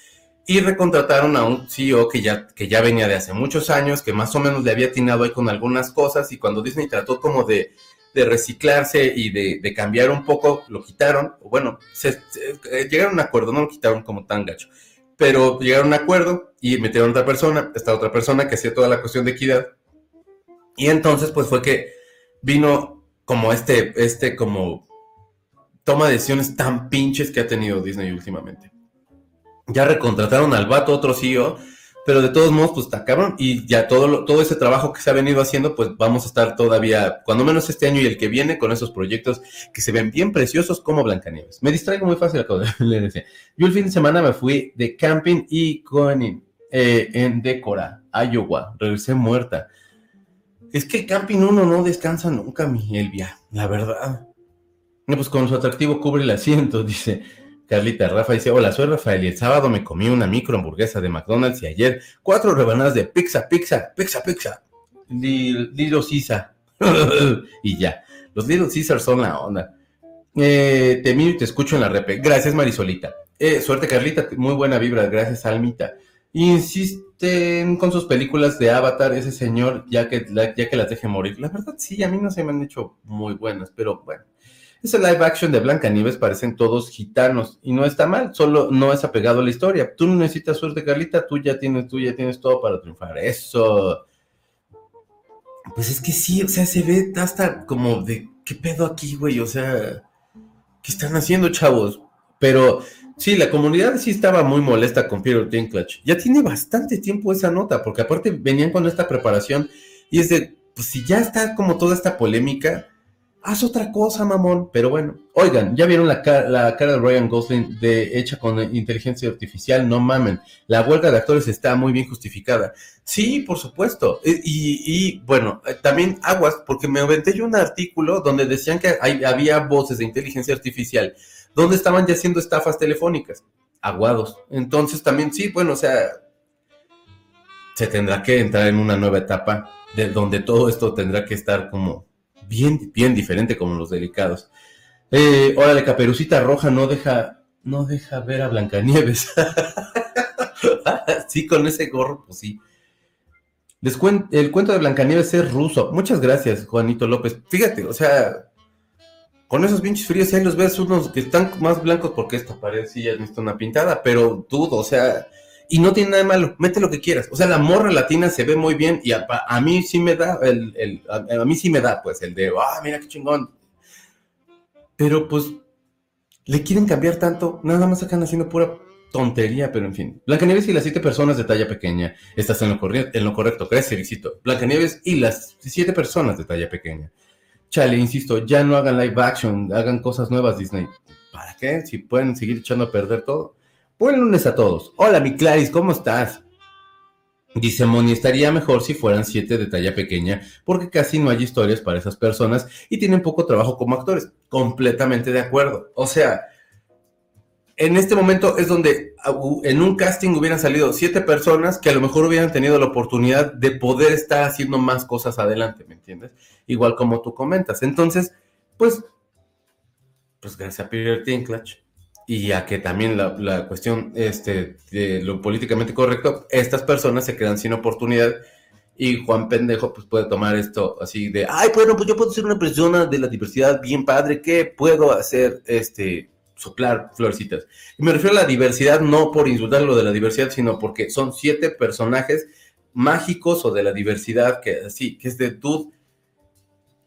y 0.47 0.59
recontrataron 0.59 1.35
a 1.37 1.43
un 1.43 1.69
CEO 1.69 2.09
que 2.09 2.21
ya, 2.21 2.47
que 2.47 2.67
ya 2.67 2.81
venía 2.81 3.07
de 3.07 3.15
hace 3.15 3.33
muchos 3.33 3.69
años, 3.69 4.01
que 4.01 4.13
más 4.13 4.35
o 4.35 4.39
menos 4.39 4.63
le 4.63 4.71
había 4.71 4.87
atinado 4.87 5.23
ahí 5.23 5.31
con 5.31 5.49
algunas 5.49 5.91
cosas 5.91 6.31
y 6.31 6.37
cuando 6.37 6.61
Disney 6.61 6.87
trató 6.87 7.19
como 7.19 7.43
de, 7.43 7.73
de 8.13 8.25
reciclarse 8.25 9.13
y 9.15 9.29
de, 9.29 9.73
cambiar 9.73 10.09
un 10.09 10.25
poco, 10.25 10.63
lo 10.67 10.83
quitaron, 10.83 11.35
bueno, 11.43 11.79
eh, 12.03 12.87
llegaron 12.89 13.13
a 13.13 13.13
un 13.13 13.19
acuerdo, 13.21 13.53
no 13.53 13.61
lo 13.61 13.69
quitaron 13.69 14.03
como 14.03 14.25
tan 14.25 14.45
gacho, 14.45 14.67
pero 15.15 15.59
llegaron 15.59 15.93
a 15.93 15.97
un 15.97 16.03
acuerdo 16.03 16.53
y 16.59 16.77
metieron 16.79 17.09
a 17.09 17.11
otra 17.11 17.25
persona, 17.25 17.71
esta 17.75 17.93
otra 17.93 18.11
persona 18.11 18.47
que 18.47 18.55
hacía 18.55 18.73
toda 18.73 18.87
la 18.87 18.99
cuestión 18.99 19.25
de 19.25 19.31
equidad, 19.31 19.67
y 20.75 20.87
entonces 20.87 21.31
pues 21.31 21.47
fue 21.47 21.61
que 21.61 21.93
vino 22.41 23.05
como 23.25 23.53
este, 23.53 23.93
este 23.95 24.35
como 24.35 24.87
toma 25.83 26.07
de 26.07 26.13
decisiones 26.13 26.55
tan 26.55 26.89
pinches 26.89 27.31
que 27.31 27.39
ha 27.39 27.47
tenido 27.47 27.81
Disney 27.81 28.11
últimamente. 28.11 28.70
Ya 29.73 29.85
recontrataron 29.85 30.53
al 30.53 30.65
vato, 30.65 30.93
otro 30.93 31.13
CEO, 31.13 31.57
pero 32.05 32.21
de 32.21 32.29
todos 32.29 32.51
modos, 32.51 32.71
pues 32.73 32.85
está. 32.85 33.05
Y 33.37 33.65
ya 33.67 33.87
todo, 33.87 34.25
todo 34.25 34.41
ese 34.41 34.55
trabajo 34.55 34.91
que 34.91 35.01
se 35.01 35.09
ha 35.09 35.13
venido 35.13 35.41
haciendo, 35.41 35.75
pues 35.75 35.89
vamos 35.97 36.23
a 36.23 36.27
estar 36.27 36.55
todavía, 36.55 37.21
cuando 37.23 37.45
menos 37.45 37.69
este 37.69 37.87
año 37.87 38.01
y 38.01 38.05
el 38.05 38.17
que 38.17 38.27
viene, 38.27 38.57
con 38.57 38.71
esos 38.71 38.91
proyectos 38.91 39.41
que 39.73 39.81
se 39.81 39.91
ven 39.91 40.11
bien 40.11 40.31
preciosos 40.31 40.81
como 40.81 41.03
Blancanieves. 41.03 41.61
Me 41.61 41.71
distraigo 41.71 42.05
muy 42.05 42.15
fácil 42.15 42.39
acabo 42.39 42.59
de 42.59 42.99
decir. 43.01 43.25
Yo 43.55 43.67
el 43.67 43.73
fin 43.73 43.85
de 43.85 43.91
semana 43.91 44.21
me 44.21 44.33
fui 44.33 44.73
de 44.75 44.95
camping 44.95 45.45
y 45.49 45.83
con, 45.83 46.23
eh, 46.23 47.09
en 47.13 47.41
Decora, 47.41 48.01
Iowa. 48.13 48.75
Regresé 48.79 49.13
muerta. 49.13 49.67
Es 50.71 50.85
que 50.85 50.99
el 50.99 51.05
camping 51.05 51.39
uno 51.39 51.65
no 51.65 51.83
descansa 51.83 52.31
nunca, 52.31 52.65
mi 52.65 52.97
Elvia, 52.97 53.37
la 53.51 53.67
verdad. 53.67 54.27
Pues 55.05 55.29
con 55.29 55.47
su 55.49 55.55
atractivo 55.55 55.99
cubre 55.99 56.23
el 56.23 56.29
asiento, 56.31 56.83
dice 56.85 57.40
Carlita. 57.71 58.09
Rafa 58.09 58.33
dice, 58.33 58.51
hola, 58.51 58.73
soy 58.73 58.85
Rafael 58.87 59.23
y 59.23 59.27
el 59.27 59.37
sábado 59.37 59.69
me 59.69 59.81
comí 59.81 60.09
una 60.09 60.27
micro 60.27 60.57
hamburguesa 60.57 60.99
de 60.99 61.07
McDonald's 61.07 61.63
y 61.63 61.67
ayer 61.67 62.01
cuatro 62.21 62.53
rebanadas 62.53 62.93
de 62.95 63.05
pizza, 63.05 63.47
pizza, 63.47 63.93
pizza, 63.95 64.21
pizza. 64.21 64.61
Little 65.07 66.01
Caesar. 66.07 66.53
y 67.63 67.77
ya. 67.77 68.03
Los 68.33 68.45
Little 68.45 68.67
Caesar 68.67 68.99
son 68.99 69.21
la 69.21 69.39
onda. 69.39 69.73
Eh, 70.35 70.99
te 71.01 71.15
miro 71.15 71.29
y 71.29 71.37
te 71.37 71.45
escucho 71.45 71.75
en 71.75 71.81
la 71.83 71.87
repe. 71.87 72.17
Gracias, 72.17 72.53
Marisolita. 72.53 73.15
Eh, 73.39 73.61
suerte, 73.61 73.87
Carlita. 73.87 74.27
Muy 74.35 74.53
buena 74.55 74.77
vibra. 74.77 75.05
Gracias, 75.05 75.45
Almita. 75.45 75.93
Insisten 76.33 77.77
con 77.77 77.93
sus 77.93 78.03
películas 78.03 78.59
de 78.59 78.69
Avatar, 78.69 79.13
ese 79.13 79.31
señor, 79.31 79.85
ya 79.89 80.09
que, 80.09 80.25
ya 80.29 80.53
que 80.53 80.75
las 80.75 80.89
deje 80.89 81.07
morir. 81.07 81.39
La 81.39 81.47
verdad, 81.47 81.75
sí, 81.77 82.03
a 82.03 82.09
mí 82.09 82.17
no 82.21 82.31
se 82.31 82.43
me 82.43 82.51
han 82.51 82.63
hecho 82.63 82.97
muy 83.05 83.35
buenas, 83.35 83.71
pero 83.73 84.01
bueno. 84.03 84.25
Ese 84.83 84.97
live 84.97 85.23
action 85.23 85.51
de 85.51 85.59
Blancanieves 85.59 86.17
parecen 86.17 86.55
todos 86.55 86.89
gitanos 86.89 87.59
y 87.61 87.71
no 87.71 87.85
está 87.85 88.07
mal, 88.07 88.33
solo 88.33 88.69
no 88.71 88.91
es 88.91 89.03
apegado 89.03 89.41
a 89.41 89.43
la 89.43 89.51
historia. 89.51 89.95
Tú 89.95 90.07
no 90.07 90.15
necesitas 90.15 90.57
suerte, 90.57 90.83
Carlita, 90.83 91.27
tú 91.27 91.37
ya 91.37 91.59
tienes, 91.59 91.87
tú 91.87 91.99
ya 91.99 92.15
tienes 92.15 92.39
todo 92.39 92.59
para 92.61 92.81
triunfar. 92.81 93.17
Eso. 93.19 94.05
Pues 95.75 95.91
es 95.91 96.01
que 96.01 96.11
sí, 96.11 96.41
o 96.41 96.47
sea, 96.47 96.65
se 96.65 96.81
ve 96.81 97.13
hasta 97.15 97.65
como 97.67 98.01
de 98.01 98.27
qué 98.43 98.55
pedo 98.55 98.87
aquí, 98.87 99.15
güey, 99.15 99.39
o 99.39 99.45
sea, 99.45 100.01
¿qué 100.81 100.91
están 100.91 101.15
haciendo, 101.15 101.49
chavos? 101.49 102.01
Pero 102.39 102.81
sí, 103.17 103.35
la 103.35 103.51
comunidad 103.51 103.97
sí 103.97 104.09
estaba 104.09 104.43
muy 104.43 104.61
molesta 104.61 105.07
con 105.07 105.21
Peter 105.21 105.47
Dinklage. 105.47 106.01
Ya 106.03 106.17
tiene 106.17 106.41
bastante 106.41 106.97
tiempo 106.97 107.31
esa 107.31 107.51
nota, 107.51 107.83
porque 107.83 108.01
aparte 108.01 108.31
venían 108.31 108.71
con 108.71 108.87
esta 108.87 109.07
preparación 109.07 109.69
y 110.09 110.19
es 110.19 110.29
de, 110.29 110.57
pues 110.75 110.87
si 110.87 111.05
ya 111.05 111.19
está 111.19 111.53
como 111.53 111.77
toda 111.77 111.93
esta 111.93 112.17
polémica, 112.17 112.87
haz 113.43 113.63
otra 113.63 113.91
cosa, 113.91 114.25
mamón. 114.25 114.69
Pero 114.71 114.89
bueno, 114.89 115.15
oigan, 115.33 115.75
ya 115.75 115.85
vieron 115.85 116.07
la, 116.07 116.21
cara, 116.21 116.75
de 116.77 116.99
Ryan 116.99 117.29
Gosling 117.29 117.79
de, 117.79 118.19
hecha 118.19 118.37
con 118.37 118.59
inteligencia 118.75 119.29
artificial, 119.29 119.87
no 119.87 119.99
mamen. 119.99 120.39
La 120.67 120.81
huelga 120.81 121.11
de 121.11 121.17
actores 121.17 121.47
está 121.47 121.75
muy 121.75 121.91
bien 121.91 122.07
justificada. 122.07 122.73
Sí, 123.03 123.41
por 123.41 123.57
supuesto. 123.57 124.21
Y, 124.23 125.19
bueno, 125.21 125.61
también 125.81 126.19
aguas, 126.23 126.57
porque 126.65 126.87
me 126.87 126.99
aventé 126.99 127.33
yo 127.33 127.45
un 127.45 127.55
artículo 127.55 128.21
donde 128.21 128.45
decían 128.45 128.79
que 128.79 128.97
había 129.25 129.59
voces 129.59 129.97
de 129.97 130.05
inteligencia 130.05 130.53
artificial 130.53 131.15
donde 131.55 131.75
estaban 131.75 132.05
ya 132.07 132.13
haciendo 132.13 132.39
estafas 132.39 132.77
telefónicas. 132.77 133.43
Aguados. 133.81 134.37
Entonces 134.49 135.01
también 135.01 135.33
sí, 135.33 135.49
bueno, 135.49 135.73
o 135.73 135.75
sea, 135.75 136.11
se 137.75 137.87
tendrá 137.87 138.21
que 138.21 138.39
entrar 138.39 138.67
en 138.67 138.75
una 138.75 138.95
nueva 138.95 139.17
etapa 139.17 139.69
de 139.95 140.09
donde 140.09 140.39
todo 140.39 140.69
esto 140.69 140.93
tendrá 140.93 141.25
que 141.25 141.33
estar 141.33 141.69
como 141.69 142.05
bien, 142.51 142.91
bien 142.93 143.15
diferente 143.15 143.57
como 143.57 143.75
los 143.75 143.89
delicados. 143.89 144.51
Eh, 145.09 145.55
órale, 145.57 145.85
Caperucita 145.85 146.41
Roja 146.41 146.69
no 146.69 146.85
deja, 146.85 147.43
no 147.63 147.85
deja 147.85 148.19
ver 148.19 148.41
a 148.41 148.49
Blancanieves. 148.49 149.31
sí, 151.29 151.47
con 151.47 151.65
ese 151.65 151.87
gorro, 151.87 152.25
pues 152.25 152.39
sí. 152.39 152.59
El 153.81 154.51
cuento 154.51 154.73
de 154.73 154.79
Blancanieves 154.79 155.33
es 155.33 155.51
ruso. 155.51 155.91
Muchas 155.93 156.19
gracias, 156.19 156.67
Juanito 156.67 157.07
López. 157.07 157.39
Fíjate, 157.49 157.85
o 157.85 157.93
sea, 157.93 158.51
con 159.47 159.63
esos 159.63 159.79
pinches 159.79 160.05
fríos 160.05 160.33
ahí 160.33 160.43
los 160.43 160.57
ves 160.57 160.77
unos 160.77 161.09
que 161.09 161.21
están 161.21 161.51
más 161.61 161.81
blancos 161.81 162.11
porque 162.13 162.35
esta 162.35 162.59
pared 162.59 162.85
sí 162.85 163.03
ya 163.03 163.13
necesita 163.13 163.41
una 163.41 163.57
pintada, 163.57 164.03
pero 164.03 164.45
dudo, 164.49 164.75
o 164.75 164.83
sea, 164.83 165.25
y 165.71 165.79
no 165.79 165.93
tiene 165.93 166.11
nada 166.11 166.25
malo, 166.25 166.53
mete 166.59 166.81
lo 166.81 166.91
que 166.91 166.99
quieras. 166.99 167.29
O 167.31 167.37
sea, 167.37 167.47
la 167.47 167.57
morra 167.57 167.89
latina 167.93 168.29
se 168.29 168.43
ve 168.43 168.57
muy 168.57 168.75
bien 168.75 168.99
y 169.05 169.13
a, 169.13 169.25
a 169.47 169.61
mí 169.61 169.81
sí 169.83 169.99
me 169.99 170.17
da, 170.17 170.37
el, 170.43 170.73
el 170.75 171.01
a, 171.09 171.45
mí 171.45 171.55
sí 171.55 171.69
me 171.69 171.79
da, 171.79 172.03
pues, 172.03 172.21
el 172.21 172.35
de, 172.35 172.49
ah, 172.49 172.81
mira 172.83 172.99
qué 172.99 173.07
chingón. 173.07 173.49
Pero 174.97 175.29
pues, 175.29 175.45
le 176.45 176.61
quieren 176.61 176.85
cambiar 176.85 177.15
tanto, 177.15 177.61
nada 177.63 177.87
más 177.87 178.01
sacan 178.01 178.21
haciendo 178.21 178.49
pura 178.49 178.77
tontería, 179.13 179.71
pero 179.71 179.85
en 179.85 179.95
fin. 179.95 180.21
Blancanieves 180.27 180.67
y 180.67 180.73
las 180.73 180.83
siete 180.83 180.99
personas 180.99 181.37
de 181.37 181.45
talla 181.45 181.69
pequeña. 181.69 182.15
Estás 182.35 182.61
en 182.63 182.71
lo, 182.71 182.77
correcto, 182.77 183.17
en 183.17 183.23
lo 183.23 183.33
correcto, 183.33 183.69
gracias, 183.71 183.97
visito. 183.97 184.41
Blancanieves 184.43 184.99
y 185.05 185.15
las 185.21 185.55
siete 185.57 185.93
personas 185.93 186.37
de 186.37 186.43
talla 186.43 186.69
pequeña. 186.69 187.13
Chale, 187.69 187.95
insisto, 187.95 188.45
ya 188.45 188.61
no 188.65 188.75
hagan 188.75 188.97
live 188.97 189.23
action, 189.23 189.71
hagan 189.71 189.99
cosas 189.99 190.29
nuevas, 190.29 190.57
Disney. 190.57 190.85
¿Para 191.31 191.55
qué? 191.55 191.85
Si 191.85 191.99
pueden 191.99 192.35
seguir 192.35 192.57
echando 192.57 192.83
a 192.83 192.91
perder 192.91 193.21
todo. 193.21 193.55
Buen 194.01 194.19
lunes 194.19 194.47
a 194.47 194.55
todos. 194.55 194.93
Hola, 194.95 195.19
mi 195.19 195.35
Claris, 195.35 195.69
¿cómo 195.69 195.91
estás? 195.91 196.41
Dice 197.53 197.85
Moni, 197.85 198.13
estaría 198.13 198.51
mejor 198.51 198.81
si 198.81 198.95
fueran 198.95 199.23
siete 199.23 199.59
de 199.59 199.67
talla 199.67 199.93
pequeña, 199.93 200.41
porque 200.65 200.89
casi 200.89 201.19
no 201.19 201.29
hay 201.29 201.43
historias 201.43 201.81
para 201.81 201.99
esas 201.99 202.17
personas 202.17 202.65
y 202.89 202.97
tienen 202.97 203.21
poco 203.21 203.45
trabajo 203.45 203.77
como 203.77 203.93
actores. 203.93 204.31
Completamente 204.49 205.31
de 205.31 205.41
acuerdo. 205.41 205.91
O 205.93 206.07
sea, 206.07 206.47
en 207.77 207.95
este 207.95 208.15
momento 208.15 208.57
es 208.57 208.67
donde 208.67 209.13
en 209.65 209.81
un 209.83 209.95
casting 209.95 210.31
hubieran 210.31 210.59
salido 210.59 210.93
siete 210.93 211.21
personas 211.21 211.77
que 211.77 211.91
a 211.91 211.93
lo 211.93 212.01
mejor 212.01 212.25
hubieran 212.25 212.51
tenido 212.51 212.79
la 212.79 212.87
oportunidad 212.87 213.53
de 213.53 213.69
poder 213.69 214.13
estar 214.13 214.45
haciendo 214.45 214.79
más 214.79 215.05
cosas 215.05 215.37
adelante, 215.37 215.85
¿me 215.87 215.93
entiendes? 215.93 216.31
Igual 216.65 216.95
como 216.95 217.21
tú 217.21 217.35
comentas. 217.35 217.83
Entonces, 217.83 218.33
pues, 218.77 219.03
pues 220.39 220.57
gracias 220.57 220.87
a 220.87 220.89
Peter 220.89 221.23
Dinklage 221.23 221.80
y 222.31 222.53
a 222.53 222.65
que 222.65 222.77
también 222.77 223.17
la, 223.17 223.35
la 223.37 223.67
cuestión 223.67 224.13
este, 224.15 224.77
de 224.89 225.21
lo 225.21 225.41
políticamente 225.41 225.93
correcto, 225.93 226.47
estas 226.49 226.81
personas 226.83 227.25
se 227.25 227.35
quedan 227.35 227.57
sin 227.57 227.73
oportunidad 227.73 228.33
y 228.95 229.25
Juan 229.25 229.49
Pendejo 229.49 229.91
pues 229.93 230.07
puede 230.07 230.29
tomar 230.29 230.55
esto 230.55 230.95
así 231.01 231.27
de, 231.27 231.45
ay, 231.49 231.71
bueno, 231.75 231.97
pues 231.97 232.07
yo 232.07 232.15
puedo 232.15 232.31
ser 232.31 232.45
una 232.45 232.57
persona 232.57 233.05
de 233.05 233.19
la 233.19 233.27
diversidad 233.27 233.81
bien 233.81 234.05
padre, 234.05 234.41
¿qué 234.41 234.63
puedo 234.63 235.11
hacer? 235.11 235.61
Este, 235.65 236.29
soplar 236.55 237.11
florecitas. 237.17 237.67
Me 237.97 238.13
refiero 238.13 238.37
a 238.37 238.43
la 238.43 238.47
diversidad 238.47 239.01
no 239.01 239.29
por 239.31 239.49
insultar 239.49 239.81
lo 239.81 239.97
de 239.97 240.03
la 240.03 240.13
diversidad, 240.13 240.51
sino 240.51 240.79
porque 240.79 241.09
son 241.09 241.33
siete 241.33 241.69
personajes 241.69 242.47
mágicos 242.93 243.65
o 243.65 243.71
de 243.71 243.83
la 243.83 243.91
diversidad 243.91 244.61
que 244.61 244.85
así, 244.85 245.17
que 245.17 245.27
es 245.27 245.37
de 245.37 245.49
dude. 245.49 245.91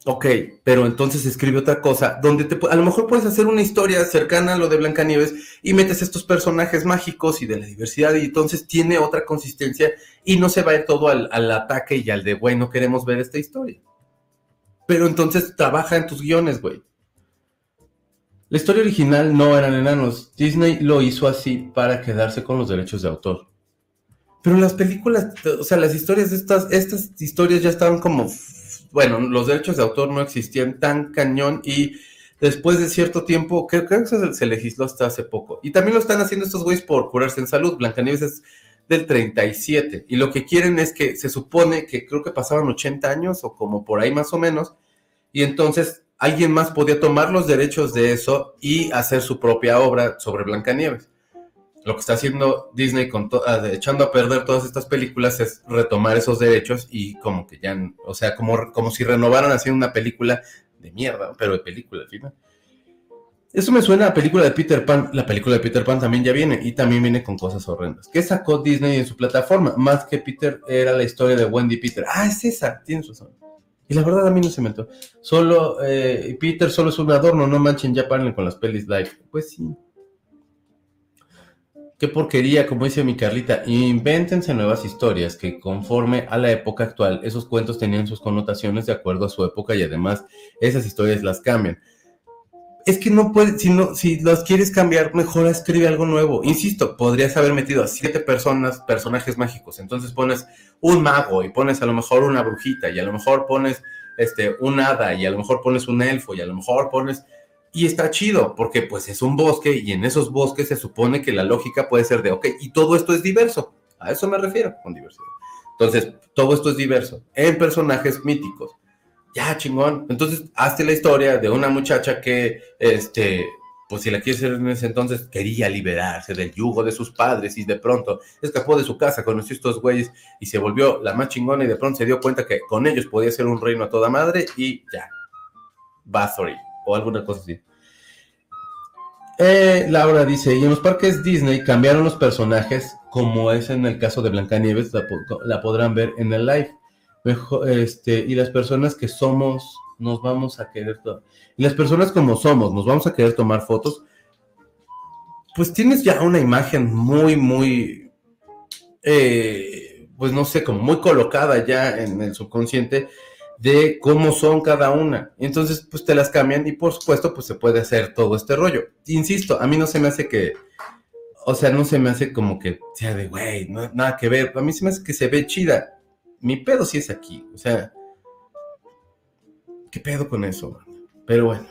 Ok, 0.06 0.26
pero 0.62 0.84
entonces 0.84 1.24
escribe 1.24 1.58
otra 1.58 1.80
cosa, 1.80 2.18
donde 2.22 2.44
te, 2.44 2.58
a 2.70 2.76
lo 2.76 2.84
mejor 2.84 3.06
puedes 3.06 3.24
hacer 3.24 3.46
una 3.46 3.62
historia 3.62 4.04
cercana 4.04 4.52
a 4.52 4.58
lo 4.58 4.68
de 4.68 4.76
Blancanieves 4.76 5.34
y 5.62 5.72
metes 5.72 6.02
estos 6.02 6.24
personajes 6.24 6.84
mágicos 6.84 7.40
y 7.40 7.46
de 7.46 7.58
la 7.58 7.64
diversidad 7.64 8.14
y 8.14 8.26
entonces 8.26 8.66
tiene 8.66 8.98
otra 8.98 9.24
consistencia 9.24 9.92
y 10.22 10.38
no 10.38 10.50
se 10.50 10.62
va 10.62 10.72
a 10.72 10.74
ir 10.74 10.84
todo 10.84 11.08
al, 11.08 11.30
al 11.32 11.50
ataque 11.50 11.96
y 11.96 12.10
al 12.10 12.22
de, 12.22 12.34
güey, 12.34 12.54
no 12.54 12.68
queremos 12.68 13.06
ver 13.06 13.18
esta 13.18 13.38
historia. 13.38 13.80
Pero 14.86 15.06
entonces 15.06 15.56
trabaja 15.56 15.96
en 15.96 16.06
tus 16.06 16.20
guiones, 16.20 16.60
güey. 16.60 16.82
La 18.50 18.58
historia 18.58 18.82
original 18.82 19.34
no 19.34 19.56
eran 19.56 19.74
enanos. 19.74 20.34
Disney 20.36 20.80
lo 20.80 21.00
hizo 21.00 21.26
así 21.26 21.70
para 21.74 22.02
quedarse 22.02 22.44
con 22.44 22.58
los 22.58 22.68
derechos 22.68 23.00
de 23.00 23.08
autor. 23.08 23.48
Pero 24.42 24.58
las 24.58 24.74
películas, 24.74 25.28
o 25.58 25.64
sea, 25.64 25.78
las 25.78 25.94
historias 25.94 26.30
de 26.30 26.36
estas, 26.36 26.70
estas 26.70 27.10
historias 27.18 27.62
ya 27.62 27.70
estaban 27.70 27.98
como, 27.98 28.30
bueno, 28.94 29.18
los 29.18 29.48
derechos 29.48 29.76
de 29.76 29.82
autor 29.82 30.12
no 30.12 30.20
existían 30.20 30.78
tan 30.78 31.10
cañón 31.10 31.62
y 31.64 31.96
después 32.40 32.78
de 32.78 32.88
cierto 32.88 33.24
tiempo, 33.24 33.66
creo, 33.66 33.86
creo 33.86 34.04
que 34.04 34.32
se, 34.32 34.46
legisló 34.46 34.84
hasta 34.84 35.06
hace 35.06 35.24
poco. 35.24 35.58
Y 35.64 35.72
también 35.72 35.94
lo 35.94 36.00
están 36.00 36.20
haciendo 36.20 36.46
estos 36.46 36.62
güeyes 36.62 36.84
por 36.84 37.10
curarse 37.10 37.40
en 37.40 37.48
salud. 37.48 37.76
Blancanieves 37.76 38.22
es 38.22 38.42
del 38.88 39.06
37 39.06 40.06
y 40.08 40.14
lo 40.14 40.30
que 40.30 40.44
quieren 40.44 40.78
es 40.78 40.92
que 40.92 41.16
se 41.16 41.28
supone 41.28 41.86
que 41.86 42.06
creo 42.06 42.22
que 42.22 42.30
pasaban 42.30 42.68
80 42.68 43.10
años 43.10 43.42
o 43.42 43.56
como 43.56 43.84
por 43.84 43.98
ahí 43.98 44.12
más 44.12 44.32
o 44.32 44.38
menos 44.38 44.74
y 45.32 45.42
entonces 45.42 46.02
alguien 46.16 46.52
más 46.52 46.70
podía 46.70 47.00
tomar 47.00 47.32
los 47.32 47.48
derechos 47.48 47.94
de 47.94 48.12
eso 48.12 48.54
y 48.60 48.92
hacer 48.92 49.22
su 49.22 49.40
propia 49.40 49.80
obra 49.80 50.20
sobre 50.20 50.44
Blancanieves. 50.44 51.08
Lo 51.84 51.94
que 51.94 52.00
está 52.00 52.14
haciendo 52.14 52.70
Disney 52.74 53.08
con 53.08 53.28
ah, 53.46 53.62
echando 53.70 54.04
a 54.04 54.12
perder 54.12 54.44
todas 54.44 54.64
estas 54.64 54.86
películas 54.86 55.38
es 55.40 55.62
retomar 55.68 56.16
esos 56.16 56.38
derechos 56.38 56.88
y 56.90 57.18
como 57.18 57.46
que 57.46 57.58
ya, 57.58 57.76
o 58.06 58.14
sea, 58.14 58.34
como, 58.34 58.72
como 58.72 58.90
si 58.90 59.04
renovaran 59.04 59.52
haciendo 59.52 59.76
una 59.76 59.92
película 59.92 60.42
de 60.78 60.92
mierda, 60.92 61.32
pero 61.38 61.52
de 61.52 61.58
película 61.58 62.02
al 62.02 62.08
final. 62.08 62.34
Eso 63.52 63.70
me 63.70 63.82
suena 63.82 64.06
a 64.06 64.08
la 64.08 64.14
película 64.14 64.42
de 64.42 64.50
Peter 64.50 64.84
Pan. 64.84 65.10
La 65.12 65.24
película 65.24 65.54
de 65.54 65.60
Peter 65.60 65.84
Pan 65.84 66.00
también 66.00 66.24
ya 66.24 66.32
viene 66.32 66.58
y 66.60 66.72
también 66.72 67.02
viene 67.02 67.22
con 67.22 67.38
cosas 67.38 67.68
horrendas. 67.68 68.08
¿Qué 68.12 68.20
sacó 68.20 68.58
Disney 68.58 68.96
en 68.96 69.06
su 69.06 69.16
plataforma? 69.16 69.74
Más 69.76 70.06
que 70.06 70.18
Peter 70.18 70.60
era 70.66 70.92
la 70.92 71.04
historia 71.04 71.36
de 71.36 71.44
Wendy 71.44 71.76
Peter. 71.76 72.04
Ah, 72.12 72.26
es 72.26 72.44
esa, 72.44 72.82
tienes 72.82 73.06
razón. 73.06 73.30
Y 73.86 73.94
la 73.94 74.02
verdad 74.02 74.26
a 74.26 74.30
mí 74.30 74.40
no 74.40 74.48
se 74.48 74.60
me 74.60 74.70
entró. 74.70 74.88
Solo, 75.20 75.78
eh, 75.84 76.36
Peter 76.40 76.68
solo 76.68 76.88
es 76.88 76.98
un 76.98 77.12
adorno, 77.12 77.46
no 77.46 77.58
manchen, 77.60 77.94
ya 77.94 78.08
paren 78.08 78.32
con 78.32 78.44
las 78.44 78.56
pelis 78.56 78.88
live. 78.88 79.10
Pues 79.30 79.50
sí. 79.50 79.68
Qué 82.04 82.08
porquería, 82.08 82.66
como 82.66 82.84
dice 82.84 83.02
mi 83.02 83.16
Carlita. 83.16 83.62
Invéntense 83.64 84.52
nuevas 84.52 84.84
historias 84.84 85.38
que 85.38 85.58
conforme 85.58 86.26
a 86.28 86.36
la 86.36 86.50
época 86.50 86.84
actual, 86.84 87.22
esos 87.24 87.46
cuentos 87.46 87.78
tenían 87.78 88.06
sus 88.06 88.20
connotaciones 88.20 88.84
de 88.84 88.92
acuerdo 88.92 89.24
a 89.24 89.30
su 89.30 89.42
época 89.42 89.74
y 89.74 89.82
además 89.82 90.22
esas 90.60 90.84
historias 90.84 91.22
las 91.22 91.40
cambian 91.40 91.80
es 92.84 92.98
que 92.98 93.08
no 93.08 93.32
puedes, 93.32 93.62
si 93.62 93.70
no, 93.70 93.94
si 93.94 94.20
las 94.20 94.44
quieres 94.44 94.70
cambiar, 94.70 95.14
mejor 95.14 95.46
escribe 95.46 95.88
algo 95.88 96.04
nuevo. 96.04 96.44
Insisto, 96.44 96.98
podrías 96.98 97.38
haber 97.38 97.54
metido 97.54 97.82
a 97.82 97.86
siete 97.86 98.20
personas, 98.20 98.80
personajes 98.80 99.38
mágicos. 99.38 99.78
Entonces 99.78 100.12
pones 100.12 100.46
un 100.82 101.02
mago 101.02 101.42
y 101.42 101.48
pones 101.48 101.80
a 101.80 101.86
lo 101.86 101.94
mejor 101.94 102.22
una 102.22 102.42
brujita 102.42 102.90
y 102.90 102.98
a 102.98 103.04
lo 103.04 103.14
mejor 103.14 103.46
pones 103.46 103.82
este, 104.18 104.56
un 104.60 104.78
hada 104.78 105.14
y 105.14 105.24
a 105.24 105.30
lo 105.30 105.38
mejor 105.38 105.62
pones 105.62 105.88
un 105.88 106.02
elfo 106.02 106.34
y 106.34 106.42
a 106.42 106.46
lo 106.46 106.54
mejor 106.54 106.90
pones... 106.90 107.24
Y 107.74 107.86
está 107.86 108.10
chido, 108.10 108.54
porque 108.54 108.82
pues 108.82 109.08
es 109.08 109.20
un 109.20 109.36
bosque 109.36 109.76
y 109.76 109.92
en 109.92 110.04
esos 110.04 110.30
bosques 110.30 110.68
se 110.68 110.76
supone 110.76 111.20
que 111.20 111.32
la 111.32 111.44
lógica 111.44 111.88
puede 111.88 112.04
ser 112.04 112.22
de, 112.22 112.30
ok, 112.30 112.46
y 112.60 112.70
todo 112.70 112.96
esto 112.96 113.12
es 113.12 113.22
diverso. 113.22 113.74
A 113.98 114.12
eso 114.12 114.28
me 114.28 114.38
refiero 114.38 114.74
con 114.82 114.94
diversidad. 114.94 115.24
Entonces, 115.78 116.14
todo 116.34 116.54
esto 116.54 116.70
es 116.70 116.76
diverso 116.76 117.22
en 117.34 117.58
personajes 117.58 118.24
míticos 118.24 118.70
ya 119.34 119.56
chingón. 119.56 120.06
Entonces, 120.08 120.44
hazte 120.54 120.84
la 120.84 120.92
historia 120.92 121.38
de 121.38 121.50
una 121.50 121.68
muchacha 121.68 122.20
que, 122.20 122.62
este, 122.78 123.46
pues 123.88 124.02
si 124.02 124.10
la 124.10 124.20
quieres 124.20 124.42
hacer 124.42 124.54
en 124.54 124.68
ese 124.68 124.86
entonces, 124.86 125.28
quería 125.28 125.68
liberarse 125.68 126.34
del 126.34 126.52
yugo 126.52 126.82
de 126.82 126.92
sus 126.92 127.10
padres 127.10 127.58
y 127.58 127.64
de 127.64 127.76
pronto 127.76 128.20
escapó 128.40 128.76
de 128.76 128.84
su 128.84 128.96
casa, 128.96 129.24
conoció 129.24 129.54
estos 129.54 129.80
güeyes 129.80 130.12
y 130.40 130.46
se 130.46 130.58
volvió 130.58 131.02
la 131.02 131.14
más 131.14 131.28
chingona 131.28 131.64
y 131.64 131.66
de 131.66 131.76
pronto 131.76 131.98
se 131.98 132.06
dio 132.06 132.20
cuenta 132.20 132.46
que 132.46 132.60
con 132.60 132.86
ellos 132.86 133.06
podía 133.06 133.30
ser 133.30 133.46
un 133.46 133.60
reino 133.60 133.84
a 133.84 133.90
toda 133.90 134.08
madre 134.08 134.46
y 134.56 134.82
ya. 134.92 135.08
Bathory 136.06 136.54
o 136.86 136.94
alguna 136.94 137.24
cosa 137.24 137.40
así. 137.40 137.60
Eh, 139.38 139.86
Laura 139.90 140.24
dice, 140.24 140.54
y 140.54 140.62
en 140.62 140.70
los 140.70 140.80
parques 140.80 141.24
Disney 141.24 141.64
cambiaron 141.64 142.04
los 142.04 142.14
personajes, 142.14 142.96
como 143.10 143.50
es 143.50 143.68
en 143.68 143.84
el 143.84 143.98
caso 143.98 144.22
de 144.22 144.30
Blancanieves, 144.30 144.92
la, 145.44 145.60
podrán 145.60 145.94
ver 145.94 146.12
en 146.18 146.32
el 146.32 146.46
live 146.46 146.72
mejor, 147.24 147.68
este, 147.68 148.18
y 148.20 148.34
las 148.36 148.50
personas 148.50 148.94
que 148.94 149.08
somos, 149.08 149.76
nos 149.98 150.22
vamos 150.22 150.60
a 150.60 150.70
querer, 150.70 151.00
y 151.56 151.62
las 151.64 151.74
personas 151.74 152.12
como 152.12 152.36
somos, 152.36 152.72
nos 152.72 152.86
vamos 152.86 153.06
a 153.06 153.12
querer 153.12 153.34
tomar 153.34 153.62
fotos, 153.62 154.04
pues 155.56 155.72
tienes 155.72 156.04
ya 156.04 156.20
una 156.20 156.38
imagen 156.38 156.94
muy, 156.94 157.36
muy, 157.36 158.12
eh, 159.02 160.08
pues 160.16 160.32
no 160.32 160.44
sé, 160.44 160.62
como 160.62 160.78
muy 160.78 161.00
colocada 161.00 161.64
ya 161.66 161.96
en 161.96 162.22
el 162.22 162.34
subconsciente 162.34 163.08
de 163.64 163.98
cómo 163.98 164.30
son 164.32 164.60
cada 164.60 164.90
una. 164.90 165.32
Entonces, 165.38 165.86
pues 165.90 166.04
te 166.04 166.14
las 166.14 166.30
cambian 166.30 166.66
y 166.66 166.72
por 166.72 166.92
supuesto, 166.92 167.32
pues 167.32 167.46
se 167.46 167.54
puede 167.54 167.80
hacer 167.80 168.14
todo 168.14 168.36
este 168.36 168.54
rollo. 168.56 168.84
Insisto, 169.06 169.60
a 169.60 169.66
mí 169.66 169.76
no 169.76 169.86
se 169.86 169.98
me 169.98 170.08
hace 170.08 170.28
que, 170.28 170.52
o 171.46 171.54
sea, 171.54 171.70
no 171.70 171.84
se 171.84 171.98
me 171.98 172.10
hace 172.10 172.32
como 172.32 172.58
que 172.58 172.78
sea 172.94 173.14
de, 173.14 173.28
güey, 173.28 173.68
no, 173.68 173.90
nada 173.94 174.16
que 174.16 174.28
ver. 174.28 174.52
A 174.54 174.60
mí 174.60 174.72
se 174.72 174.84
me 174.84 174.90
hace 174.90 175.02
que 175.02 175.12
se 175.12 175.28
ve 175.28 175.46
chida 175.46 175.94
mi 176.44 176.56
pedo 176.56 176.84
sí 176.84 176.98
es 176.98 177.08
aquí. 177.08 177.42
O 177.54 177.58
sea, 177.58 177.90
¿qué 179.90 179.98
pedo 179.98 180.28
con 180.28 180.44
eso? 180.44 180.78
Pero 181.26 181.46
bueno, 181.46 181.66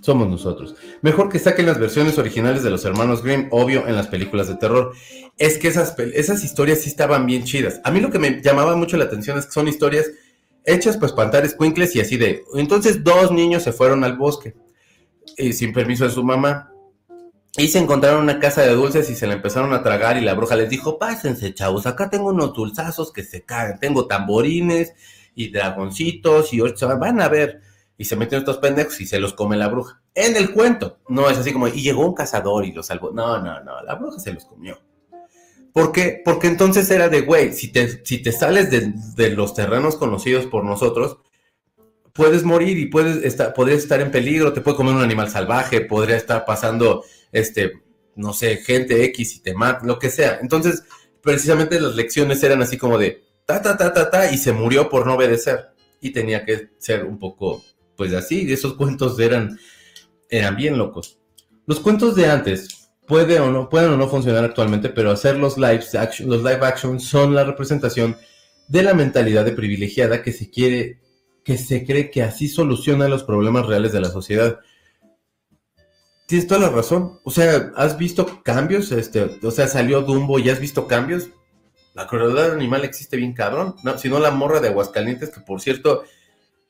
somos 0.00 0.28
nosotros. 0.28 0.74
Mejor 1.02 1.28
que 1.28 1.38
saquen 1.38 1.66
las 1.66 1.78
versiones 1.78 2.18
originales 2.18 2.64
de 2.64 2.70
los 2.70 2.84
hermanos 2.84 3.22
Grimm, 3.22 3.46
obvio, 3.52 3.86
en 3.86 3.94
las 3.94 4.08
películas 4.08 4.48
de 4.48 4.56
terror. 4.56 4.92
Es 5.38 5.56
que 5.58 5.68
esas, 5.68 5.96
esas 5.98 6.42
historias 6.42 6.80
sí 6.80 6.88
estaban 6.88 7.26
bien 7.26 7.44
chidas. 7.44 7.80
A 7.84 7.92
mí 7.92 8.00
lo 8.00 8.10
que 8.10 8.18
me 8.18 8.42
llamaba 8.42 8.74
mucho 8.74 8.96
la 8.96 9.04
atención 9.04 9.38
es 9.38 9.46
que 9.46 9.52
son 9.52 9.68
historias 9.68 10.10
hechas 10.64 10.96
pues 10.96 11.12
pantares 11.12 11.54
cuincles 11.54 11.94
y 11.96 12.00
así 12.00 12.16
de... 12.16 12.44
Entonces 12.54 13.04
dos 13.04 13.30
niños 13.30 13.62
se 13.62 13.72
fueron 13.72 14.04
al 14.04 14.16
bosque 14.16 14.54
y 15.36 15.52
sin 15.52 15.72
permiso 15.72 16.04
de 16.04 16.10
su 16.10 16.22
mamá 16.22 16.70
y 17.56 17.68
se 17.68 17.78
encontraron 17.78 18.22
una 18.22 18.40
casa 18.40 18.62
de 18.62 18.74
dulces 18.74 19.08
y 19.10 19.14
se 19.14 19.28
la 19.28 19.34
empezaron 19.34 19.72
a 19.72 19.82
tragar 19.82 20.16
y 20.16 20.22
la 20.22 20.34
bruja 20.34 20.56
les 20.56 20.68
dijo, 20.68 20.98
pásense 20.98 21.54
chavos, 21.54 21.86
acá 21.86 22.10
tengo 22.10 22.30
unos 22.30 22.52
dulzazos 22.52 23.12
que 23.12 23.22
se 23.22 23.42
caen, 23.42 23.78
tengo 23.78 24.06
tamborines 24.06 24.94
y 25.36 25.50
dragoncitos 25.50 26.52
y 26.52 26.60
van 26.60 27.20
a 27.20 27.28
ver. 27.28 27.60
Y 27.96 28.06
se 28.06 28.16
meten 28.16 28.40
estos 28.40 28.58
pendejos 28.58 29.00
y 29.00 29.06
se 29.06 29.20
los 29.20 29.34
come 29.34 29.56
la 29.56 29.68
bruja. 29.68 30.02
En 30.16 30.34
el 30.36 30.52
cuento, 30.52 30.98
no 31.08 31.30
es 31.30 31.38
así 31.38 31.52
como, 31.52 31.68
y 31.68 31.80
llegó 31.80 32.04
un 32.04 32.14
cazador 32.14 32.64
y 32.64 32.72
los 32.72 32.86
salvó. 32.86 33.12
No, 33.12 33.38
no, 33.38 33.62
no, 33.62 33.80
la 33.82 33.94
bruja 33.94 34.18
se 34.18 34.32
los 34.32 34.44
comió. 34.46 34.80
¿Por 35.74 35.90
qué? 35.90 36.22
Porque 36.24 36.46
entonces 36.46 36.88
era 36.88 37.08
de, 37.08 37.22
güey, 37.22 37.52
si 37.52 37.66
te, 37.66 38.04
si 38.04 38.18
te 38.18 38.30
sales 38.30 38.70
de, 38.70 38.92
de, 39.16 39.30
los 39.30 39.54
terrenos 39.54 39.96
conocidos 39.96 40.46
por 40.46 40.64
nosotros, 40.64 41.18
puedes 42.12 42.44
morir 42.44 42.78
y 42.78 42.86
puedes 42.86 43.24
estar, 43.24 43.52
podrías 43.52 43.80
estar 43.80 44.00
en 44.00 44.12
peligro, 44.12 44.52
te 44.52 44.60
puede 44.60 44.76
comer 44.76 44.94
un 44.94 45.02
animal 45.02 45.28
salvaje, 45.28 45.80
podría 45.80 46.16
estar 46.16 46.44
pasando 46.44 47.02
este, 47.32 47.72
no 48.14 48.32
sé, 48.32 48.58
gente 48.58 49.02
X 49.06 49.34
y 49.34 49.40
te 49.40 49.52
mata, 49.52 49.84
lo 49.84 49.98
que 49.98 50.10
sea. 50.10 50.38
Entonces, 50.40 50.84
precisamente 51.20 51.80
las 51.80 51.96
lecciones 51.96 52.40
eran 52.44 52.62
así 52.62 52.78
como 52.78 52.96
de 52.96 53.24
ta, 53.44 53.60
ta, 53.60 53.76
ta, 53.76 53.92
ta, 53.92 54.08
ta, 54.08 54.30
y 54.30 54.38
se 54.38 54.52
murió 54.52 54.88
por 54.88 55.04
no 55.04 55.14
obedecer. 55.14 55.70
Y 56.00 56.10
tenía 56.10 56.44
que 56.44 56.70
ser 56.78 57.04
un 57.04 57.18
poco, 57.18 57.64
pues 57.96 58.12
así, 58.12 58.52
esos 58.52 58.74
cuentos 58.74 59.18
eran, 59.18 59.58
eran 60.30 60.54
bien 60.54 60.78
locos. 60.78 61.18
Los 61.66 61.80
cuentos 61.80 62.14
de 62.14 62.26
antes 62.26 62.83
puede 63.06 63.40
o 63.40 63.50
no, 63.50 63.68
pueden 63.68 63.92
o 63.92 63.96
no 63.96 64.08
funcionar 64.08 64.44
actualmente, 64.44 64.88
pero 64.88 65.10
hacer 65.10 65.36
los 65.36 65.56
live 65.56 65.84
action, 65.98 66.28
los 66.28 66.42
live 66.42 66.64
action 66.64 67.00
son 67.00 67.34
la 67.34 67.44
representación 67.44 68.16
de 68.68 68.82
la 68.82 68.94
mentalidad 68.94 69.44
de 69.44 69.52
privilegiada 69.52 70.22
que 70.22 70.32
se 70.32 70.50
quiere, 70.50 71.00
que 71.44 71.58
se 71.58 71.84
cree 71.84 72.10
que 72.10 72.22
así 72.22 72.48
soluciona 72.48 73.08
los 73.08 73.24
problemas 73.24 73.66
reales 73.66 73.92
de 73.92 74.00
la 74.00 74.08
sociedad 74.08 74.60
tienes 76.26 76.46
toda 76.46 76.60
la 76.60 76.70
razón. 76.70 77.20
O 77.24 77.30
sea, 77.30 77.72
¿has 77.76 77.98
visto 77.98 78.42
cambios? 78.42 78.92
Este, 78.92 79.38
o 79.42 79.50
sea, 79.50 79.68
salió 79.68 80.02
Dumbo 80.02 80.38
y 80.38 80.50
has 80.50 80.60
visto 80.60 80.86
cambios. 80.86 81.28
La 81.94 82.06
crueldad 82.06 82.52
animal 82.52 82.84
existe 82.84 83.16
bien 83.16 83.34
cabrón. 83.34 83.76
No, 83.84 83.98
si 83.98 84.08
no 84.08 84.18
la 84.18 84.30
morra 84.30 84.60
de 84.60 84.68
Aguascalientes, 84.68 85.30
que 85.30 85.40
por 85.40 85.60
cierto, 85.60 86.04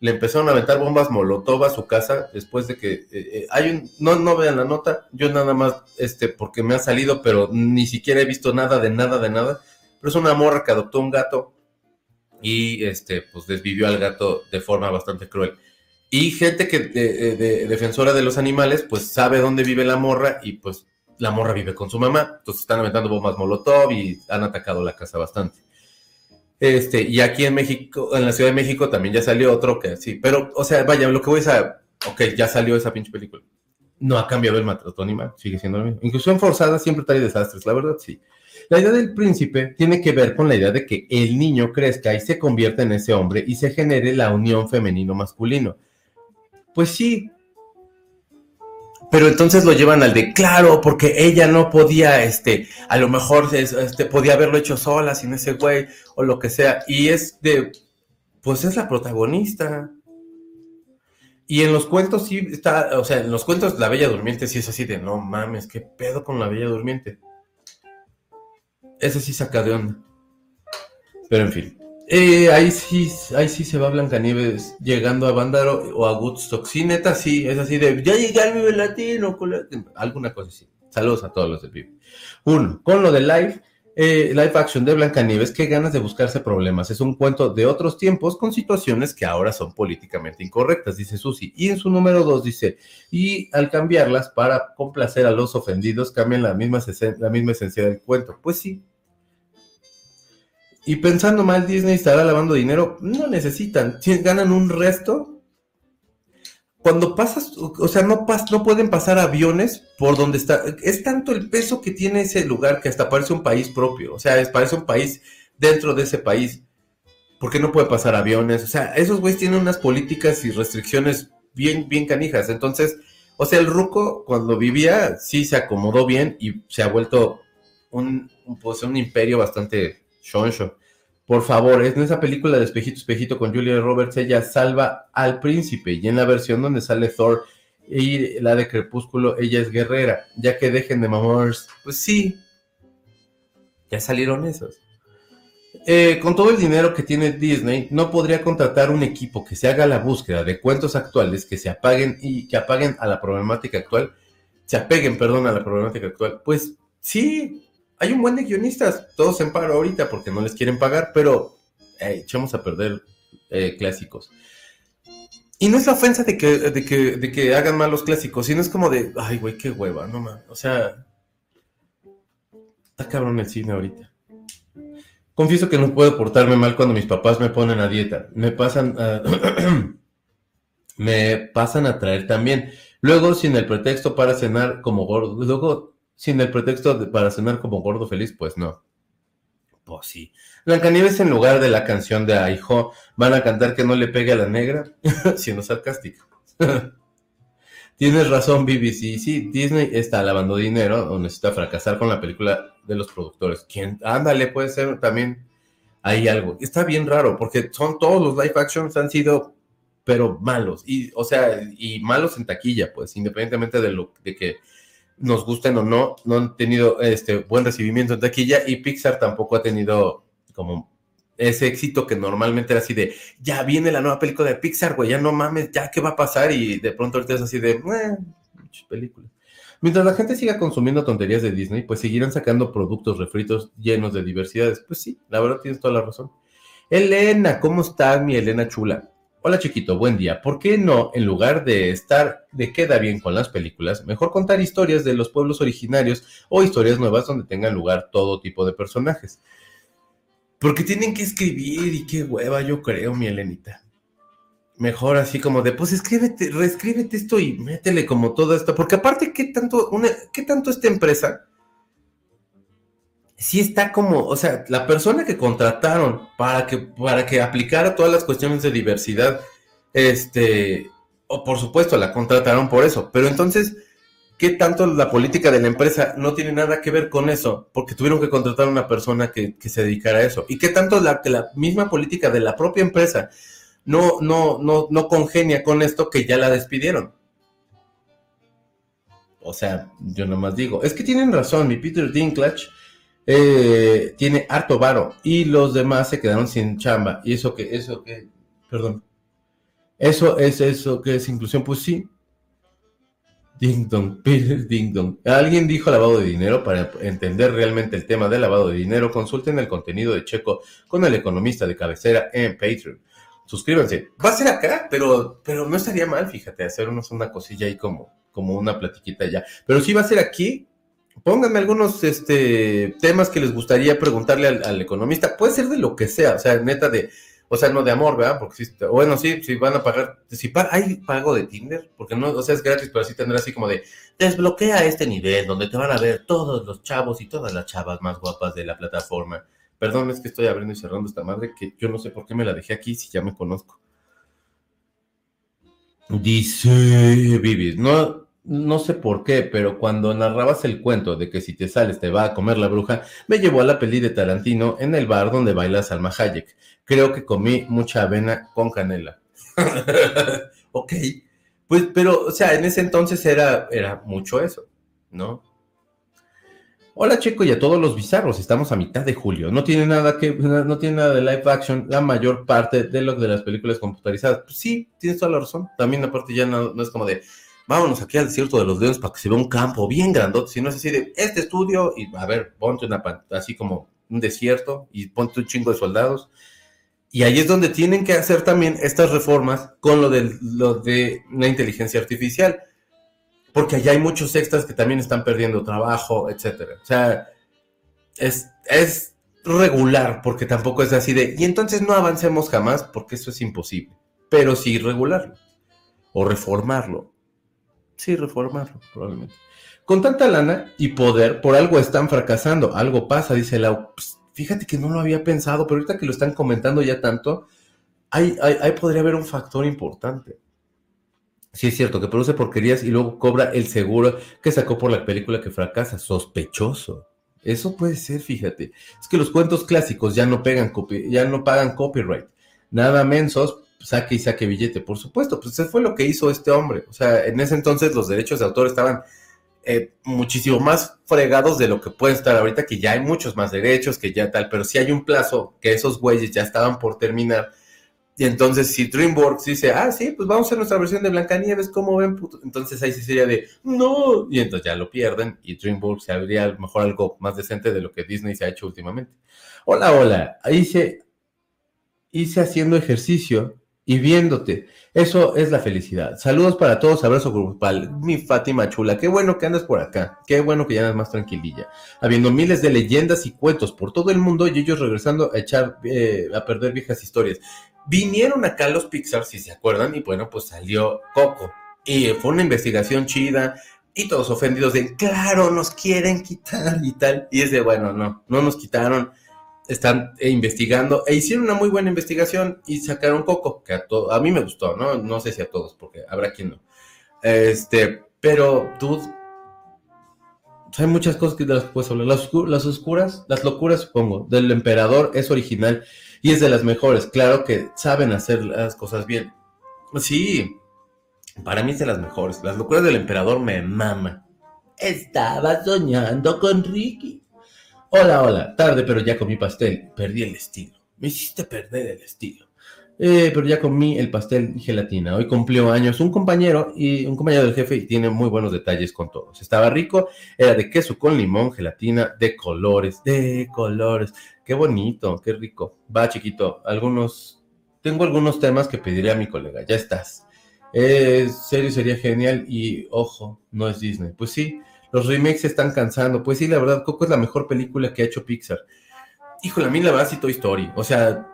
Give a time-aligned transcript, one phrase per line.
[0.05, 3.71] le empezaron a aventar bombas molotov a su casa después de que eh, eh, hay
[3.71, 3.91] un.
[4.01, 5.09] No, no vean la nota.
[5.13, 8.91] Yo nada más, este, porque me ha salido, pero ni siquiera he visto nada de
[8.91, 9.63] nada de nada.
[9.99, 11.55] Pero es una morra que adoptó un gato
[12.43, 15.55] y este, pues desvivió al gato de forma bastante cruel.
[16.11, 20.53] Y gente que de, defensora de los animales, pues sabe dónde vive la morra y
[20.59, 20.85] pues
[21.19, 22.41] la morra vive con su mamá.
[22.41, 25.61] Entonces están aventando bombas Molotov y han atacado la casa bastante.
[26.65, 29.99] Este, y aquí en México, en la Ciudad de México también ya salió otro que
[29.99, 33.43] sí, pero, o sea, vaya, lo que voy a ok, ya salió esa pinche película.
[34.01, 36.01] No ha cambiado el maltrato animal, sigue siendo lo mismo.
[36.03, 38.19] Inclusión forzada siempre trae desastres, la verdad sí.
[38.71, 42.15] La idea del príncipe tiene que ver con la idea de que el niño crezca
[42.15, 45.77] y se convierta en ese hombre y se genere la unión femenino-masculino.
[46.75, 47.31] Pues sí.
[49.15, 53.55] Pero entonces lo llevan al de claro, porque ella no podía, este, a lo mejor
[53.55, 55.87] este, podía haberlo hecho sola sin ese güey
[56.17, 56.83] o lo que sea.
[56.89, 57.71] Y es de,
[58.43, 59.89] pues es la protagonista.
[61.47, 64.59] Y en los cuentos sí está, o sea, en los cuentos La Bella Durmiente sí
[64.59, 67.21] es así de, no mames, qué pedo con La Bella Durmiente.
[68.99, 69.97] Ese sí saca de onda.
[71.31, 71.84] Pero en fin.
[72.07, 76.67] Eh, ahí sí, ahí sí se va Blancanieves llegando a Bandaro o a Woodstock.
[76.67, 79.39] Sí, neta, sí, es así de, ya llegué al Vive Latino,
[79.95, 80.69] alguna cosa así.
[80.91, 81.99] Saludos a todos los del Vivi.
[82.45, 83.63] Uno, con lo de live,
[83.97, 86.91] eh, live action de Blancanieves, qué ganas de buscarse problemas.
[86.91, 91.53] Es un cuento de otros tiempos con situaciones que ahora son políticamente incorrectas, dice Susi.
[91.57, 92.77] Y en su número dos dice,
[93.11, 96.85] y al cambiarlas para complacer a los ofendidos, cambian la misma,
[97.19, 98.39] la misma esencia del cuento.
[98.43, 98.83] Pues sí.
[100.87, 102.99] Y pensando mal, Disney estará lavando dinero.
[103.01, 103.99] No necesitan.
[104.23, 105.35] Ganan un resto
[106.85, 110.63] cuando pasas, o sea, no, pas, no pueden pasar aviones por donde está.
[110.83, 114.15] Es tanto el peso que tiene ese lugar que hasta parece un país propio.
[114.15, 115.23] O sea, es, parece un país
[115.57, 116.63] dentro de ese país.
[117.41, 118.63] ¿Por qué no puede pasar aviones?
[118.65, 122.51] O sea, esos güeyes tienen unas políticas y restricciones bien, bien canijas.
[122.51, 122.99] Entonces,
[123.39, 127.41] o sea, el Ruco cuando vivía sí se acomodó bien y se ha vuelto
[127.91, 128.31] un,
[128.61, 130.77] pues, un imperio bastante shonsho.
[131.27, 135.93] Por favor, en esa película de Espejito, Espejito con Julia Roberts, ella salva al príncipe
[135.93, 137.45] y en la versión donde sale Thor
[137.89, 141.69] y la de Crepúsculo, ella es guerrera, ya que dejen de mamors.
[141.83, 142.37] Pues sí,
[143.91, 144.81] ya salieron esos.
[145.87, 149.69] Eh, con todo el dinero que tiene Disney, no podría contratar un equipo que se
[149.69, 153.79] haga la búsqueda de cuentos actuales que se apaguen y que apaguen a la problemática
[153.79, 154.15] actual,
[154.65, 156.41] se apeguen, perdón, a la problemática actual.
[156.45, 157.64] Pues sí,
[158.05, 161.57] hay un buen de guionistas, todos en paro ahorita porque no les quieren pagar, pero
[161.99, 163.03] echamos a perder
[163.51, 164.31] eh, clásicos.
[165.59, 168.69] Y no es la ofensa de que, de, que, hagan mal los clásicos, sino es
[168.69, 170.43] como de, ay, güey, qué hueva, no man.
[170.49, 171.07] O sea,
[172.91, 174.13] está cabrón el cine ahorita.
[175.33, 178.29] Confieso que no puedo portarme mal cuando mis papás me ponen a dieta.
[178.35, 178.97] Me pasan
[180.99, 182.71] me pasan a traer también.
[183.01, 185.43] Luego, sin el pretexto para cenar como gordo.
[185.43, 188.83] Luego sin el pretexto de, para cenar como gordo feliz, pues no.
[189.85, 190.33] Pues sí.
[190.65, 194.33] Blancanieves en lugar de la canción de Aijo van a cantar que no le pegue
[194.33, 194.85] a la negra,
[195.37, 196.27] siendo sarcástico.
[197.97, 199.19] Tienes razón, BBC.
[199.19, 203.67] Sí, Disney está lavando dinero o necesita fracasar con la película de los productores.
[203.71, 204.01] ¿Quién?
[204.03, 205.47] Ándale, puede ser también.
[206.03, 206.59] Hay algo.
[206.61, 209.55] Está bien raro porque son todos los live actions han sido,
[210.03, 210.83] pero malos.
[210.87, 214.57] Y, o sea, y malos en taquilla, pues, independientemente de lo de que
[215.19, 219.57] nos gusten o no, no han tenido este buen recibimiento en taquilla y Pixar tampoco
[219.57, 220.93] ha tenido como
[221.37, 225.11] ese éxito que normalmente era así de, ya viene la nueva película de Pixar, güey,
[225.11, 227.73] ya no mames, ya qué va a pasar y de pronto ahorita es así de,
[227.73, 228.17] eh,
[228.89, 229.31] películas.
[229.81, 234.23] Mientras la gente siga consumiendo tonterías de Disney, pues seguirán sacando productos refritos llenos de
[234.25, 234.81] diversidades.
[234.81, 236.31] Pues sí, la verdad tienes toda la razón.
[236.89, 239.11] Elena, ¿cómo estás, mi Elena chula?
[239.47, 240.41] Hola chiquito, buen día.
[240.41, 244.59] ¿Por qué no, en lugar de estar de queda bien con las películas, mejor contar
[244.59, 249.43] historias de los pueblos originarios o historias nuevas donde tengan lugar todo tipo de personajes?
[250.59, 253.83] Porque tienen que escribir y qué hueva, yo creo, mi Elenita.
[254.79, 258.75] Mejor así como de, pues escríbete, reescríbete esto y métele como todo esto.
[258.75, 259.91] Porque aparte, ¿qué tanto,
[260.33, 261.45] ¿qué tanto esta empresa
[263.45, 268.11] sí está como, o sea, la persona que contrataron para que, para que aplicara todas
[268.11, 269.39] las cuestiones de diversidad,
[269.93, 270.91] este,
[271.27, 273.77] o por supuesto la contrataron por eso, pero entonces,
[274.39, 277.69] ¿qué tanto la política de la empresa no tiene nada que ver con eso?
[277.75, 280.47] Porque tuvieron que contratar a una persona que, se dedicara a eso.
[280.49, 283.29] ¿Y qué tanto la, la misma política de la propia empresa
[283.85, 287.13] no, no, no, no congenia con esto que ya la despidieron?
[289.43, 292.69] O sea, yo nomás digo, es que tienen razón, mi Peter Dinklage
[293.27, 297.21] eh, tiene harto varo y los demás se quedaron sin chamba.
[297.25, 298.29] Y eso que, eso que,
[298.71, 299.03] perdón,
[299.99, 302.05] eso es eso que es inclusión, pues sí.
[303.59, 305.19] Ding dong, ding dong.
[305.25, 306.65] Alguien dijo lavado de dinero.
[306.65, 311.05] Para entender realmente el tema del lavado de dinero, consulten el contenido de Checo con
[311.05, 313.01] el economista de cabecera en Patreon.
[313.47, 314.09] Suscríbanse.
[314.23, 318.13] Va a ser acá, pero, pero no estaría mal, fíjate, hacernos una cosilla ahí como,
[318.33, 319.45] como una platiquita ya.
[319.67, 320.67] Pero sí va a ser aquí
[321.25, 325.37] pónganme algunos este, temas que les gustaría preguntarle al, economista.
[325.37, 327.11] Puede ser de lo que sea, o sea, neta de,
[327.49, 328.39] o sea, no de amor, ¿verdad?
[328.39, 332.31] Porque si, bueno, sí, si van a pagar, si hay pago de Tinder, porque no,
[332.31, 333.83] o sea, es gratis, pero así tendrá así como de,
[334.19, 338.01] desbloquea este nivel donde te van a ver todos los chavos y todas las chavas
[338.03, 339.45] más guapas de la plataforma.
[339.79, 342.35] Perdón, es que estoy abriendo y cerrando esta madre que yo no sé por qué
[342.35, 343.81] me la dejé aquí si ya me conozco.
[346.09, 346.69] Dice
[347.39, 351.67] Vivi, no, no sé por qué, pero cuando narrabas el cuento de que si te
[351.67, 354.95] sales te va a comer la bruja, me llevó a la peli de Tarantino en
[354.95, 356.55] el bar donde baila Salma Hayek.
[356.85, 359.19] Creo que comí mucha avena con canela.
[360.73, 360.93] ok,
[361.67, 364.67] pues, pero, o sea, en ese entonces era, era mucho eso,
[365.11, 365.43] ¿no?
[366.97, 369.51] Hola Checo y a todos los bizarros, estamos a mitad de julio.
[369.51, 373.15] No tiene nada que, no tiene nada de live action la mayor parte de lo
[373.15, 374.43] de las películas computarizadas.
[374.45, 375.67] Pues sí, tienes toda la razón.
[375.77, 377.23] También aparte ya no es como de,
[377.67, 380.53] vámonos aquí al desierto de los leones para que se vea un campo bien grandote,
[380.53, 384.21] si no es así de este estudio y a ver, ponte una así como un
[384.21, 386.31] desierto y ponte un chingo de soldados.
[387.11, 391.23] Y ahí es donde tienen que hacer también estas reformas con lo de, lo de
[391.33, 392.61] la inteligencia artificial,
[393.53, 396.73] porque allá hay muchos extras que también están perdiendo trabajo, etcétera.
[396.83, 397.29] O sea,
[398.17, 403.31] es, es regular, porque tampoco es así de, y entonces no avancemos jamás, porque eso
[403.31, 403.95] es imposible,
[404.29, 405.37] pero sí regularlo
[406.13, 407.14] o reformarlo.
[407.97, 409.35] Sí, reformarlo, probablemente.
[409.85, 412.75] Con tanta lana y poder, por algo están fracasando.
[412.75, 413.95] Algo pasa, dice Lau.
[413.95, 417.47] Pues, fíjate que no lo había pensado, pero ahorita que lo están comentando ya tanto,
[418.11, 418.37] ahí,
[418.81, 420.39] podría haber un factor importante.
[421.53, 425.05] Sí, es cierto, que produce porquerías y luego cobra el seguro que sacó por la
[425.05, 425.99] película que fracasa.
[425.99, 427.07] Sospechoso.
[427.43, 428.73] Eso puede ser, fíjate.
[429.01, 432.27] Es que los cuentos clásicos ya no ya no pagan copyright.
[432.71, 436.51] Nada mensos, saque y saque billete, por supuesto, pues eso fue lo que hizo este
[436.51, 436.85] hombre.
[436.89, 439.03] O sea, en ese entonces los derechos de autor estaban
[439.63, 443.51] eh, muchísimo más fregados de lo que pueden estar ahorita, que ya hay muchos más
[443.53, 446.99] derechos, que ya tal, pero si hay un plazo que esos güeyes ya estaban por
[446.99, 447.51] terminar.
[448.17, 451.69] Y entonces, si DreamWorks dice, ah, sí, pues vamos a hacer nuestra versión de Blancanieves,
[451.69, 452.17] ¿cómo ven?
[452.45, 456.45] Entonces ahí sí sería de, no, y entonces ya lo pierden y DreamWorks se habría
[456.45, 459.13] a lo mejor algo más decente de lo que Disney se ha hecho últimamente.
[459.67, 461.05] Hola, hola, hice,
[462.13, 463.57] hice haciendo ejercicio
[463.87, 464.67] y viéndote.
[464.93, 466.17] Eso es la felicidad.
[466.17, 467.91] Saludos para todos, abrazo grupal.
[468.01, 471.11] Mi Fátima chula, qué bueno que andas por acá, qué bueno que ya andas más
[471.11, 471.69] tranquililla.
[472.01, 475.79] Habiendo miles de leyendas y cuentos por todo el mundo y ellos regresando a echar,
[475.85, 477.39] eh, a perder viejas historias.
[477.87, 481.53] Vinieron acá los Pixar, si se acuerdan, y bueno, pues salió Coco.
[481.85, 483.57] Y fue una investigación chida,
[483.95, 487.29] y todos ofendidos de, claro, nos quieren quitar y tal.
[487.31, 489.13] Y es de, bueno, no, no nos quitaron
[489.69, 494.21] están eh, investigando e hicieron una muy buena investigación y sacaron Coco, que a, a
[494.21, 494.97] mí me gustó, ¿no?
[494.97, 496.61] No sé si a todos, porque habrá quien no.
[497.23, 499.01] Este, pero tú,
[500.77, 502.07] hay muchas cosas que de las que puedes hablar.
[502.07, 505.85] Las, las oscuras, las locuras, supongo, del emperador es original
[506.21, 507.07] y es de las mejores.
[507.07, 509.33] Claro que saben hacer las cosas bien.
[509.99, 510.57] Sí,
[511.45, 512.43] para mí es de las mejores.
[512.43, 514.27] Las locuras del emperador me mama.
[514.77, 517.24] Estaba soñando con Ricky.
[517.97, 519.93] Hola, hola, tarde, pero ya comí pastel.
[519.95, 520.81] Perdí el estilo.
[520.99, 522.49] Me hiciste perder el estilo.
[522.99, 525.15] Eh, pero ya comí el pastel gelatina.
[525.15, 528.93] Hoy cumplió años un compañero y un compañero del jefe y tiene muy buenos detalles
[528.93, 529.41] con todos.
[529.41, 534.13] Estaba rico, era de queso con limón, gelatina, de colores, de colores.
[534.45, 535.77] Qué bonito, qué rico.
[535.97, 537.45] Va, chiquito, algunos,
[537.81, 539.65] tengo algunos temas que pediré a mi colega.
[539.65, 540.27] Ya estás.
[540.73, 544.11] Eh, serio, sería genial y ojo, no es Disney.
[544.17, 544.59] Pues sí,
[544.95, 546.23] los remakes se están cansando.
[546.23, 548.61] Pues sí, la verdad, Coco es la mejor película que ha hecho Pixar.
[549.43, 550.71] Híjole, a mí la verdad sí Toy Story.
[550.77, 551.27] O sea,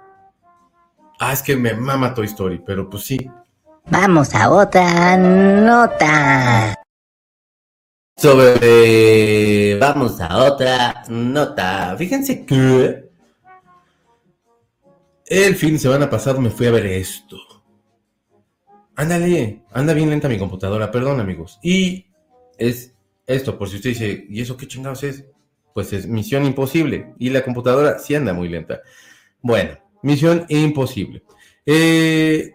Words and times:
ah, 1.18 1.32
es 1.34 1.42
que 1.42 1.56
me 1.58 1.74
mama 1.74 2.14
Toy 2.14 2.24
Story, 2.24 2.62
pero 2.64 2.88
pues 2.88 3.04
sí. 3.04 3.30
Vamos 3.90 4.34
a 4.34 4.50
otra 4.50 5.14
nota. 5.18 6.74
Sobre... 8.16 9.76
Vamos 9.78 10.18
a 10.22 10.38
otra 10.38 11.04
nota. 11.10 11.94
Fíjense 11.98 12.46
que... 12.46 13.10
El 15.26 15.54
fin 15.54 15.74
de 15.74 15.80
semana 15.80 16.08
pasado 16.08 16.40
me 16.40 16.48
fui 16.48 16.66
a 16.66 16.70
ver 16.70 16.86
esto. 16.86 17.36
Ándale, 18.96 19.64
anda 19.70 19.92
bien 19.92 20.08
lenta 20.08 20.30
mi 20.30 20.38
computadora, 20.38 20.90
perdón 20.90 21.20
amigos. 21.20 21.58
Y 21.62 22.06
es 22.56 22.94
esto, 23.30 23.56
por 23.56 23.68
si 23.68 23.76
usted 23.76 23.90
dice, 23.90 24.26
¿y 24.28 24.40
eso 24.40 24.56
qué 24.56 24.66
chingados 24.66 25.04
es? 25.04 25.24
Pues 25.72 25.92
es 25.92 26.06
misión 26.06 26.44
imposible. 26.44 27.14
Y 27.18 27.30
la 27.30 27.44
computadora 27.44 27.98
sí 27.98 28.14
anda 28.14 28.32
muy 28.32 28.48
lenta. 28.48 28.80
Bueno, 29.40 29.78
misión 30.02 30.46
imposible. 30.48 31.22
Eh, 31.64 32.52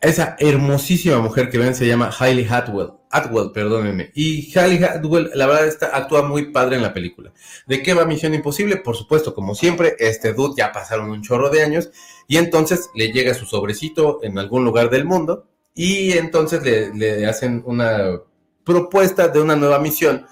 esa 0.00 0.36
hermosísima 0.38 1.18
mujer 1.18 1.50
que 1.50 1.58
ven 1.58 1.74
se 1.74 1.88
llama 1.88 2.10
Hailey 2.16 2.46
Atwell. 2.48 2.92
Atwell, 3.10 3.50
perdónenme. 3.50 4.12
Y 4.14 4.56
Hailey 4.56 4.84
Atwell, 4.84 5.30
la 5.34 5.46
verdad, 5.46 5.66
está, 5.66 5.96
actúa 5.96 6.22
muy 6.22 6.52
padre 6.52 6.76
en 6.76 6.82
la 6.82 6.94
película. 6.94 7.32
¿De 7.66 7.82
qué 7.82 7.94
va 7.94 8.04
Misión 8.04 8.34
Imposible? 8.34 8.76
Por 8.76 8.96
supuesto, 8.96 9.34
como 9.34 9.56
siempre, 9.56 9.96
este 9.98 10.34
dude 10.34 10.54
ya 10.56 10.70
pasaron 10.70 11.10
un 11.10 11.22
chorro 11.22 11.50
de 11.50 11.62
años 11.62 11.90
y 12.28 12.36
entonces 12.36 12.90
le 12.94 13.10
llega 13.10 13.34
su 13.34 13.44
sobrecito 13.44 14.20
en 14.22 14.38
algún 14.38 14.64
lugar 14.64 14.88
del 14.88 15.04
mundo 15.04 15.48
y 15.74 16.12
entonces 16.12 16.62
le 16.62 17.26
hacen 17.26 17.62
una 17.66 18.20
propuesta 18.68 19.28
de 19.28 19.40
una 19.40 19.56
nueva 19.56 19.78
misión 19.78 20.26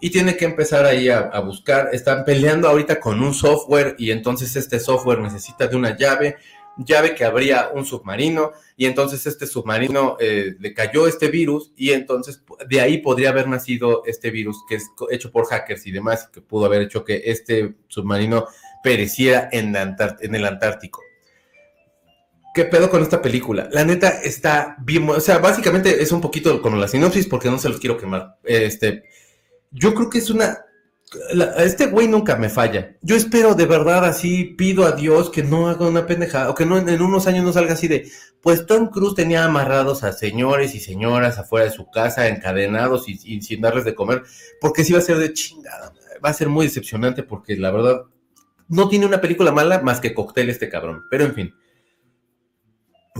y 0.00 0.10
tiene 0.10 0.36
que 0.36 0.44
empezar 0.44 0.84
ahí 0.84 1.08
a, 1.08 1.38
buscar. 1.38 1.90
Están 1.92 2.24
peleando 2.24 2.68
ahorita 2.68 2.98
con 2.98 3.22
un 3.22 3.32
software 3.32 3.94
y 3.96 4.10
entonces 4.10 4.56
este 4.56 4.80
software 4.80 5.20
necesita 5.20 5.68
de 5.68 5.76
una 5.76 5.96
llave, 5.96 6.34
llave 6.78 7.14
que 7.14 7.24
abría 7.24 7.70
un 7.72 7.86
submarino 7.86 8.50
y 8.76 8.86
entonces 8.86 9.24
este 9.24 9.46
submarino 9.46 10.16
eh, 10.18 10.56
le 10.58 10.74
cayó 10.74 11.06
este 11.06 11.28
virus 11.28 11.72
y 11.76 11.92
entonces 11.92 12.42
de 12.68 12.80
ahí 12.80 12.98
podría 12.98 13.30
haber 13.30 13.46
nacido 13.46 14.02
este 14.04 14.32
virus 14.32 14.56
que 14.68 14.74
es 14.74 14.90
hecho 15.12 15.30
por 15.30 15.46
hackers 15.46 15.86
y 15.86 15.92
demás 15.92 16.28
que 16.32 16.40
pudo 16.40 16.66
haber 16.66 16.82
hecho 16.82 17.04
que 17.04 17.22
este 17.26 17.76
submarino 17.86 18.48
pereciera 18.82 19.48
en, 19.52 19.76
en 19.76 20.34
el 20.34 20.44
Antártico. 20.44 21.05
¿Qué 22.56 22.64
pedo 22.64 22.88
con 22.88 23.02
esta 23.02 23.20
película? 23.20 23.68
La 23.70 23.84
neta 23.84 24.08
está 24.08 24.76
bien, 24.78 25.06
o 25.10 25.20
sea, 25.20 25.36
básicamente 25.36 26.02
es 26.02 26.10
un 26.10 26.22
poquito 26.22 26.62
como 26.62 26.78
la 26.78 26.88
sinopsis 26.88 27.26
porque 27.26 27.50
no 27.50 27.58
se 27.58 27.68
los 27.68 27.78
quiero 27.78 27.98
quemar. 27.98 28.38
Este, 28.44 29.04
yo 29.70 29.92
creo 29.92 30.08
que 30.08 30.16
es 30.16 30.30
una 30.30 30.60
este 31.58 31.88
güey 31.88 32.08
nunca 32.08 32.36
me 32.36 32.48
falla. 32.48 32.96
Yo 33.02 33.14
espero 33.14 33.54
de 33.54 33.66
verdad 33.66 34.06
así, 34.06 34.44
pido 34.44 34.86
a 34.86 34.92
Dios 34.92 35.28
que 35.28 35.42
no 35.42 35.68
haga 35.68 35.86
una 35.86 36.06
pendejada, 36.06 36.48
o 36.48 36.54
que 36.54 36.64
no 36.64 36.78
en 36.78 37.02
unos 37.02 37.26
años 37.26 37.44
no 37.44 37.52
salga 37.52 37.74
así 37.74 37.88
de, 37.88 38.10
pues 38.40 38.64
Tom 38.64 38.88
Cruise 38.88 39.14
tenía 39.14 39.44
amarrados 39.44 40.02
a 40.02 40.14
señores 40.14 40.74
y 40.74 40.80
señoras 40.80 41.36
afuera 41.36 41.66
de 41.66 41.72
su 41.72 41.90
casa, 41.90 42.26
encadenados 42.26 43.06
y, 43.06 43.20
y 43.22 43.42
sin 43.42 43.60
darles 43.60 43.84
de 43.84 43.94
comer, 43.94 44.22
porque 44.62 44.82
sí 44.82 44.94
va 44.94 45.00
a 45.00 45.02
ser 45.02 45.18
de 45.18 45.34
chingada, 45.34 45.92
va 46.24 46.30
a 46.30 46.34
ser 46.34 46.48
muy 46.48 46.64
decepcionante 46.64 47.22
porque 47.22 47.54
la 47.54 47.70
verdad 47.70 48.04
no 48.68 48.88
tiene 48.88 49.04
una 49.04 49.20
película 49.20 49.52
mala 49.52 49.82
más 49.82 50.00
que 50.00 50.14
Cóctel 50.14 50.48
este 50.48 50.70
cabrón, 50.70 51.04
pero 51.10 51.24
en 51.24 51.34
fin. 51.34 51.54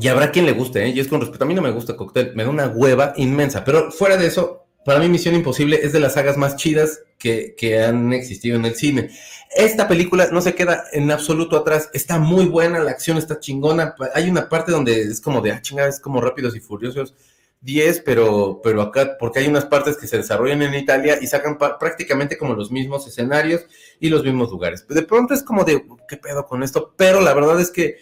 Y 0.00 0.08
habrá 0.08 0.30
quien 0.30 0.46
le 0.46 0.52
guste, 0.52 0.84
¿eh? 0.84 0.88
Y 0.88 1.00
es 1.00 1.08
con 1.08 1.20
respeto. 1.20 1.44
A 1.44 1.46
mí 1.46 1.54
no 1.54 1.62
me 1.62 1.70
gusta 1.70 1.96
Cocktail, 1.96 2.32
me 2.34 2.44
da 2.44 2.50
una 2.50 2.68
hueva 2.68 3.14
inmensa. 3.16 3.64
Pero 3.64 3.90
fuera 3.90 4.16
de 4.16 4.26
eso, 4.26 4.66
para 4.84 5.00
mí 5.00 5.08
Misión 5.08 5.34
Imposible 5.34 5.80
es 5.82 5.92
de 5.92 6.00
las 6.00 6.14
sagas 6.14 6.36
más 6.36 6.56
chidas 6.56 7.00
que, 7.18 7.54
que, 7.56 7.82
han 7.82 8.12
existido 8.12 8.56
en 8.56 8.66
el 8.66 8.74
cine. 8.74 9.10
Esta 9.54 9.88
película 9.88 10.28
no 10.30 10.40
se 10.40 10.54
queda 10.54 10.84
en 10.92 11.10
absoluto 11.10 11.56
atrás. 11.56 11.90
Está 11.92 12.18
muy 12.18 12.44
buena, 12.46 12.80
la 12.80 12.90
acción 12.90 13.16
está 13.16 13.40
chingona. 13.40 13.94
Hay 14.14 14.28
una 14.28 14.48
parte 14.48 14.72
donde 14.72 15.00
es 15.00 15.20
como 15.20 15.40
de, 15.40 15.52
ah, 15.52 15.62
chingada, 15.62 15.88
es 15.88 15.98
como 15.98 16.20
Rápidos 16.20 16.54
y 16.56 16.60
Furiosos. 16.60 17.14
10, 17.62 18.02
pero, 18.04 18.60
pero 18.62 18.80
acá, 18.82 19.16
porque 19.18 19.40
hay 19.40 19.48
unas 19.48 19.64
partes 19.64 19.96
que 19.96 20.06
se 20.06 20.18
desarrollan 20.18 20.62
en 20.62 20.74
Italia 20.74 21.18
y 21.20 21.26
sacan 21.26 21.58
prácticamente 21.58 22.38
como 22.38 22.54
los 22.54 22.70
mismos 22.70 23.08
escenarios 23.08 23.66
y 23.98 24.08
los 24.08 24.22
mismos 24.22 24.50
lugares. 24.50 24.86
De 24.86 25.02
pronto 25.02 25.34
es 25.34 25.42
como 25.42 25.64
de, 25.64 25.84
¿qué 26.08 26.16
pedo 26.16 26.46
con 26.46 26.62
esto? 26.62 26.94
Pero 26.96 27.20
la 27.20 27.34
verdad 27.34 27.60
es 27.60 27.70
que 27.70 27.96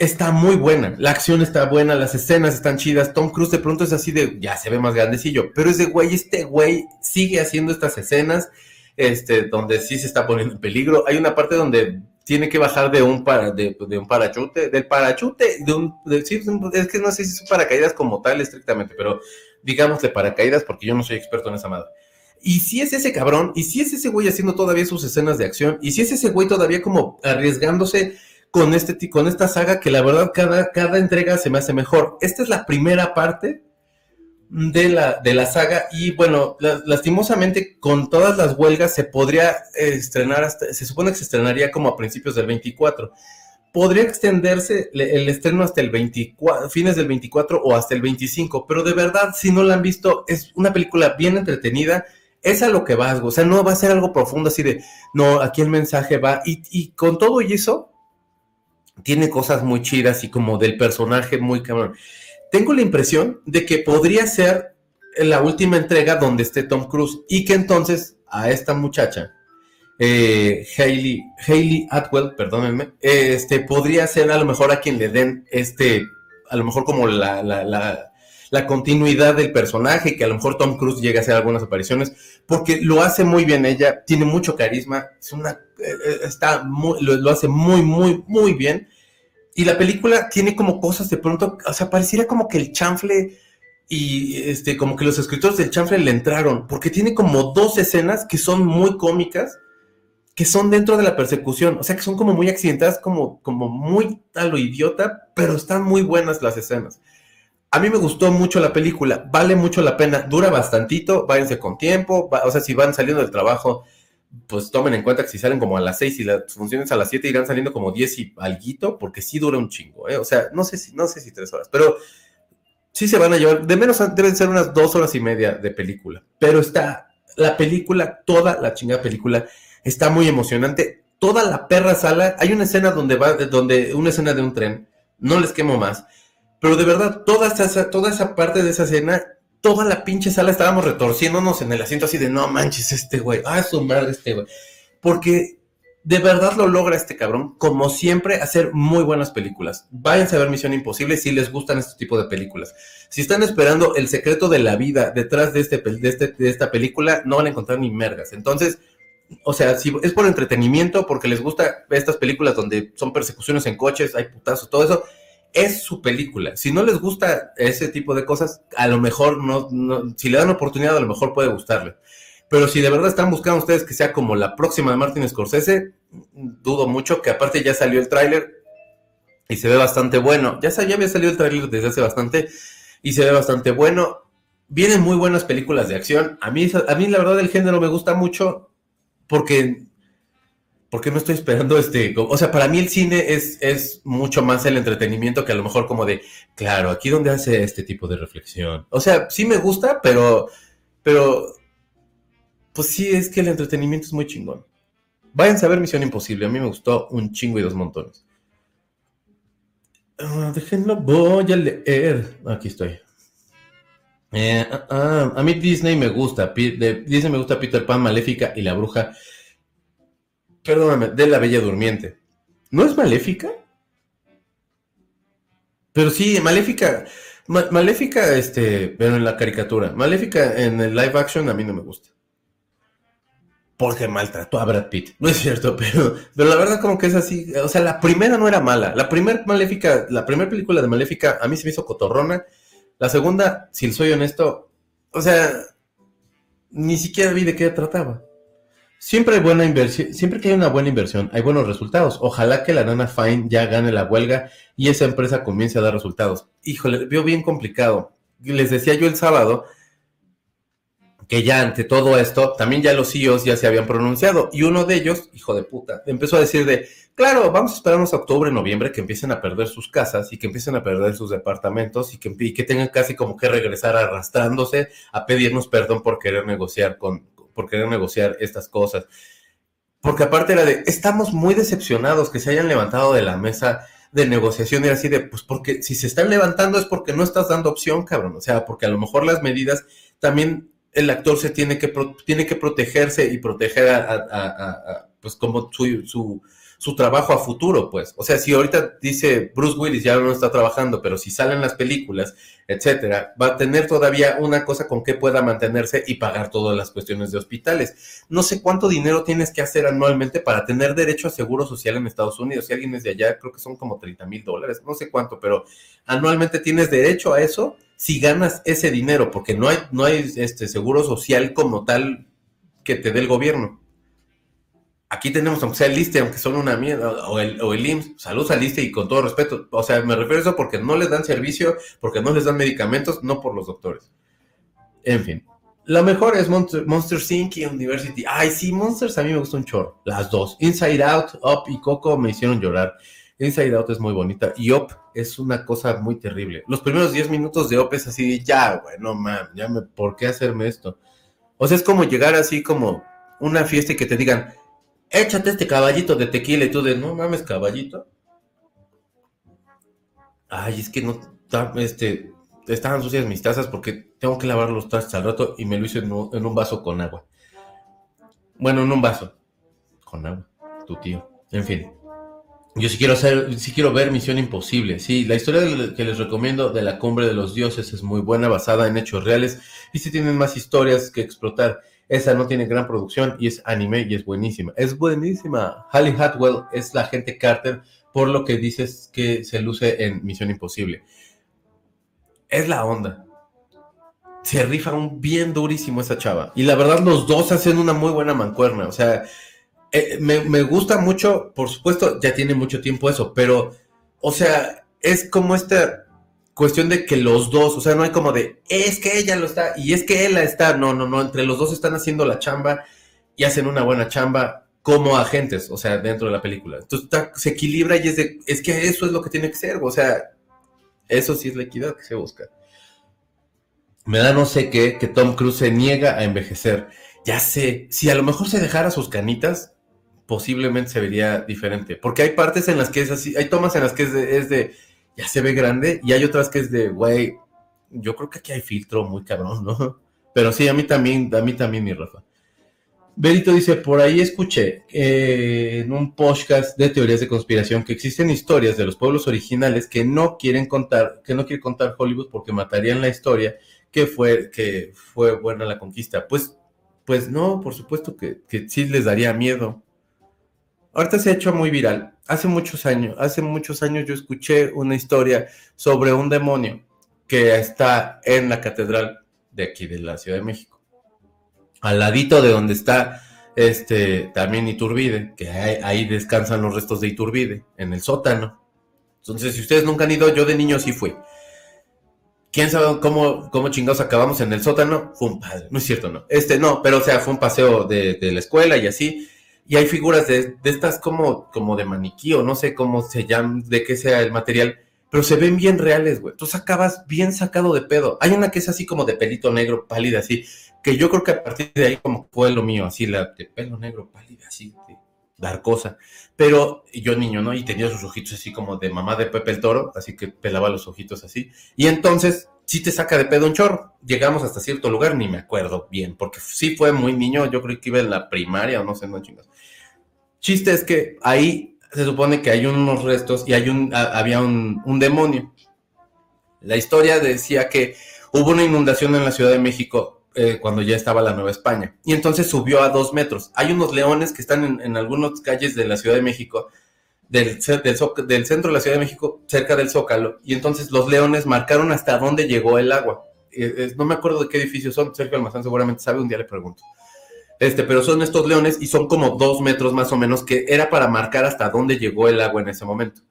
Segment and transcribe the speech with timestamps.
[0.00, 0.94] está muy buena.
[0.98, 3.12] La acción está buena, las escenas están chidas.
[3.12, 6.14] Tom Cruise de pronto es así de, ya se ve más grandecillo, pero ese güey,
[6.14, 8.48] este güey sigue haciendo estas escenas,
[8.96, 11.04] este, donde sí se está poniendo en peligro.
[11.06, 15.58] Hay una parte donde tiene que bajar de un, para, de, un parachute, del parachute,
[15.60, 15.94] de un,
[16.72, 19.20] es que no sé si es paracaídas como tal estrictamente, pero
[19.62, 21.88] digamos de paracaídas porque yo no soy experto en esa madre.
[22.40, 25.44] Y si es ese cabrón, y si es ese güey haciendo todavía sus escenas de
[25.44, 28.16] acción, y si es ese güey todavía como arriesgándose
[28.50, 32.18] con, este, con esta saga que la verdad cada, cada entrega se me hace mejor.
[32.20, 33.64] Esta es la primera parte
[34.50, 40.42] de la, de la saga y bueno, lastimosamente con todas las huelgas se podría estrenar
[40.42, 43.12] hasta, se supone que se estrenaría como a principios del 24.
[43.72, 48.82] Podría extenderse el estreno hasta el 24, fines del 24 o hasta el 25, pero
[48.82, 52.04] de verdad, si no la han visto, es una película bien entretenida,
[52.42, 54.82] es a lo que vas, o sea, no va a ser algo profundo así de,
[55.14, 57.89] no, aquí el mensaje va, y, y con todo y eso,
[59.02, 61.94] tiene cosas muy chidas y como del personaje muy cabrón.
[62.50, 64.74] Tengo la impresión de que podría ser
[65.16, 69.32] la última entrega donde esté Tom Cruise y que entonces a esta muchacha,
[69.98, 76.06] eh, Hayley, Atwell, perdónenme, este, podría ser a lo mejor a quien le den este,
[76.48, 78.09] a lo mejor como la, la, la,
[78.66, 82.12] continuidad del personaje, que a lo mejor Tom Cruise llegue a hacer algunas apariciones,
[82.46, 86.64] porque lo hace muy bien ella, tiene mucho carisma, es una, eh, está
[87.00, 88.88] lo, lo hace muy, muy, muy bien
[89.54, 93.38] y la película tiene como cosas de pronto, o sea, pareciera como que el chanfle
[93.88, 98.24] y este, como que los escritores del chanfle le entraron, porque tiene como dos escenas
[98.24, 99.58] que son muy cómicas,
[100.36, 103.68] que son dentro de la persecución, o sea, que son como muy accidentadas, como, como
[103.68, 107.00] muy a lo idiota, pero están muy buenas las escenas.
[107.72, 111.78] A mí me gustó mucho la película, vale mucho la pena, dura bastantito, váyanse con
[111.78, 113.84] tiempo, o sea, si van saliendo del trabajo,
[114.46, 116.96] pues tomen en cuenta que si salen como a las 6 y las funciones a
[116.96, 120.16] las 7 irán saliendo como 10 y alguito, porque sí dura un chingo, ¿eh?
[120.16, 121.96] O sea, no sé si, no sé si tres horas, pero
[122.92, 125.70] sí se van a llevar, de menos deben ser unas dos horas y media de
[125.70, 129.46] película, pero está, la película, toda la chingada película,
[129.84, 134.32] está muy emocionante, toda la perra sala, hay una escena donde va, donde, una escena
[134.32, 136.04] de un tren, no les quemo más,
[136.60, 139.22] pero de verdad, toda esa, toda esa parte de esa escena
[139.60, 143.42] toda la pinche sala estábamos retorciéndonos en el asiento así de no manches este güey,
[143.44, 144.46] ah, su madre este güey.
[145.00, 145.58] Porque
[146.02, 149.86] de verdad lo logra este cabrón, como siempre, hacer muy buenas películas.
[149.90, 152.74] Váyanse a ver Misión Imposible si les gustan este tipo de películas.
[153.10, 156.70] Si están esperando el secreto de la vida detrás de, este, de, este, de esta
[156.70, 158.32] película, no van a encontrar ni mergas.
[158.32, 158.78] Entonces,
[159.44, 163.76] o sea, si es por entretenimiento, porque les gusta estas películas donde son persecuciones en
[163.76, 165.04] coches, hay putazos, todo eso,
[165.52, 166.56] es su película.
[166.56, 169.68] Si no les gusta ese tipo de cosas, a lo mejor no,
[170.16, 171.96] si le dan oportunidad, a lo mejor puede gustarle.
[172.48, 175.94] Pero si de verdad están buscando ustedes que sea como la próxima de Martin Scorsese,
[176.10, 178.62] dudo mucho que aparte ya salió el tráiler
[179.48, 180.58] y se ve bastante bueno.
[180.60, 182.48] Ya, ya había salido el tráiler desde hace bastante
[183.02, 184.18] y se ve bastante bueno.
[184.68, 186.38] Vienen muy buenas películas de acción.
[186.40, 188.70] A mí, a mí la verdad el género me gusta mucho
[189.26, 189.86] porque
[190.90, 194.66] porque no estoy esperando este, o sea, para mí el cine es, es mucho más
[194.66, 196.20] el entretenimiento que a lo mejor como de,
[196.56, 198.86] claro, aquí donde hace este tipo de reflexión.
[198.90, 200.48] O sea, sí me gusta, pero,
[201.04, 201.54] pero,
[202.72, 204.66] pues sí, es que el entretenimiento es muy chingón.
[205.32, 208.26] Váyanse a ver Misión Imposible, a mí me gustó un chingo y dos montones.
[210.18, 212.38] Ah, déjenlo, voy a leer.
[212.46, 212.98] Aquí estoy.
[214.32, 218.62] Eh, ah, ah, a mí Disney me gusta, Disney me gusta Peter Pan, Maléfica y
[218.62, 219.12] la Bruja
[220.64, 222.18] perdóname, de la Bella Durmiente.
[222.70, 223.50] ¿No es maléfica?
[225.92, 227.04] Pero sí, maléfica.
[227.48, 229.92] maléfica, este, pero en la caricatura.
[229.92, 232.10] Maléfica en el live action a mí no me gusta.
[233.76, 235.16] Porque maltrató a Brad Pitt.
[235.18, 237.52] No es cierto, pero, pero la verdad como que es así.
[237.56, 238.94] O sea, la primera no era mala.
[238.94, 242.44] La primera Maléfica, la primera película de Maléfica a mí se me hizo cotorrona.
[242.98, 244.70] La segunda, si soy honesto,
[245.10, 245.50] o sea,
[246.70, 248.22] ni siquiera vi de qué trataba.
[249.02, 252.18] Siempre hay buena inversión, siempre que hay una buena inversión, hay buenos resultados.
[252.20, 255.94] Ojalá que la nana Fine ya gane la huelga y esa empresa comience a dar
[255.94, 256.48] resultados.
[256.64, 258.12] Híjole, veo bien complicado.
[258.42, 259.64] Les decía yo el sábado
[261.28, 264.84] que ya ante todo esto, también ya los CEOs ya se habían pronunciado y uno
[264.84, 268.50] de ellos, hijo de puta, empezó a decir de, claro, vamos a esperarnos a octubre,
[268.50, 272.18] noviembre, que empiecen a perder sus casas y que empiecen a perder sus departamentos y
[272.18, 277.29] que tengan casi como que regresar arrastrándose a pedirnos perdón por querer negociar con,
[277.60, 279.06] por querer negociar estas cosas.
[280.00, 284.26] Porque aparte era de, estamos muy decepcionados que se hayan levantado de la mesa de
[284.26, 287.70] negociación era así de, pues porque si se están levantando es porque no estás dando
[287.70, 288.34] opción, cabrón.
[288.36, 289.84] O sea, porque a lo mejor las medidas
[290.18, 291.92] también el actor se tiene que,
[292.24, 296.42] tiene que protegerse y proteger a, pues como su, su,
[296.80, 298.14] su, trabajo a futuro, pues.
[298.16, 301.74] O sea, si ahorita dice Bruce Willis ya no está trabajando, pero si salen las
[301.74, 302.34] películas,
[302.66, 306.90] etcétera, va a tener todavía una cosa con que pueda mantenerse y pagar todas las
[306.90, 308.24] cuestiones de hospitales.
[308.28, 312.06] No sé cuánto dinero tienes que hacer anualmente para tener derecho a seguro social en
[312.06, 312.66] Estados Unidos.
[312.66, 315.38] Si alguien es de allá, creo que son como 30 mil dólares, no sé cuánto,
[315.38, 315.64] pero
[316.06, 320.66] anualmente tienes derecho a eso si ganas ese dinero, porque no hay, no hay este
[320.66, 322.26] seguro social como tal
[322.82, 323.78] que te dé el gobierno.
[325.12, 328.12] Aquí tenemos, aunque sea el ISTE, aunque son una mierda, o el, o el IMSS,
[328.16, 329.66] saludos al ISTE y con todo respeto.
[329.72, 332.56] O sea, me refiero a eso porque no les dan servicio, porque no les dan
[332.56, 334.12] medicamentos, no por los doctores.
[335.02, 335.44] En fin.
[335.86, 337.56] La mejor es Monster, Monster Inc.
[337.56, 338.24] y University.
[338.28, 340.00] Ay, sí, Monsters a mí me gustó un chorro.
[340.04, 340.56] Las dos.
[340.60, 342.94] Inside Out, Up y Coco me hicieron llorar.
[343.40, 344.52] Inside Out es muy bonita.
[344.56, 346.62] Y Up es una cosa muy terrible.
[346.68, 350.14] Los primeros 10 minutos de Up es así, ya, güey, no mames, ya me, ¿por
[350.14, 350.98] qué hacerme esto?
[351.56, 353.02] O sea, es como llegar así como
[353.40, 354.54] una fiesta y que te digan,
[355.10, 358.06] échate este caballito de tequila y tú de, no mames, caballito.
[360.48, 361.20] Ay, es que no,
[361.76, 362.32] este,
[362.66, 365.86] estaban sucias mis tazas porque tengo que lavar los trastes al rato y me lo
[365.86, 367.24] hice en un vaso con agua.
[368.56, 369.34] Bueno, en un vaso.
[370.04, 370.46] Con agua,
[370.86, 371.28] tu tío.
[371.50, 371.92] En fin.
[372.76, 375.00] Yo sí quiero hacer, sí quiero ver Misión Imposible.
[375.00, 378.48] Sí, la historia que les recomiendo de la Cumbre de los Dioses es muy buena,
[378.48, 379.60] basada en hechos reales.
[379.92, 381.80] Y si tienen más historias que explotar.
[382.10, 384.72] Esa no tiene gran producción y es anime y es buenísima.
[384.76, 385.86] Es buenísima.
[385.92, 387.82] Halle Hatwell es la agente Carter,
[388.12, 391.04] por lo que dices que se luce en Misión Imposible.
[392.48, 393.24] Es la onda.
[394.42, 396.50] Se rifa un bien durísimo esa chava.
[396.56, 398.88] Y la verdad, los dos hacen una muy buena mancuerna.
[398.88, 399.22] O sea,
[399.92, 403.70] eh, me, gusta mucho, por supuesto, ya tiene mucho tiempo eso, pero,
[404.20, 406.06] o sea, es como esta
[406.60, 409.46] cuestión de que los dos, o sea, no hay como de, es que ella lo
[409.46, 412.26] está y es que él la está, no, no, no, entre los dos están haciendo
[412.26, 412.84] la chamba
[413.34, 416.76] y hacen una buena chamba como agentes, o sea, dentro de la película.
[416.76, 419.78] Entonces se equilibra y es de, es que eso es lo que tiene que ser,
[419.82, 420.32] o sea,
[421.08, 422.44] eso sí es la equidad que se busca.
[424.04, 426.88] Me da no sé qué que Tom Cruise se niega a envejecer.
[427.24, 429.72] Ya sé, si a lo mejor se dejara sus canitas,
[430.26, 431.96] posiblemente se vería diferente.
[431.96, 434.74] Porque hay partes en las que es así, hay tomas en las que es de,
[435.20, 437.36] ya se ve grande, y hay otras que es de, güey,
[437.90, 440.00] yo creo que aquí hay filtro muy cabrón, ¿no?
[440.34, 442.22] Pero sí, a mí también, a mí también, mi Rafa.
[443.16, 448.30] Berito dice, por ahí escuché eh, en un podcast de teorías de conspiración que existen
[448.30, 452.52] historias de los pueblos originales que no quieren contar, que no quiere contar Hollywood porque
[452.52, 453.56] matarían la historia
[453.90, 456.28] que fue, que fue buena la conquista.
[456.28, 456.56] Pues,
[457.04, 459.82] pues no, por supuesto que, que sí les daría miedo.
[460.92, 462.14] Ahorita se ha hecho muy viral.
[462.30, 466.80] Hace muchos años, hace muchos años yo escuché una historia sobre un demonio
[467.26, 469.18] que está en la catedral
[469.50, 470.80] de aquí de la Ciudad de México.
[471.80, 473.20] Al ladito de donde está
[473.56, 478.62] este también Iturbide, que ahí, descansan los restos de Iturbide, en el sótano.
[479.22, 481.12] Entonces, si ustedes nunca han ido, yo de niño sí fui.
[482.52, 485.14] ¿Quién sabe cómo, cómo chingados acabamos en el sótano?
[485.16, 486.26] Fue un padre, no es cierto, no.
[486.28, 489.28] Este no, pero o sea, fue un paseo de, de la escuela y así
[489.70, 493.62] y hay figuras de, estas como, como de maniquí o no sé cómo se llaman,
[493.68, 494.80] de qué sea el material,
[495.12, 496.34] pero se ven bien reales, güey.
[496.36, 498.18] Tú acabas bien sacado de pedo.
[498.20, 500.44] Hay una que es así como de pelito negro, pálida, así,
[500.82, 503.44] que yo creo que a partir de ahí como fue lo mío, así, la de
[503.44, 504.96] pelo negro, pálida, así, de
[505.38, 505.98] dar cosa.
[506.34, 507.54] Pero yo niño, ¿no?
[507.54, 510.68] Y tenía sus ojitos así como de mamá de Pepe el Toro, así que pelaba
[510.68, 511.52] los ojitos así.
[511.76, 513.94] Y entonces sí te saca de pedo un chorro.
[514.06, 517.80] Llegamos hasta cierto lugar, ni me acuerdo bien, porque sí fue muy niño, yo creo
[517.80, 519.48] que iba en la primaria o no sé, no chingas.
[520.38, 525.00] Chiste es que ahí se supone que hay unos restos y hay un, había un,
[525.00, 525.52] demonio.
[526.60, 527.96] La historia decía que
[528.32, 531.96] hubo una inundación en la Ciudad de México eh, cuando ya estaba la Nueva España.
[532.04, 533.50] Y entonces subió a dos metros.
[533.56, 536.68] Hay unos leones que están en, algunas calles de la Ciudad de México,
[537.30, 540.40] del, centro de la Ciudad de México, cerca del Zócalo.
[540.44, 543.24] Y entonces los leones marcaron hasta dónde llegó el agua.
[543.52, 545.14] Eh, no me acuerdo de qué edificio son.
[545.14, 546.82] Sergio Almazán seguramente sabe, un día le pregunto.
[547.60, 550.90] Este, pero son estos leones y son como dos metros más o menos, que era
[550.90, 553.22] para marcar hasta dónde llegó el agua en ese momento.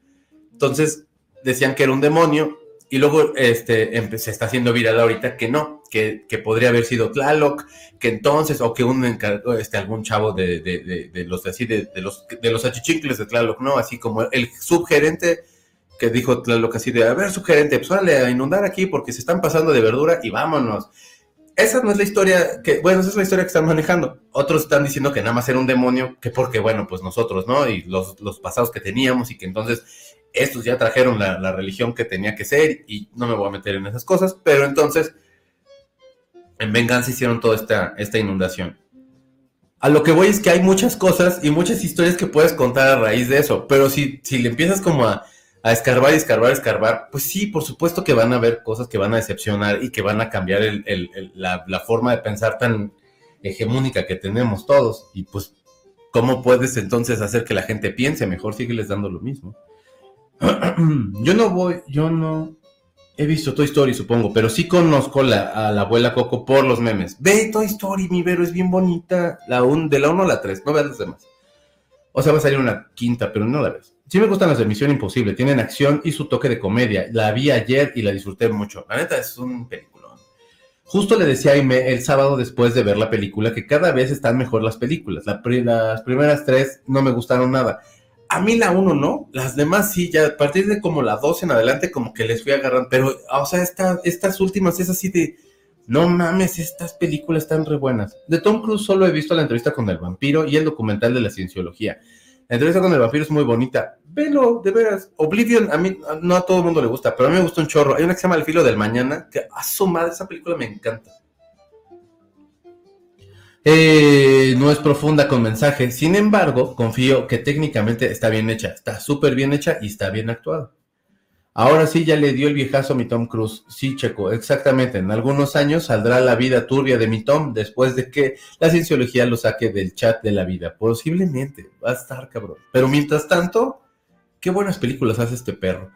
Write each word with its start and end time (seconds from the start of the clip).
Entonces, 0.51 1.05
decían 1.43 1.75
que 1.75 1.83
era 1.83 1.91
un 1.91 2.01
demonio 2.01 2.57
y 2.89 2.99
luego 2.99 3.33
este, 3.35 4.17
se 4.17 4.31
está 4.31 4.45
haciendo 4.45 4.71
viral 4.71 4.99
ahorita 4.99 5.35
que 5.35 5.49
no, 5.49 5.78
que, 5.89 6.25
podría 6.43 6.69
haber 6.69 6.85
sido 6.85 7.11
Tlaloc, 7.11 7.65
que 7.99 8.09
entonces, 8.09 8.61
o 8.61 8.73
que 8.73 8.83
un 8.83 9.05
este, 9.59 9.77
algún 9.77 10.03
chavo 10.03 10.31
de, 10.31 10.59
de, 10.59 11.09
de, 11.13 11.23
los 11.25 11.45
así, 11.45 11.65
de, 11.65 11.89
los 11.95 12.25
de 12.41 12.51
los 12.51 12.65
achichincles 12.65 13.17
de 13.17 13.25
Tlaloc, 13.25 13.59
¿no? 13.61 13.77
Así 13.77 13.99
como 13.99 14.23
el 14.31 14.49
subgerente 14.59 15.43
que 15.99 16.09
dijo 16.09 16.41
Tlaloc 16.41 16.75
así 16.75 16.91
de, 16.91 17.03
a 17.03 17.13
ver, 17.13 17.31
subgerente, 17.31 17.77
pues 17.79 17.89
vale 17.89 18.17
a 18.17 18.29
inundar 18.29 18.63
aquí 18.63 18.85
porque 18.85 19.11
se 19.11 19.19
están 19.19 19.41
pasando 19.41 19.73
de 19.73 19.81
verdura 19.81 20.19
y 20.23 20.29
vámonos 20.29 20.89
esa 21.59 21.81
no 21.81 21.91
es 21.91 21.97
la 21.97 22.03
historia 22.03 22.61
que, 22.63 22.79
bueno, 22.79 23.01
esa 23.01 23.09
es 23.09 23.15
la 23.17 23.23
historia 23.23 23.43
que 23.43 23.49
están 23.49 23.65
manejando. 23.65 24.19
Otros 24.31 24.63
están 24.63 24.85
diciendo 24.85 25.11
que 25.11 25.21
nada 25.21 25.33
más 25.33 25.49
era 25.49 25.59
un 25.59 25.67
demonio, 25.67 26.17
que 26.21 26.29
porque, 26.29 26.59
bueno, 26.59 26.87
pues 26.87 27.03
nosotros, 27.03 27.47
¿no? 27.47 27.67
Y 27.67 27.83
los, 27.83 28.15
pasados 28.41 28.71
que 28.71 28.79
teníamos 28.79 29.29
y 29.29 29.37
que 29.37 29.45
entonces 29.45 29.83
estos 30.31 30.63
ya 30.63 30.77
trajeron 30.77 31.19
la, 31.19 31.37
la 31.37 31.51
religión 31.51 31.93
que 31.93 32.05
tenía 32.05 32.35
que 32.35 32.45
ser 32.45 32.85
y 32.87 33.09
no 33.13 33.27
me 33.27 33.33
voy 33.33 33.47
a 33.47 33.51
meter 33.51 33.75
en 33.75 33.87
esas 33.87 34.05
cosas, 34.05 34.37
pero 34.41 34.63
entonces 34.63 35.13
en 36.59 36.73
venganza 36.73 37.11
hicieron 37.11 37.39
toda 37.39 37.55
esta, 37.55 37.93
esta 37.97 38.19
inundación. 38.19 38.77
A 39.79 39.89
lo 39.89 40.03
que 40.03 40.11
voy 40.11 40.27
es 40.27 40.41
que 40.41 40.49
hay 40.49 40.61
muchas 40.61 40.97
cosas 40.97 41.39
y 41.41 41.51
muchas 41.51 41.83
historias 41.83 42.17
que 42.17 42.27
puedes 42.27 42.51
contar 42.51 42.89
a 42.89 42.99
raíz 42.99 43.29
de 43.29 43.37
eso, 43.37 43.65
pero 43.67 43.89
si, 43.89 44.19
si 44.23 44.39
le 44.39 44.49
empiezas 44.49 44.81
como 44.81 45.05
a, 45.05 45.25
a 45.63 45.71
escarbar 45.71 46.13
y 46.13 46.17
escarbar, 46.17 46.51
escarbar, 46.51 47.07
pues 47.11 47.23
sí, 47.23 47.47
por 47.47 47.63
supuesto 47.63 48.03
que 48.03 48.13
van 48.13 48.33
a 48.33 48.35
haber 48.35 48.61
cosas 48.61 48.89
que 48.89 48.97
van 48.97 49.13
a 49.13 49.17
decepcionar 49.17 49.81
y 49.81 49.89
que 49.89 50.01
van 50.01 50.19
a 50.19 50.29
cambiar 50.29 50.61
la, 51.33 51.63
la, 51.65 51.79
forma 51.79 52.11
de 52.11 52.21
pensar 52.21 52.57
tan 52.57 52.91
hegemónica 53.41 54.05
que 54.05 54.15
tenemos 54.15 54.65
todos. 54.65 55.09
Y 55.13 55.23
pues, 55.23 55.55
¿cómo 56.11 56.41
puedes 56.41 56.75
entonces 56.75 57.21
hacer 57.21 57.45
que 57.45 57.53
la 57.53 57.63
gente 57.63 57.91
piense? 57.91 58.27
Mejor 58.27 58.53
sígueles 58.53 58.89
dando 58.89 59.09
lo 59.09 59.21
mismo. 59.21 59.55
yo 61.23 61.33
no 61.33 61.49
voy, 61.49 61.81
yo 61.87 62.09
no 62.09 62.58
he 63.19 63.25
visto 63.25 63.53
Toy 63.53 63.65
Story, 63.65 63.93
supongo, 63.93 64.31
pero 64.31 64.47
sí 64.47 64.65
conozco 64.65 65.19
a 65.19 65.23
la 65.25 65.81
abuela 65.81 66.13
Coco 66.13 66.45
por 66.45 66.63
los 66.63 66.79
memes. 66.79 67.17
Ve 67.19 67.49
Toy 67.51 67.65
Story, 67.65 68.07
mi 68.07 68.23
Vero, 68.23 68.43
es 68.45 68.53
bien 68.53 68.71
bonita. 68.71 69.39
La 69.49 69.61
un, 69.61 69.89
de 69.89 69.99
la 69.99 70.09
1 70.09 70.23
a 70.23 70.25
la 70.25 70.41
3, 70.41 70.63
no 70.65 70.71
veas 70.71 70.87
las 70.87 70.97
demás. 70.99 71.27
O 72.13 72.21
sea, 72.21 72.31
va 72.31 72.37
a 72.37 72.41
salir 72.41 72.57
una 72.57 72.87
quinta, 72.95 73.33
pero 73.33 73.45
no 73.45 73.61
la 73.61 73.71
ves. 73.71 73.93
Sí 74.07 74.21
me 74.21 74.25
gustan 74.25 74.47
las 74.47 74.57
de 74.57 74.63
Misión 74.63 74.89
Imposible, 74.89 75.33
tienen 75.33 75.59
acción 75.59 75.99
y 76.05 76.13
su 76.13 76.29
toque 76.29 76.47
de 76.47 76.59
comedia. 76.59 77.07
La 77.11 77.33
vi 77.33 77.51
ayer 77.51 77.91
y 77.93 78.03
la 78.03 78.13
disfruté 78.13 78.47
mucho. 78.47 78.85
La 78.87 78.95
neta 78.95 79.17
es 79.17 79.37
un 79.37 79.67
peliculón. 79.67 80.17
Justo 80.85 81.19
le 81.19 81.25
decía 81.25 81.51
a 81.51 81.55
Aime 81.55 81.89
el 81.89 82.01
sábado 82.01 82.37
después 82.37 82.73
de 82.73 82.83
ver 82.83 82.95
la 82.95 83.09
película 83.09 83.53
que 83.53 83.67
cada 83.67 83.91
vez 83.91 84.11
están 84.11 84.37
mejor 84.37 84.63
las 84.63 84.77
películas. 84.77 85.25
La, 85.25 85.41
las 85.43 86.01
primeras 86.03 86.45
tres 86.45 86.83
no 86.87 87.01
me 87.01 87.11
gustaron 87.11 87.51
nada. 87.51 87.81
A 88.29 88.39
mí 88.41 88.55
la 88.55 88.71
uno 88.71 88.93
no, 88.93 89.29
las 89.33 89.55
demás 89.55 89.91
sí, 89.91 90.11
ya 90.11 90.27
a 90.27 90.37
partir 90.37 90.67
de 90.67 90.79
como 90.79 91.01
la 91.01 91.17
dos 91.17 91.41
en 91.41 91.51
adelante 91.51 91.91
como 91.91 92.13
que 92.13 92.25
les 92.25 92.43
fui 92.43 92.51
agarrando. 92.51 92.87
Pero, 92.89 93.15
o 93.31 93.45
sea, 93.45 93.61
esta, 93.61 93.99
estas 94.03 94.39
últimas 94.39 94.79
es 94.79 94.89
así 94.89 95.09
de... 95.09 95.35
No 95.87 96.07
mames, 96.07 96.59
estas 96.59 96.93
películas 96.93 97.43
están 97.43 97.65
re 97.65 97.75
buenas. 97.75 98.15
De 98.27 98.39
Tom 98.39 98.61
Cruise 98.61 98.85
solo 98.85 99.07
he 99.07 99.11
visto 99.11 99.33
la 99.33 99.41
entrevista 99.41 99.73
con 99.73 99.89
el 99.89 99.97
vampiro 99.97 100.45
y 100.45 100.55
el 100.55 100.65
documental 100.65 101.15
de 101.15 101.21
la 101.21 101.31
cienciología. 101.31 101.97
La 102.47 102.55
entrevista 102.55 102.81
con 102.81 102.93
el 102.93 102.99
vampiro 102.99 103.23
es 103.23 103.31
muy 103.31 103.43
bonita. 103.43 103.97
Velo, 104.05 104.61
de 104.63 104.71
veras. 104.71 105.11
Oblivion, 105.17 105.71
a 105.71 105.77
mí, 105.77 105.97
no 106.21 106.35
a 106.35 106.41
todo 106.45 106.57
el 106.57 106.63
mundo 106.63 106.81
le 106.81 106.87
gusta, 106.87 107.15
pero 107.15 107.29
a 107.29 107.31
mí 107.31 107.37
me 107.37 107.43
gusta 107.43 107.61
un 107.61 107.67
chorro. 107.67 107.95
Hay 107.95 108.03
una 108.03 108.13
que 108.13 108.19
se 108.19 108.23
llama 108.23 108.35
El 108.35 108.43
filo 108.43 108.63
del 108.63 108.75
mañana, 108.75 109.27
que 109.31 109.47
a 109.51 109.63
su 109.63 109.85
madre, 109.85 110.11
esa 110.11 110.27
película 110.27 110.55
me 110.55 110.65
encanta. 110.65 111.11
Eh, 113.65 114.55
no 114.57 114.71
es 114.71 114.77
profunda 114.79 115.27
con 115.27 115.41
mensaje, 115.41 115.91
sin 115.91 116.15
embargo, 116.15 116.75
confío 116.75 117.27
que 117.27 117.39
técnicamente 117.39 118.09
está 118.09 118.29
bien 118.29 118.49
hecha, 118.49 118.69
está 118.69 118.99
súper 118.99 119.35
bien 119.35 119.51
hecha 119.51 119.79
y 119.81 119.87
está 119.87 120.09
bien 120.09 120.29
actuada. 120.29 120.71
Ahora 121.53 121.87
sí 121.87 122.05
ya 122.05 122.15
le 122.15 122.31
dio 122.31 122.47
el 122.47 122.53
viejazo 122.53 122.93
a 122.93 122.95
mi 122.95 123.03
Tom 123.05 123.27
Cruise. 123.27 123.65
Sí, 123.67 123.97
Checo, 123.97 124.31
exactamente. 124.31 124.99
En 124.99 125.11
algunos 125.11 125.57
años 125.57 125.85
saldrá 125.85 126.21
la 126.21 126.35
vida 126.35 126.67
turbia 126.67 126.97
de 126.97 127.07
mi 127.07 127.25
Tom 127.25 127.53
después 127.53 127.97
de 127.97 128.09
que 128.09 128.37
la 128.59 128.69
cienciología 128.69 129.25
lo 129.25 129.35
saque 129.35 129.69
del 129.69 129.93
chat 129.93 130.23
de 130.23 130.31
la 130.31 130.45
vida. 130.45 130.77
Posiblemente. 130.77 131.69
Va 131.83 131.91
a 131.91 131.95
estar 131.95 132.29
cabrón. 132.29 132.59
Pero 132.71 132.87
mientras 132.87 133.27
tanto, 133.27 133.81
qué 134.39 134.51
buenas 134.51 134.77
películas 134.77 135.19
hace 135.19 135.35
este 135.35 135.51
perro. 135.51 135.91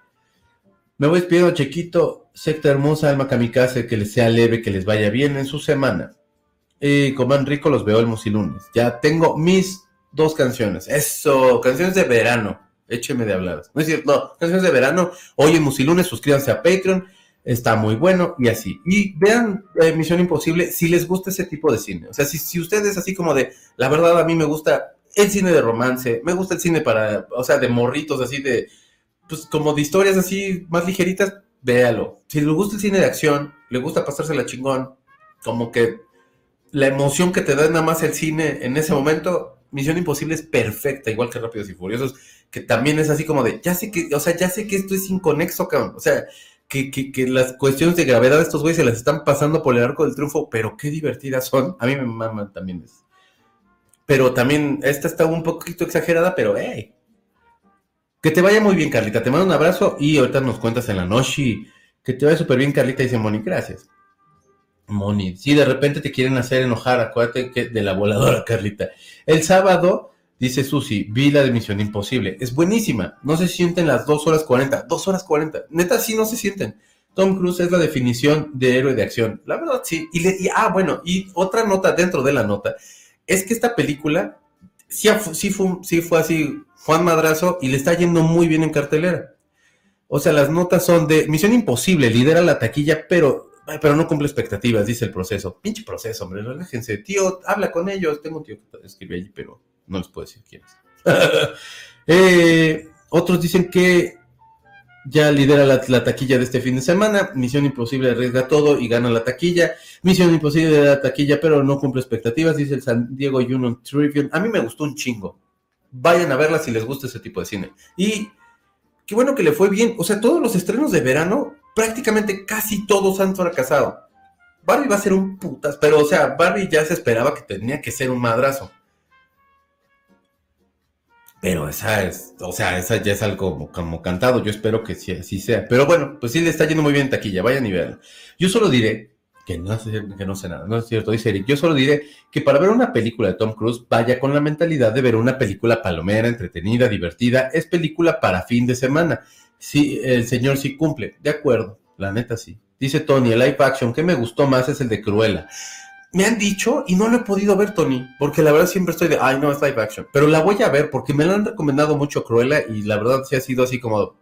Me 0.98 1.08
voy 1.08 1.22
despidiendo, 1.22 1.54
Chequito. 1.54 2.28
Secta 2.34 2.70
hermosa, 2.70 3.10
alma 3.10 3.30
kamikaze, 3.30 3.88
que 3.88 3.96
les 3.96 4.12
sea 4.12 4.28
leve, 4.28 4.62
que 4.62 4.72
les 4.72 4.84
vaya 4.84 5.10
bien 5.12 5.38
en 5.38 5.46
su 5.46 5.60
semana. 5.60 6.12
Y 6.86 7.14
coman 7.14 7.46
rico, 7.46 7.70
los 7.70 7.86
veo 7.86 8.00
el 8.00 8.08
musilunes. 8.08 8.64
Ya 8.76 9.00
tengo 9.00 9.38
mis 9.38 9.84
dos 10.12 10.36
canciones. 10.36 10.90
Eso, 10.90 11.62
canciones 11.62 11.96
de 11.96 12.04
verano 12.04 12.60
écheme 12.88 13.26
de 13.26 13.34
habladas. 13.34 13.72
No 13.74 13.82
es 13.82 13.88
cierto, 13.88 14.12
no, 14.12 14.38
canciones 14.40 14.64
de 14.64 14.72
verano, 14.72 15.12
hoy 15.36 15.56
en 15.56 15.64
Musilunes, 15.64 16.08
suscríbanse 16.08 16.52
a 16.52 16.62
Patreon, 16.62 17.08
está 17.44 17.76
muy 17.76 17.96
bueno 17.96 18.36
y 18.40 18.48
así. 18.48 18.80
Y 18.86 19.14
vean 19.18 19.66
eh, 19.82 19.94
Misión 19.94 20.20
Imposible 20.20 20.72
si 20.72 20.88
les 20.88 21.08
gusta 21.08 21.30
ese 21.30 21.46
tipo 21.46 21.72
de 21.72 21.78
cine. 21.78 22.08
O 22.10 22.14
sea, 22.14 22.26
si, 22.26 22.38
si 22.38 22.60
ustedes 22.60 22.98
así 22.98 23.14
como 23.14 23.34
de, 23.34 23.54
la 23.78 23.90
verdad 23.90 24.20
a 24.20 24.26
mí 24.26 24.36
me 24.36 24.46
gusta 24.46 24.96
el 25.16 25.30
cine 25.30 25.52
de 25.52 25.62
romance, 25.62 26.22
me 26.24 26.34
gusta 26.34 26.56
el 26.56 26.62
cine 26.62 26.82
para, 26.82 27.28
o 27.32 27.44
sea, 27.44 27.58
de 27.58 27.70
morritos 27.70 28.22
así 28.22 28.42
de, 28.42 28.68
pues 29.28 29.46
como 29.46 29.74
de 29.74 29.82
historias 29.82 30.18
así 30.18 30.66
más 30.70 30.86
ligeritas, 30.86 31.36
véalo. 31.62 32.22
Si 32.28 32.42
le 32.42 32.52
gusta 32.52 32.76
el 32.76 32.82
cine 32.82 33.00
de 33.00 33.06
acción, 33.06 33.54
le 33.70 33.80
gusta 33.80 34.06
pasársela 34.06 34.46
chingón, 34.46 34.96
como 35.44 35.72
que 35.72 36.02
la 36.74 36.88
emoción 36.88 37.32
que 37.32 37.42
te 37.42 37.56
da 37.56 37.68
nada 37.68 37.84
más 37.84 38.02
el 38.02 38.16
cine 38.16 38.60
en 38.62 38.76
ese 38.78 38.94
momento, 38.94 39.60
Misión 39.70 39.98
Imposible 39.98 40.34
es 40.34 40.42
perfecta, 40.42 41.12
igual 41.12 41.30
que 41.30 41.40
Rápidos 41.40 41.70
y 41.70 41.76
Furiosos, 41.76 42.16
que 42.50 42.62
también 42.62 42.98
es 42.98 43.12
así 43.12 43.26
como 43.26 43.44
de, 43.44 43.62
ya 43.64 43.76
sé 43.76 43.92
que, 43.92 44.10
o 44.14 44.20
sea, 44.20 44.36
ya 44.36 44.50
sé 44.50 44.68
que 44.68 44.78
esto 44.78 44.96
es 44.96 45.08
inconexo, 45.10 45.68
cabrón. 45.68 45.94
O 45.96 46.00
sea, 46.00 46.26
que, 46.68 46.90
que, 46.90 47.12
que 47.12 47.28
las 47.28 47.54
cuestiones 47.54 47.96
de 47.96 48.06
gravedad 48.06 48.38
de 48.38 48.44
estos 48.44 48.62
güeyes 48.62 48.78
se 48.78 48.84
las 48.84 48.98
están 48.98 49.24
pasando 49.24 49.62
por 49.62 49.78
el 49.78 49.84
arco 49.84 50.04
del 50.04 50.16
triunfo, 50.16 50.50
pero 50.50 50.76
qué 50.76 50.90
divertidas 50.90 51.46
son. 51.46 51.78
A 51.80 51.86
mí 51.86 51.96
me 51.96 52.06
maman 52.06 52.52
también 52.52 52.82
eso. 52.84 53.06
Pero 54.08 54.34
también, 54.34 54.80
esta 54.82 55.08
está 55.08 55.28
un 55.28 55.44
poquito 55.44 55.84
exagerada, 55.84 56.34
pero 56.34 56.56
hey. 56.58 56.96
Que 58.20 58.32
te 58.32 58.42
vaya 58.42 58.60
muy 58.62 58.76
bien, 58.76 58.90
Carlita. 58.90 59.22
Te 59.22 59.30
mando 59.30 59.46
un 59.46 59.52
abrazo 59.52 59.96
y 60.00 60.18
ahorita 60.18 60.42
nos 60.42 60.58
cuentas 60.58 60.90
en 60.90 60.98
la 60.98 61.06
noche. 61.06 61.68
Que 62.04 62.14
te 62.14 62.26
vaya 62.26 62.38
súper 62.38 62.58
bien, 62.58 62.72
Carlita, 62.72 63.04
dice 63.04 63.20
Moni. 63.20 63.44
Gracias. 63.44 63.88
Moni, 64.88 65.38
si 65.38 65.54
de 65.54 65.66
repente 65.66 66.02
te 66.02 66.12
quieren 66.12 66.38
hacer 66.38 66.62
enojar, 66.62 67.00
acuérdate 67.00 67.52
que 67.52 67.70
de 67.70 67.82
la 67.82 67.94
voladora, 67.94 68.44
Carlita. 68.48 68.90
El 69.26 69.44
sábado, 69.44 70.12
dice 70.40 70.64
Susi, 70.64 71.08
vi 71.10 71.32
la 71.32 71.44
de 71.44 71.52
Misión 71.52 71.80
Imposible. 71.80 72.38
Es 72.40 72.54
buenísima. 72.54 73.18
No 73.24 73.38
se 73.38 73.48
sienten 73.48 73.88
las 73.88 74.06
2 74.06 74.28
horas 74.28 74.44
40. 74.44 74.84
2 74.84 75.08
horas 75.08 75.24
40. 75.24 75.66
Neta, 75.70 76.00
sí 76.00 76.16
no 76.16 76.26
se 76.26 76.36
sienten. 76.36 76.78
Tom 77.14 77.38
Cruise 77.38 77.60
es 77.60 77.72
la 77.72 77.78
definición 77.78 78.52
de 78.54 78.78
héroe 78.78 78.96
de 78.96 79.04
acción. 79.04 79.42
La 79.46 79.58
verdad, 79.58 79.82
sí. 79.84 80.10
Y, 80.14 80.22
le, 80.22 80.36
y 80.40 80.50
ah, 80.54 80.70
bueno, 80.74 81.02
y 81.06 81.28
otra 81.34 81.66
nota 81.66 81.92
dentro 81.92 82.24
de 82.24 82.34
la 82.34 82.44
nota. 82.44 82.76
Es 83.28 83.44
que 83.44 83.54
esta 83.54 83.76
película 83.76 84.40
sí, 84.88 85.10
sí, 85.34 85.50
fue, 85.50 85.78
sí 85.84 86.02
fue 86.02 86.20
así, 86.20 86.64
Juan 86.86 87.04
Madrazo, 87.04 87.60
y 87.62 87.68
le 87.68 87.78
está 87.78 87.94
yendo 87.94 88.24
muy 88.24 88.48
bien 88.48 88.64
en 88.64 88.72
cartelera. 88.72 89.36
O 90.08 90.20
sea, 90.20 90.34
las 90.34 90.50
notas 90.50 90.86
son 90.86 91.08
de 91.08 91.28
Misión 91.28 91.54
Imposible, 91.54 92.10
lidera 92.10 92.42
la 92.42 92.60
taquilla, 92.60 93.08
pero 93.08 93.50
pero 93.82 93.96
no 93.96 94.08
cumple 94.08 94.28
expectativas, 94.28 94.86
dice 94.86 95.06
el 95.06 95.12
proceso. 95.12 95.58
Pinche 95.62 95.84
proceso, 95.84 96.26
hombre, 96.26 96.42
relájense. 96.42 96.98
Tío, 96.98 97.40
habla 97.46 97.72
con 97.72 97.90
ellos. 97.90 98.22
Tengo 98.22 98.40
un 98.40 98.44
tío 98.44 98.58
que 98.58 98.86
escribe 98.86 99.16
allí, 99.16 99.32
pero 99.34 99.62
no 99.88 99.98
les 99.98 100.08
puedo 100.08 100.26
decir 100.26 100.44
quién 100.48 100.62
es. 100.64 100.78
eh, 102.08 102.88
otros 103.10 103.42
dicen 103.42 103.70
que 103.70 104.18
ya 105.06 105.32
lidera 105.32 105.66
la, 105.66 105.82
la, 105.88 106.04
taquilla 106.04 106.38
de 106.38 106.44
este 106.44 106.62
fin 106.62 106.76
de 106.76 106.82
semana. 106.82 107.32
Misión 107.36 107.66
Imposible 107.66 108.12
arriesga 108.12 108.48
todo 108.48 108.80
y 108.80 108.88
gana 108.88 109.10
la 109.10 109.24
taquilla. 109.24 109.76
Misión 110.02 110.34
Imposible 110.34 110.70
de 110.70 110.86
la 110.86 111.02
taquilla, 111.02 111.40
pero 111.40 111.64
no 111.64 111.80
cumple 111.80 112.02
expectativas, 112.02 112.58
dice 112.58 112.76
el 112.76 112.82
San 112.82 113.16
Diego 113.16 113.40
Union 113.40 113.82
Tribune. 113.84 114.30
A 114.32 114.40
mí 114.40 114.50
me 114.50 114.60
gustó 114.60 114.84
un 114.84 114.96
chingo. 114.96 115.40
Vayan 115.92 116.32
a 116.32 116.36
verla 116.36 116.60
si 116.60 116.72
les 116.72 116.86
gusta 116.86 117.08
ese 117.08 117.20
tipo 117.20 117.40
de 117.40 117.46
cine. 117.46 117.74
Y 117.96 118.30
qué 119.06 119.16
bueno 119.16 119.36
que 119.36 119.44
le 119.44 119.52
fue 119.52 119.70
bien. 119.70 119.96
O 119.98 120.04
sea, 120.04 120.20
todos 120.20 120.42
los 120.42 120.56
estrenos 120.56 120.92
de 120.92 121.02
verano 121.02 121.56
prácticamente 121.76 122.46
casi 122.46 122.86
todos 122.86 123.20
han 123.20 123.36
fracasado. 123.36 124.04
Barbie 124.66 124.88
va 124.88 124.96
a 124.96 125.02
ser 125.02 125.14
un 125.14 125.38
putas, 125.38 125.78
pero 125.78 126.00
o 126.00 126.06
sea, 126.06 126.36
Barbie 126.40 126.70
ya 126.70 126.86
se 126.86 126.94
esperaba 126.94 127.34
que 127.34 127.42
tenía 127.42 127.82
que 127.82 127.92
ser 127.92 128.10
un 128.10 128.22
madrazo. 128.22 128.72
Pero 131.44 131.68
esa 131.68 132.04
es, 132.04 132.36
o 132.40 132.54
sea, 132.54 132.78
esa 132.78 132.96
ya 133.02 133.12
es 133.12 133.22
algo 133.22 133.70
como, 133.70 134.02
cantado. 134.02 134.42
Yo 134.42 134.50
espero 134.50 134.82
que 134.82 134.96
sí, 134.96 135.12
así 135.12 135.42
sea. 135.42 135.68
Pero 135.68 135.86
bueno, 135.86 136.18
pues 136.18 136.32
sí 136.32 136.40
le 136.40 136.50
está 136.50 136.66
yendo 136.66 136.82
muy 136.82 136.94
bien 136.94 137.10
taquilla. 137.10 137.44
Vayan 137.44 137.66
y 137.66 137.74
vean. 137.74 138.00
Yo 138.40 138.48
solo 138.48 138.70
diré 138.70 139.12
que 139.46 139.58
no, 139.58 139.78
que 140.18 140.26
no 140.26 140.36
sé 140.36 140.48
nada, 140.48 140.66
no 140.66 140.78
es 140.78 140.88
cierto, 140.88 141.12
dice 141.12 141.32
Eric. 141.32 141.46
Yo 141.46 141.58
solo 141.58 141.74
diré 141.74 142.04
que 142.32 142.40
para 142.40 142.60
ver 142.60 142.70
una 142.70 142.94
película 142.94 143.28
de 143.28 143.34
Tom 143.34 143.52
Cruise, 143.52 143.84
vaya 143.90 144.22
con 144.22 144.34
la 144.34 144.40
mentalidad 144.40 144.94
de 144.94 145.02
ver 145.02 145.18
una 145.18 145.38
película 145.38 145.82
palomera, 145.82 146.30
entretenida, 146.30 146.88
divertida. 146.88 147.50
Es 147.52 147.66
película 147.66 148.22
para 148.22 148.44
fin 148.44 148.66
de 148.66 148.76
semana. 148.76 149.20
Sí, 149.64 150.02
el 150.04 150.28
señor 150.28 150.58
sí 150.58 150.76
cumple. 150.76 151.16
De 151.22 151.30
acuerdo, 151.30 151.80
la 151.98 152.12
neta 152.12 152.36
sí. 152.36 152.60
Dice 152.78 153.00
Tony, 153.00 153.32
el 153.32 153.40
live 153.40 153.56
action 153.60 153.94
que 153.94 154.04
me 154.04 154.14
gustó 154.14 154.46
más 154.46 154.68
es 154.68 154.82
el 154.82 154.90
de 154.90 155.02
Cruella. 155.02 155.48
Me 156.12 156.26
han 156.26 156.38
dicho 156.38 156.84
y 156.86 156.98
no 156.98 157.08
lo 157.08 157.16
he 157.16 157.22
podido 157.22 157.56
ver, 157.56 157.74
Tony, 157.74 158.06
porque 158.20 158.42
la 158.42 158.52
verdad 158.52 158.68
siempre 158.68 158.92
estoy 158.92 159.08
de, 159.08 159.20
ay, 159.22 159.40
no, 159.40 159.54
es 159.54 159.62
live 159.62 159.82
action. 159.82 160.06
Pero 160.12 160.28
la 160.28 160.42
voy 160.42 160.62
a 160.62 160.68
ver 160.68 160.90
porque 160.90 161.14
me 161.14 161.24
la 161.24 161.36
han 161.36 161.46
recomendado 161.46 161.96
mucho 161.96 162.26
Cruella 162.26 162.62
y 162.68 162.82
la 162.82 162.98
verdad 162.98 163.24
sí 163.24 163.38
ha 163.38 163.40
sido 163.40 163.64
así 163.64 163.80
como 163.80 164.18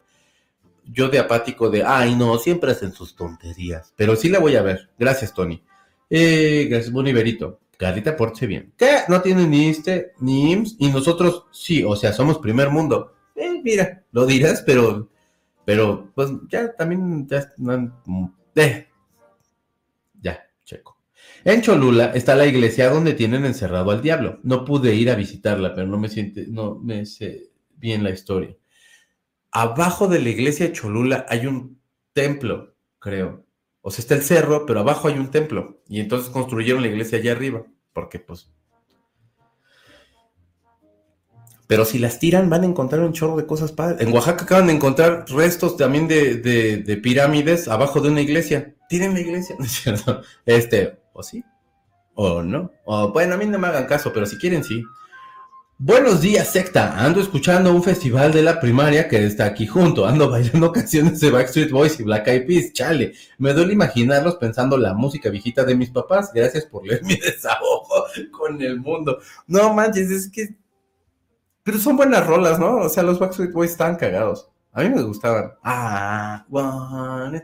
yo 0.85 1.09
de 1.09 1.17
apático 1.17 1.71
de, 1.71 1.83
ay, 1.83 2.15
no, 2.15 2.37
siempre 2.37 2.73
hacen 2.73 2.93
sus 2.93 3.15
tonterías. 3.15 3.93
Pero 3.95 4.15
sí 4.15 4.29
la 4.29 4.37
voy 4.37 4.55
a 4.57 4.61
ver. 4.61 4.91
Gracias, 4.99 5.33
Tony. 5.33 5.63
Eh, 6.07 6.67
gracias, 6.69 6.93
Boniverito. 6.93 7.61
Carlita, 7.77 8.15
porche 8.15 8.45
bien. 8.45 8.73
¿Qué? 8.77 8.99
No 9.07 9.23
tiene 9.23 9.47
ni 9.47 9.69
este, 9.69 10.13
ni 10.19 10.51
IMSS, 10.51 10.75
y 10.77 10.89
nosotros 10.89 11.45
sí, 11.51 11.83
o 11.83 11.95
sea, 11.95 12.13
somos 12.13 12.37
primer 12.37 12.69
mundo. 12.69 13.15
Eh, 13.35 13.59
mira, 13.63 14.03
lo 14.11 14.27
dirás, 14.27 14.61
pero 14.63 15.09
pero 15.65 16.11
pues 16.15 16.31
ya 16.49 16.75
también, 16.75 17.27
ya, 17.27 17.53
eh, 18.55 18.87
ya, 20.21 20.43
checo. 20.63 20.97
En 21.43 21.61
Cholula 21.61 22.11
está 22.13 22.35
la 22.35 22.45
iglesia 22.45 22.89
donde 22.89 23.13
tienen 23.13 23.45
encerrado 23.45 23.91
al 23.91 24.01
diablo. 24.01 24.39
No 24.43 24.65
pude 24.65 24.95
ir 24.95 25.09
a 25.09 25.15
visitarla, 25.15 25.73
pero 25.73 25.87
no 25.87 25.97
me 25.97 26.09
siente, 26.09 26.45
no 26.47 26.75
me 26.75 27.05
sé 27.05 27.51
bien 27.77 28.03
la 28.03 28.11
historia. 28.11 28.55
abajo 29.51 30.07
de 30.07 30.19
la 30.21 30.29
iglesia 30.29 30.67
de 30.67 30.73
Cholula 30.73 31.25
hay 31.29 31.47
un 31.47 31.81
templo, 32.13 32.75
creo. 32.99 33.45
O 33.81 33.91
sea, 33.91 34.01
está 34.03 34.15
el 34.15 34.21
cerro, 34.21 34.65
pero 34.65 34.81
abajo 34.81 35.07
hay 35.07 35.15
un 35.15 35.31
templo. 35.31 35.81
Y 35.87 35.99
entonces 35.99 36.29
construyeron 36.29 36.81
la 36.81 36.89
iglesia 36.89 37.17
allá 37.19 37.33
arriba, 37.33 37.65
porque 37.93 38.19
pues... 38.19 38.51
Pero 41.71 41.85
si 41.85 41.99
las 41.99 42.19
tiran, 42.19 42.49
van 42.49 42.63
a 42.63 42.65
encontrar 42.65 42.99
un 42.99 43.13
chorro 43.13 43.37
de 43.37 43.45
cosas 43.45 43.71
padres. 43.71 44.05
En 44.05 44.13
Oaxaca 44.13 44.43
acaban 44.43 44.67
de 44.67 44.73
encontrar 44.73 45.23
restos 45.29 45.77
también 45.77 46.05
de, 46.05 46.35
de, 46.35 46.97
pirámides 46.97 47.69
abajo 47.69 48.01
de 48.01 48.09
una 48.09 48.19
iglesia. 48.19 48.75
Tienen 48.89 49.13
la 49.13 49.21
iglesia, 49.21 49.55
¿no 49.57 49.63
es 49.63 49.71
cierto? 49.71 50.21
Este, 50.45 50.99
o 51.13 51.23
sí, 51.23 51.45
o 52.13 52.43
no. 52.43 52.73
O 52.83 53.13
bueno, 53.13 53.35
a 53.35 53.37
mí 53.37 53.45
no 53.45 53.57
me 53.57 53.67
hagan 53.67 53.85
caso, 53.85 54.11
pero 54.11 54.25
si 54.25 54.37
quieren, 54.37 54.65
sí. 54.65 54.83
Buenos 55.77 56.19
días, 56.19 56.49
secta. 56.49 57.05
Ando 57.05 57.21
escuchando 57.21 57.73
un 57.73 57.83
festival 57.83 58.33
de 58.33 58.41
la 58.41 58.59
primaria 58.59 59.07
que 59.07 59.25
está 59.25 59.45
aquí 59.45 59.65
junto. 59.65 60.05
Ando 60.05 60.29
bailando 60.29 60.71
canciones 60.73 61.21
de 61.21 61.31
Backstreet 61.31 61.71
Boys 61.71 61.97
y 62.01 62.03
Black 62.03 62.27
Eyed 62.27 62.47
Peas. 62.47 62.73
Chale, 62.73 63.13
me 63.37 63.53
duele 63.53 63.71
imaginarlos 63.71 64.35
pensando 64.35 64.75
la 64.75 64.93
música 64.93 65.29
viejita 65.29 65.63
de 65.63 65.75
mis 65.75 65.89
papás. 65.89 66.31
Gracias 66.35 66.65
por 66.65 66.85
leer 66.85 67.01
mi 67.05 67.15
desahogo 67.15 68.07
con 68.29 68.61
el 68.61 68.77
mundo. 68.81 69.19
No 69.47 69.73
manches, 69.73 70.11
es 70.11 70.29
que. 70.29 70.59
Pero 71.63 71.77
son 71.77 71.97
buenas 71.97 72.25
rolas, 72.25 72.59
¿no? 72.59 72.77
O 72.77 72.89
sea, 72.89 73.03
los 73.03 73.19
Backstreet 73.19 73.51
Boys 73.51 73.71
están 73.71 73.95
cagados. 73.95 74.49
A 74.73 74.83
mí 74.83 74.89
me 74.89 75.01
gustaban. 75.01 75.51
Ah, 75.63 76.45
one, 76.49 77.43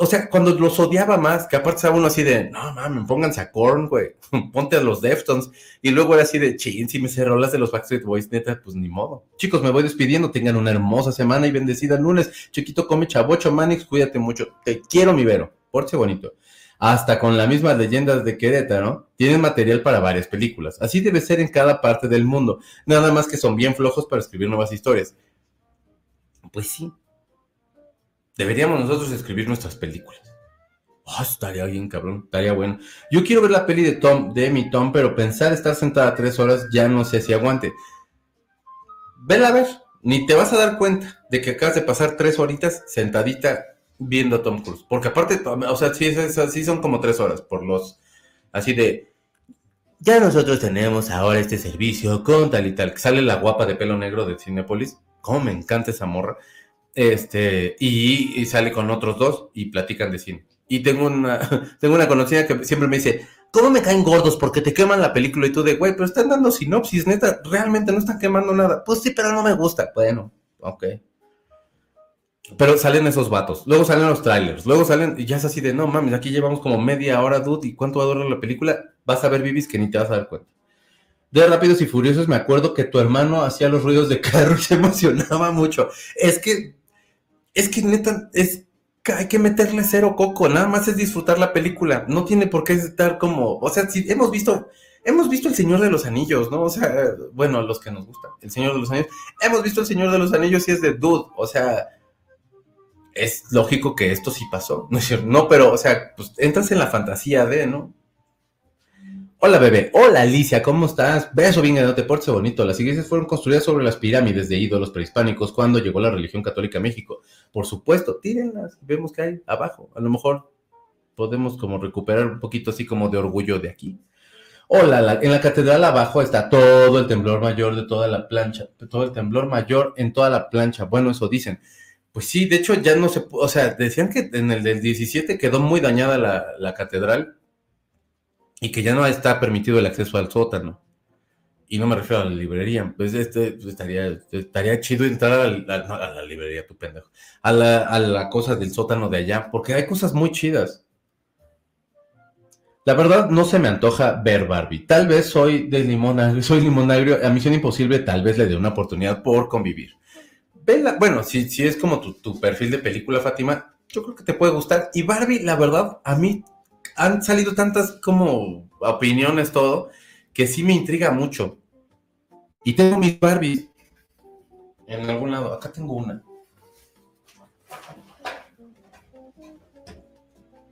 o 0.00 0.06
sea, 0.06 0.30
cuando 0.30 0.52
los 0.52 0.78
odiaba 0.78 1.16
más, 1.16 1.46
que 1.46 1.56
aparte 1.56 1.76
estaba 1.76 1.96
uno 1.96 2.06
así 2.06 2.22
de, 2.22 2.50
no 2.50 2.72
mames, 2.72 3.04
pónganse 3.06 3.40
a 3.40 3.50
Korn, 3.50 3.88
güey, 3.88 4.14
ponte 4.52 4.76
a 4.76 4.80
los 4.80 5.00
Deftones, 5.00 5.50
y 5.82 5.90
luego 5.90 6.14
era 6.14 6.22
así 6.22 6.38
de, 6.38 6.56
chin, 6.56 6.88
si 6.88 7.00
me 7.00 7.08
sé 7.08 7.24
rolas 7.24 7.52
de 7.52 7.58
los 7.58 7.72
Backstreet 7.72 8.04
Boys, 8.04 8.30
neta, 8.30 8.60
pues 8.62 8.76
ni 8.76 8.88
modo. 8.88 9.24
Chicos, 9.36 9.62
me 9.62 9.70
voy 9.70 9.82
despidiendo, 9.82 10.30
tengan 10.30 10.56
una 10.56 10.70
hermosa 10.70 11.12
semana 11.12 11.46
y 11.46 11.52
bendecida 11.52 11.98
lunes. 11.98 12.48
Chiquito, 12.50 12.86
come 12.86 13.06
chavocho, 13.06 13.52
Manix, 13.52 13.84
cuídate 13.84 14.18
mucho, 14.18 14.48
te 14.64 14.80
quiero, 14.80 15.12
mi 15.12 15.24
Vero, 15.24 15.52
porche 15.70 15.96
bonito. 15.96 16.34
Hasta 16.78 17.18
con 17.18 17.36
las 17.36 17.48
mismas 17.48 17.76
leyendas 17.76 18.24
de 18.24 18.38
Querétaro, 18.38 19.10
tienen 19.16 19.40
material 19.40 19.82
para 19.82 20.00
varias 20.00 20.28
películas. 20.28 20.80
Así 20.80 21.00
debe 21.00 21.20
ser 21.20 21.40
en 21.40 21.48
cada 21.48 21.80
parte 21.80 22.08
del 22.08 22.24
mundo, 22.24 22.60
nada 22.86 23.12
más 23.12 23.26
que 23.26 23.36
son 23.36 23.56
bien 23.56 23.74
flojos 23.74 24.06
para 24.06 24.20
escribir 24.20 24.48
nuevas 24.48 24.72
historias. 24.72 25.16
Pues 26.52 26.68
sí, 26.68 26.92
Deberíamos 28.38 28.78
nosotros 28.78 29.10
escribir 29.10 29.48
nuestras 29.48 29.74
películas. 29.74 30.20
Oh, 31.02 31.22
estaría 31.22 31.64
bien, 31.64 31.88
cabrón. 31.88 32.22
Estaría 32.26 32.52
bueno. 32.52 32.78
Yo 33.10 33.24
quiero 33.24 33.42
ver 33.42 33.50
la 33.50 33.66
peli 33.66 33.82
de 33.82 33.92
Tom, 33.92 34.32
de 34.32 34.48
mi 34.50 34.70
Tom, 34.70 34.92
pero 34.92 35.16
pensar 35.16 35.52
estar 35.52 35.74
sentada 35.74 36.14
tres 36.14 36.38
horas 36.38 36.68
ya 36.72 36.86
no 36.86 37.04
sé 37.04 37.20
si 37.20 37.32
aguante. 37.32 37.72
Vela 39.26 39.48
a 39.48 39.52
ver. 39.52 39.66
Ni 40.02 40.24
te 40.24 40.34
vas 40.34 40.52
a 40.52 40.56
dar 40.56 40.78
cuenta 40.78 41.24
de 41.28 41.40
que 41.40 41.50
acabas 41.50 41.74
de 41.74 41.82
pasar 41.82 42.16
tres 42.16 42.38
horitas 42.38 42.84
sentadita 42.86 43.77
viendo 43.98 44.36
a 44.36 44.42
Tom 44.42 44.62
Cruise. 44.62 44.84
Porque 44.88 45.08
aparte, 45.08 45.40
o 45.44 45.76
sea, 45.76 45.92
sí, 45.94 46.14
sí 46.50 46.64
son 46.64 46.80
como 46.80 47.00
tres 47.00 47.20
horas 47.20 47.42
por 47.42 47.64
los. 47.64 48.00
Así 48.52 48.72
de. 48.72 49.12
Ya 50.00 50.20
nosotros 50.20 50.60
tenemos 50.60 51.10
ahora 51.10 51.40
este 51.40 51.58
servicio 51.58 52.22
con 52.22 52.50
tal 52.50 52.66
y 52.66 52.74
tal. 52.74 52.92
Que 52.92 52.98
sale 52.98 53.20
la 53.22 53.36
guapa 53.36 53.66
de 53.66 53.74
pelo 53.74 53.98
negro 53.98 54.24
de 54.24 54.38
Cinepolis. 54.38 54.98
Cómo 55.20 55.40
me 55.40 55.52
encanta 55.52 55.90
esa 55.90 56.06
morra. 56.06 56.38
Este, 56.94 57.76
y, 57.78 58.44
sale 58.46 58.72
con 58.72 58.90
otros 58.90 59.18
dos 59.18 59.48
y 59.54 59.66
platican 59.66 60.10
de 60.10 60.18
cine. 60.18 60.46
Y 60.68 60.80
tengo 60.80 61.06
una, 61.06 61.40
tengo 61.80 61.94
una 61.94 62.08
conocida 62.08 62.46
que 62.46 62.64
siempre 62.64 62.88
me 62.88 62.96
dice, 62.96 63.26
¿cómo 63.50 63.70
me 63.70 63.82
caen 63.82 64.04
gordos? 64.04 64.36
Porque 64.36 64.60
te 64.60 64.74
queman 64.74 65.00
la 65.00 65.12
película 65.12 65.46
y 65.46 65.52
tú 65.52 65.62
de, 65.62 65.74
güey, 65.74 65.92
pero 65.92 66.04
están 66.04 66.28
dando 66.28 66.50
sinopsis, 66.50 67.06
neta, 67.06 67.40
realmente 67.44 67.92
no 67.92 67.98
están 67.98 68.18
quemando 68.18 68.52
nada. 68.54 68.84
Pues 68.84 69.02
sí, 69.02 69.10
pero 69.10 69.32
no 69.32 69.42
me 69.42 69.54
gusta. 69.54 69.90
Bueno, 69.94 70.32
ok. 70.58 70.84
Pero 72.56 72.78
salen 72.78 73.06
esos 73.06 73.28
vatos, 73.28 73.64
luego 73.66 73.84
salen 73.84 74.08
los 74.08 74.22
trailers, 74.22 74.64
luego 74.64 74.84
salen, 74.84 75.14
y 75.18 75.26
ya 75.26 75.36
es 75.36 75.44
así 75.44 75.60
de, 75.60 75.74
no 75.74 75.86
mames, 75.86 76.14
aquí 76.14 76.30
llevamos 76.30 76.60
como 76.60 76.80
media 76.80 77.20
hora, 77.22 77.40
dude, 77.40 77.68
¿y 77.68 77.74
cuánto 77.74 77.98
va 77.98 78.06
a 78.06 78.08
durar 78.08 78.26
la 78.26 78.40
película? 78.40 78.84
Vas 79.04 79.22
a 79.24 79.28
ver 79.28 79.42
Bibis 79.42 79.68
que 79.68 79.78
ni 79.78 79.90
te 79.90 79.98
vas 79.98 80.10
a 80.10 80.16
dar 80.16 80.28
cuenta. 80.28 80.48
De 81.30 81.46
Rápidos 81.46 81.82
y 81.82 81.86
Furiosos 81.86 82.26
me 82.26 82.36
acuerdo 82.36 82.72
que 82.72 82.84
tu 82.84 82.98
hermano 82.98 83.42
hacía 83.42 83.68
los 83.68 83.82
ruidos 83.82 84.08
de 84.08 84.20
carro 84.20 84.56
y 84.58 84.62
se 84.62 84.74
emocionaba 84.74 85.50
mucho. 85.50 85.90
Es 86.16 86.38
que 86.38 86.74
es 87.52 87.68
que 87.68 87.82
neta, 87.82 88.30
es 88.32 88.64
hay 89.12 89.26
que 89.26 89.38
meterle 89.38 89.82
cero 89.84 90.14
coco, 90.16 90.48
nada 90.48 90.68
más 90.68 90.88
es 90.88 90.96
disfrutar 90.96 91.38
la 91.38 91.52
película, 91.52 92.04
no 92.08 92.24
tiene 92.24 92.46
por 92.46 92.64
qué 92.64 92.74
estar 92.74 93.18
como, 93.18 93.58
o 93.58 93.70
sea, 93.70 93.88
si 93.88 94.10
hemos 94.10 94.30
visto, 94.30 94.68
hemos 95.04 95.28
visto 95.28 95.48
El 95.48 95.54
Señor 95.54 95.80
de 95.80 95.90
los 95.90 96.04
Anillos, 96.04 96.50
¿no? 96.50 96.62
O 96.62 96.70
sea, 96.70 96.92
bueno, 97.32 97.62
los 97.62 97.80
que 97.80 97.90
nos 97.90 98.06
gustan, 98.06 98.32
El 98.42 98.50
Señor 98.50 98.74
de 98.74 98.80
los 98.80 98.90
Anillos, 98.90 99.10
hemos 99.40 99.62
visto 99.62 99.80
El 99.80 99.86
Señor 99.86 100.10
de 100.10 100.18
los 100.18 100.32
Anillos 100.32 100.68
y 100.68 100.72
es 100.72 100.80
de 100.80 100.94
dude, 100.94 101.30
o 101.36 101.46
sea, 101.46 101.88
es 103.18 103.44
lógico 103.50 103.94
que 103.94 104.12
esto 104.12 104.30
sí 104.30 104.44
pasó, 104.50 104.88
¿no 104.90 104.98
es 104.98 105.04
cierto? 105.04 105.26
No, 105.26 105.48
pero, 105.48 105.72
o 105.72 105.78
sea, 105.78 106.14
pues 106.16 106.32
entras 106.38 106.70
en 106.70 106.78
la 106.78 106.86
fantasía 106.86 107.46
de, 107.46 107.66
¿no? 107.66 107.94
Hola 109.40 109.58
bebé, 109.58 109.92
hola 109.94 110.22
Alicia, 110.22 110.64
¿cómo 110.64 110.86
estás? 110.86 111.32
Beso 111.32 111.62
bien 111.62 111.76
no 111.76 111.94
te 111.94 112.02
portes 112.02 112.28
bonito. 112.28 112.64
Las 112.64 112.80
iglesias 112.80 113.06
fueron 113.06 113.28
construidas 113.28 113.62
sobre 113.62 113.84
las 113.84 113.96
pirámides 113.96 114.48
de 114.48 114.56
ídolos 114.56 114.90
prehispánicos 114.90 115.52
cuando 115.52 115.78
llegó 115.78 116.00
la 116.00 116.10
religión 116.10 116.42
católica 116.42 116.78
a 116.78 116.82
México. 116.82 117.20
Por 117.52 117.64
supuesto, 117.64 118.16
tírenlas, 118.16 118.78
vemos 118.80 119.12
que 119.12 119.22
hay 119.22 119.42
abajo. 119.46 119.90
A 119.94 120.00
lo 120.00 120.10
mejor 120.10 120.50
podemos 121.14 121.56
como 121.56 121.78
recuperar 121.78 122.26
un 122.26 122.40
poquito 122.40 122.72
así 122.72 122.84
como 122.84 123.10
de 123.10 123.18
orgullo 123.18 123.60
de 123.60 123.70
aquí. 123.70 124.00
Hola, 124.66 125.20
en 125.22 125.30
la 125.30 125.40
catedral 125.40 125.84
abajo 125.84 126.20
está 126.20 126.48
todo 126.48 126.98
el 126.98 127.06
temblor 127.06 127.40
mayor 127.40 127.76
de 127.76 127.84
toda 127.84 128.08
la 128.08 128.26
plancha, 128.26 128.70
todo 128.90 129.04
el 129.04 129.12
temblor 129.12 129.46
mayor 129.46 129.94
en 129.96 130.12
toda 130.12 130.30
la 130.30 130.50
plancha. 130.50 130.84
Bueno, 130.84 131.12
eso 131.12 131.28
dicen. 131.28 131.60
Pues 132.18 132.30
sí, 132.30 132.46
de 132.46 132.56
hecho 132.56 132.74
ya 132.74 132.96
no 132.96 133.08
se, 133.08 133.24
o 133.30 133.46
sea, 133.46 133.74
decían 133.74 134.10
que 134.10 134.28
en 134.32 134.50
el 134.50 134.64
del 134.64 134.80
17 134.80 135.38
quedó 135.38 135.60
muy 135.60 135.78
dañada 135.78 136.18
la, 136.18 136.46
la 136.58 136.74
catedral 136.74 137.36
y 138.60 138.72
que 138.72 138.82
ya 138.82 138.96
no 138.96 139.06
está 139.06 139.38
permitido 139.38 139.78
el 139.78 139.86
acceso 139.86 140.18
al 140.18 140.28
sótano. 140.28 140.80
Y 141.68 141.78
no 141.78 141.86
me 141.86 141.94
refiero 141.94 142.22
a 142.22 142.24
la 142.24 142.34
librería, 142.34 142.92
pues 142.96 143.14
este, 143.14 143.52
pues, 143.52 143.66
estaría, 143.66 144.18
estaría 144.32 144.80
chido 144.80 145.04
entrar 145.04 145.32
a 145.32 145.46
la, 145.46 146.22
librería, 146.24 146.66
tu 146.66 146.76
pendejo, 146.76 147.08
a 147.40 147.52
la, 147.52 147.84
a 147.84 148.00
la 148.00 148.28
cosa 148.28 148.56
del 148.56 148.72
sótano 148.72 149.08
de 149.08 149.18
allá, 149.18 149.48
porque 149.52 149.74
hay 149.74 149.86
cosas 149.86 150.12
muy 150.12 150.32
chidas. 150.32 150.84
La 152.84 152.94
verdad 152.94 153.30
no 153.30 153.44
se 153.44 153.60
me 153.60 153.68
antoja 153.68 154.20
ver 154.24 154.48
Barbie. 154.48 154.88
Tal 154.88 155.06
vez 155.06 155.26
soy 155.26 155.68
de 155.68 155.84
limón 155.84 156.42
soy 156.42 156.62
limonagrio, 156.62 157.24
a 157.24 157.30
Misión 157.30 157.54
Imposible 157.54 158.00
tal 158.00 158.24
vez 158.24 158.36
le 158.38 158.46
dé 158.46 158.56
una 158.56 158.70
oportunidad 158.70 159.22
por 159.22 159.48
convivir. 159.48 159.97
Bueno, 160.98 161.22
si, 161.22 161.48
si 161.48 161.66
es 161.66 161.76
como 161.76 161.98
tu, 161.98 162.12
tu 162.12 162.38
perfil 162.38 162.70
de 162.70 162.78
película, 162.78 163.20
Fátima, 163.20 163.74
yo 163.88 164.02
creo 164.02 164.14
que 164.14 164.22
te 164.22 164.34
puede 164.34 164.52
gustar. 164.52 164.90
Y 164.92 165.02
Barbie, 165.02 165.40
la 165.40 165.56
verdad, 165.56 166.00
a 166.04 166.14
mí 166.14 166.44
han 166.94 167.22
salido 167.22 167.54
tantas 167.54 167.92
como 168.02 168.68
opiniones, 168.80 169.50
todo, 169.50 169.88
que 170.34 170.46
sí 170.46 170.62
me 170.62 170.74
intriga 170.74 171.10
mucho. 171.10 171.58
Y 172.64 172.74
tengo 172.74 172.98
mis 172.98 173.18
Barbies 173.18 173.68
en 174.86 175.08
algún 175.08 175.30
lado. 175.30 175.54
Acá 175.54 175.72
tengo 175.72 175.94
una. 175.94 176.22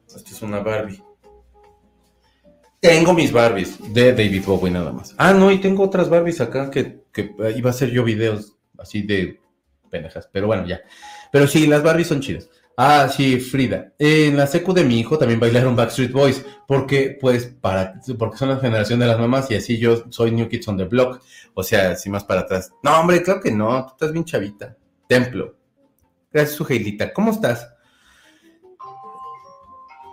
Esta 0.07 0.31
es 0.31 0.43
una 0.43 0.61
Barbie. 0.61 1.03
Tengo 2.81 3.15
mis 3.15 3.33
Barbies 3.33 3.79
de 3.95 4.13
David 4.13 4.45
Bowie 4.45 4.71
nada 4.71 4.93
más. 4.93 5.15
Ah, 5.17 5.33
no, 5.33 5.51
y 5.51 5.59
tengo 5.59 5.83
otras 5.83 6.11
Barbies 6.11 6.43
acá 6.43 6.71
que, 6.71 7.03
que 7.13 7.35
iba 7.57 7.71
a 7.71 7.73
hacer 7.73 7.91
yo 7.91 8.05
videos 8.05 8.57
así 8.79 9.01
de 9.01 9.41
pendejas. 9.97 10.29
Pero 10.33 10.47
bueno, 10.47 10.67
ya. 10.67 10.81
Pero 11.33 11.47
sí, 11.47 11.67
las 11.67 11.83
Barbies 11.83 12.09
son 12.09 12.21
chidas. 12.21 12.49
Ah, 12.77 13.09
sí, 13.09 13.41
Frida. 13.41 13.93
En 13.99 14.37
la 14.37 14.47
secu 14.47 14.75
de 14.75 14.85
mi 14.85 15.01
hijo 15.01 15.17
también 15.17 15.41
bailaron 15.41 15.75
Backstreet 15.75 16.13
Boys, 16.13 16.45
porque, 16.69 17.17
pues, 17.19 17.47
para, 17.47 17.95
porque 18.19 18.37
son 18.37 18.51
la 18.51 18.59
generación 18.59 19.01
de 19.01 19.07
las 19.07 19.19
mamás 19.19 19.51
y 19.51 19.55
así 19.55 19.79
yo 19.79 20.05
soy 20.11 20.31
New 20.31 20.49
Kids 20.49 20.69
on 20.69 20.77
the 20.77 20.85
Block. 20.85 21.23
O 21.55 21.63
sea, 21.63 21.93
así 21.93 22.11
más 22.11 22.25
para 22.25 22.43
atrás. 22.43 22.73
No, 22.83 23.01
hombre, 23.01 23.23
claro 23.23 23.41
que 23.41 23.51
no, 23.51 23.87
tú 23.87 23.93
estás 23.93 24.13
bien 24.13 24.27
chavita. 24.27 24.77
Templo. 25.09 25.57
Gracias, 26.31 26.57
Sujeilita. 26.57 27.15
¿Cómo 27.15 27.31
estás? 27.31 27.67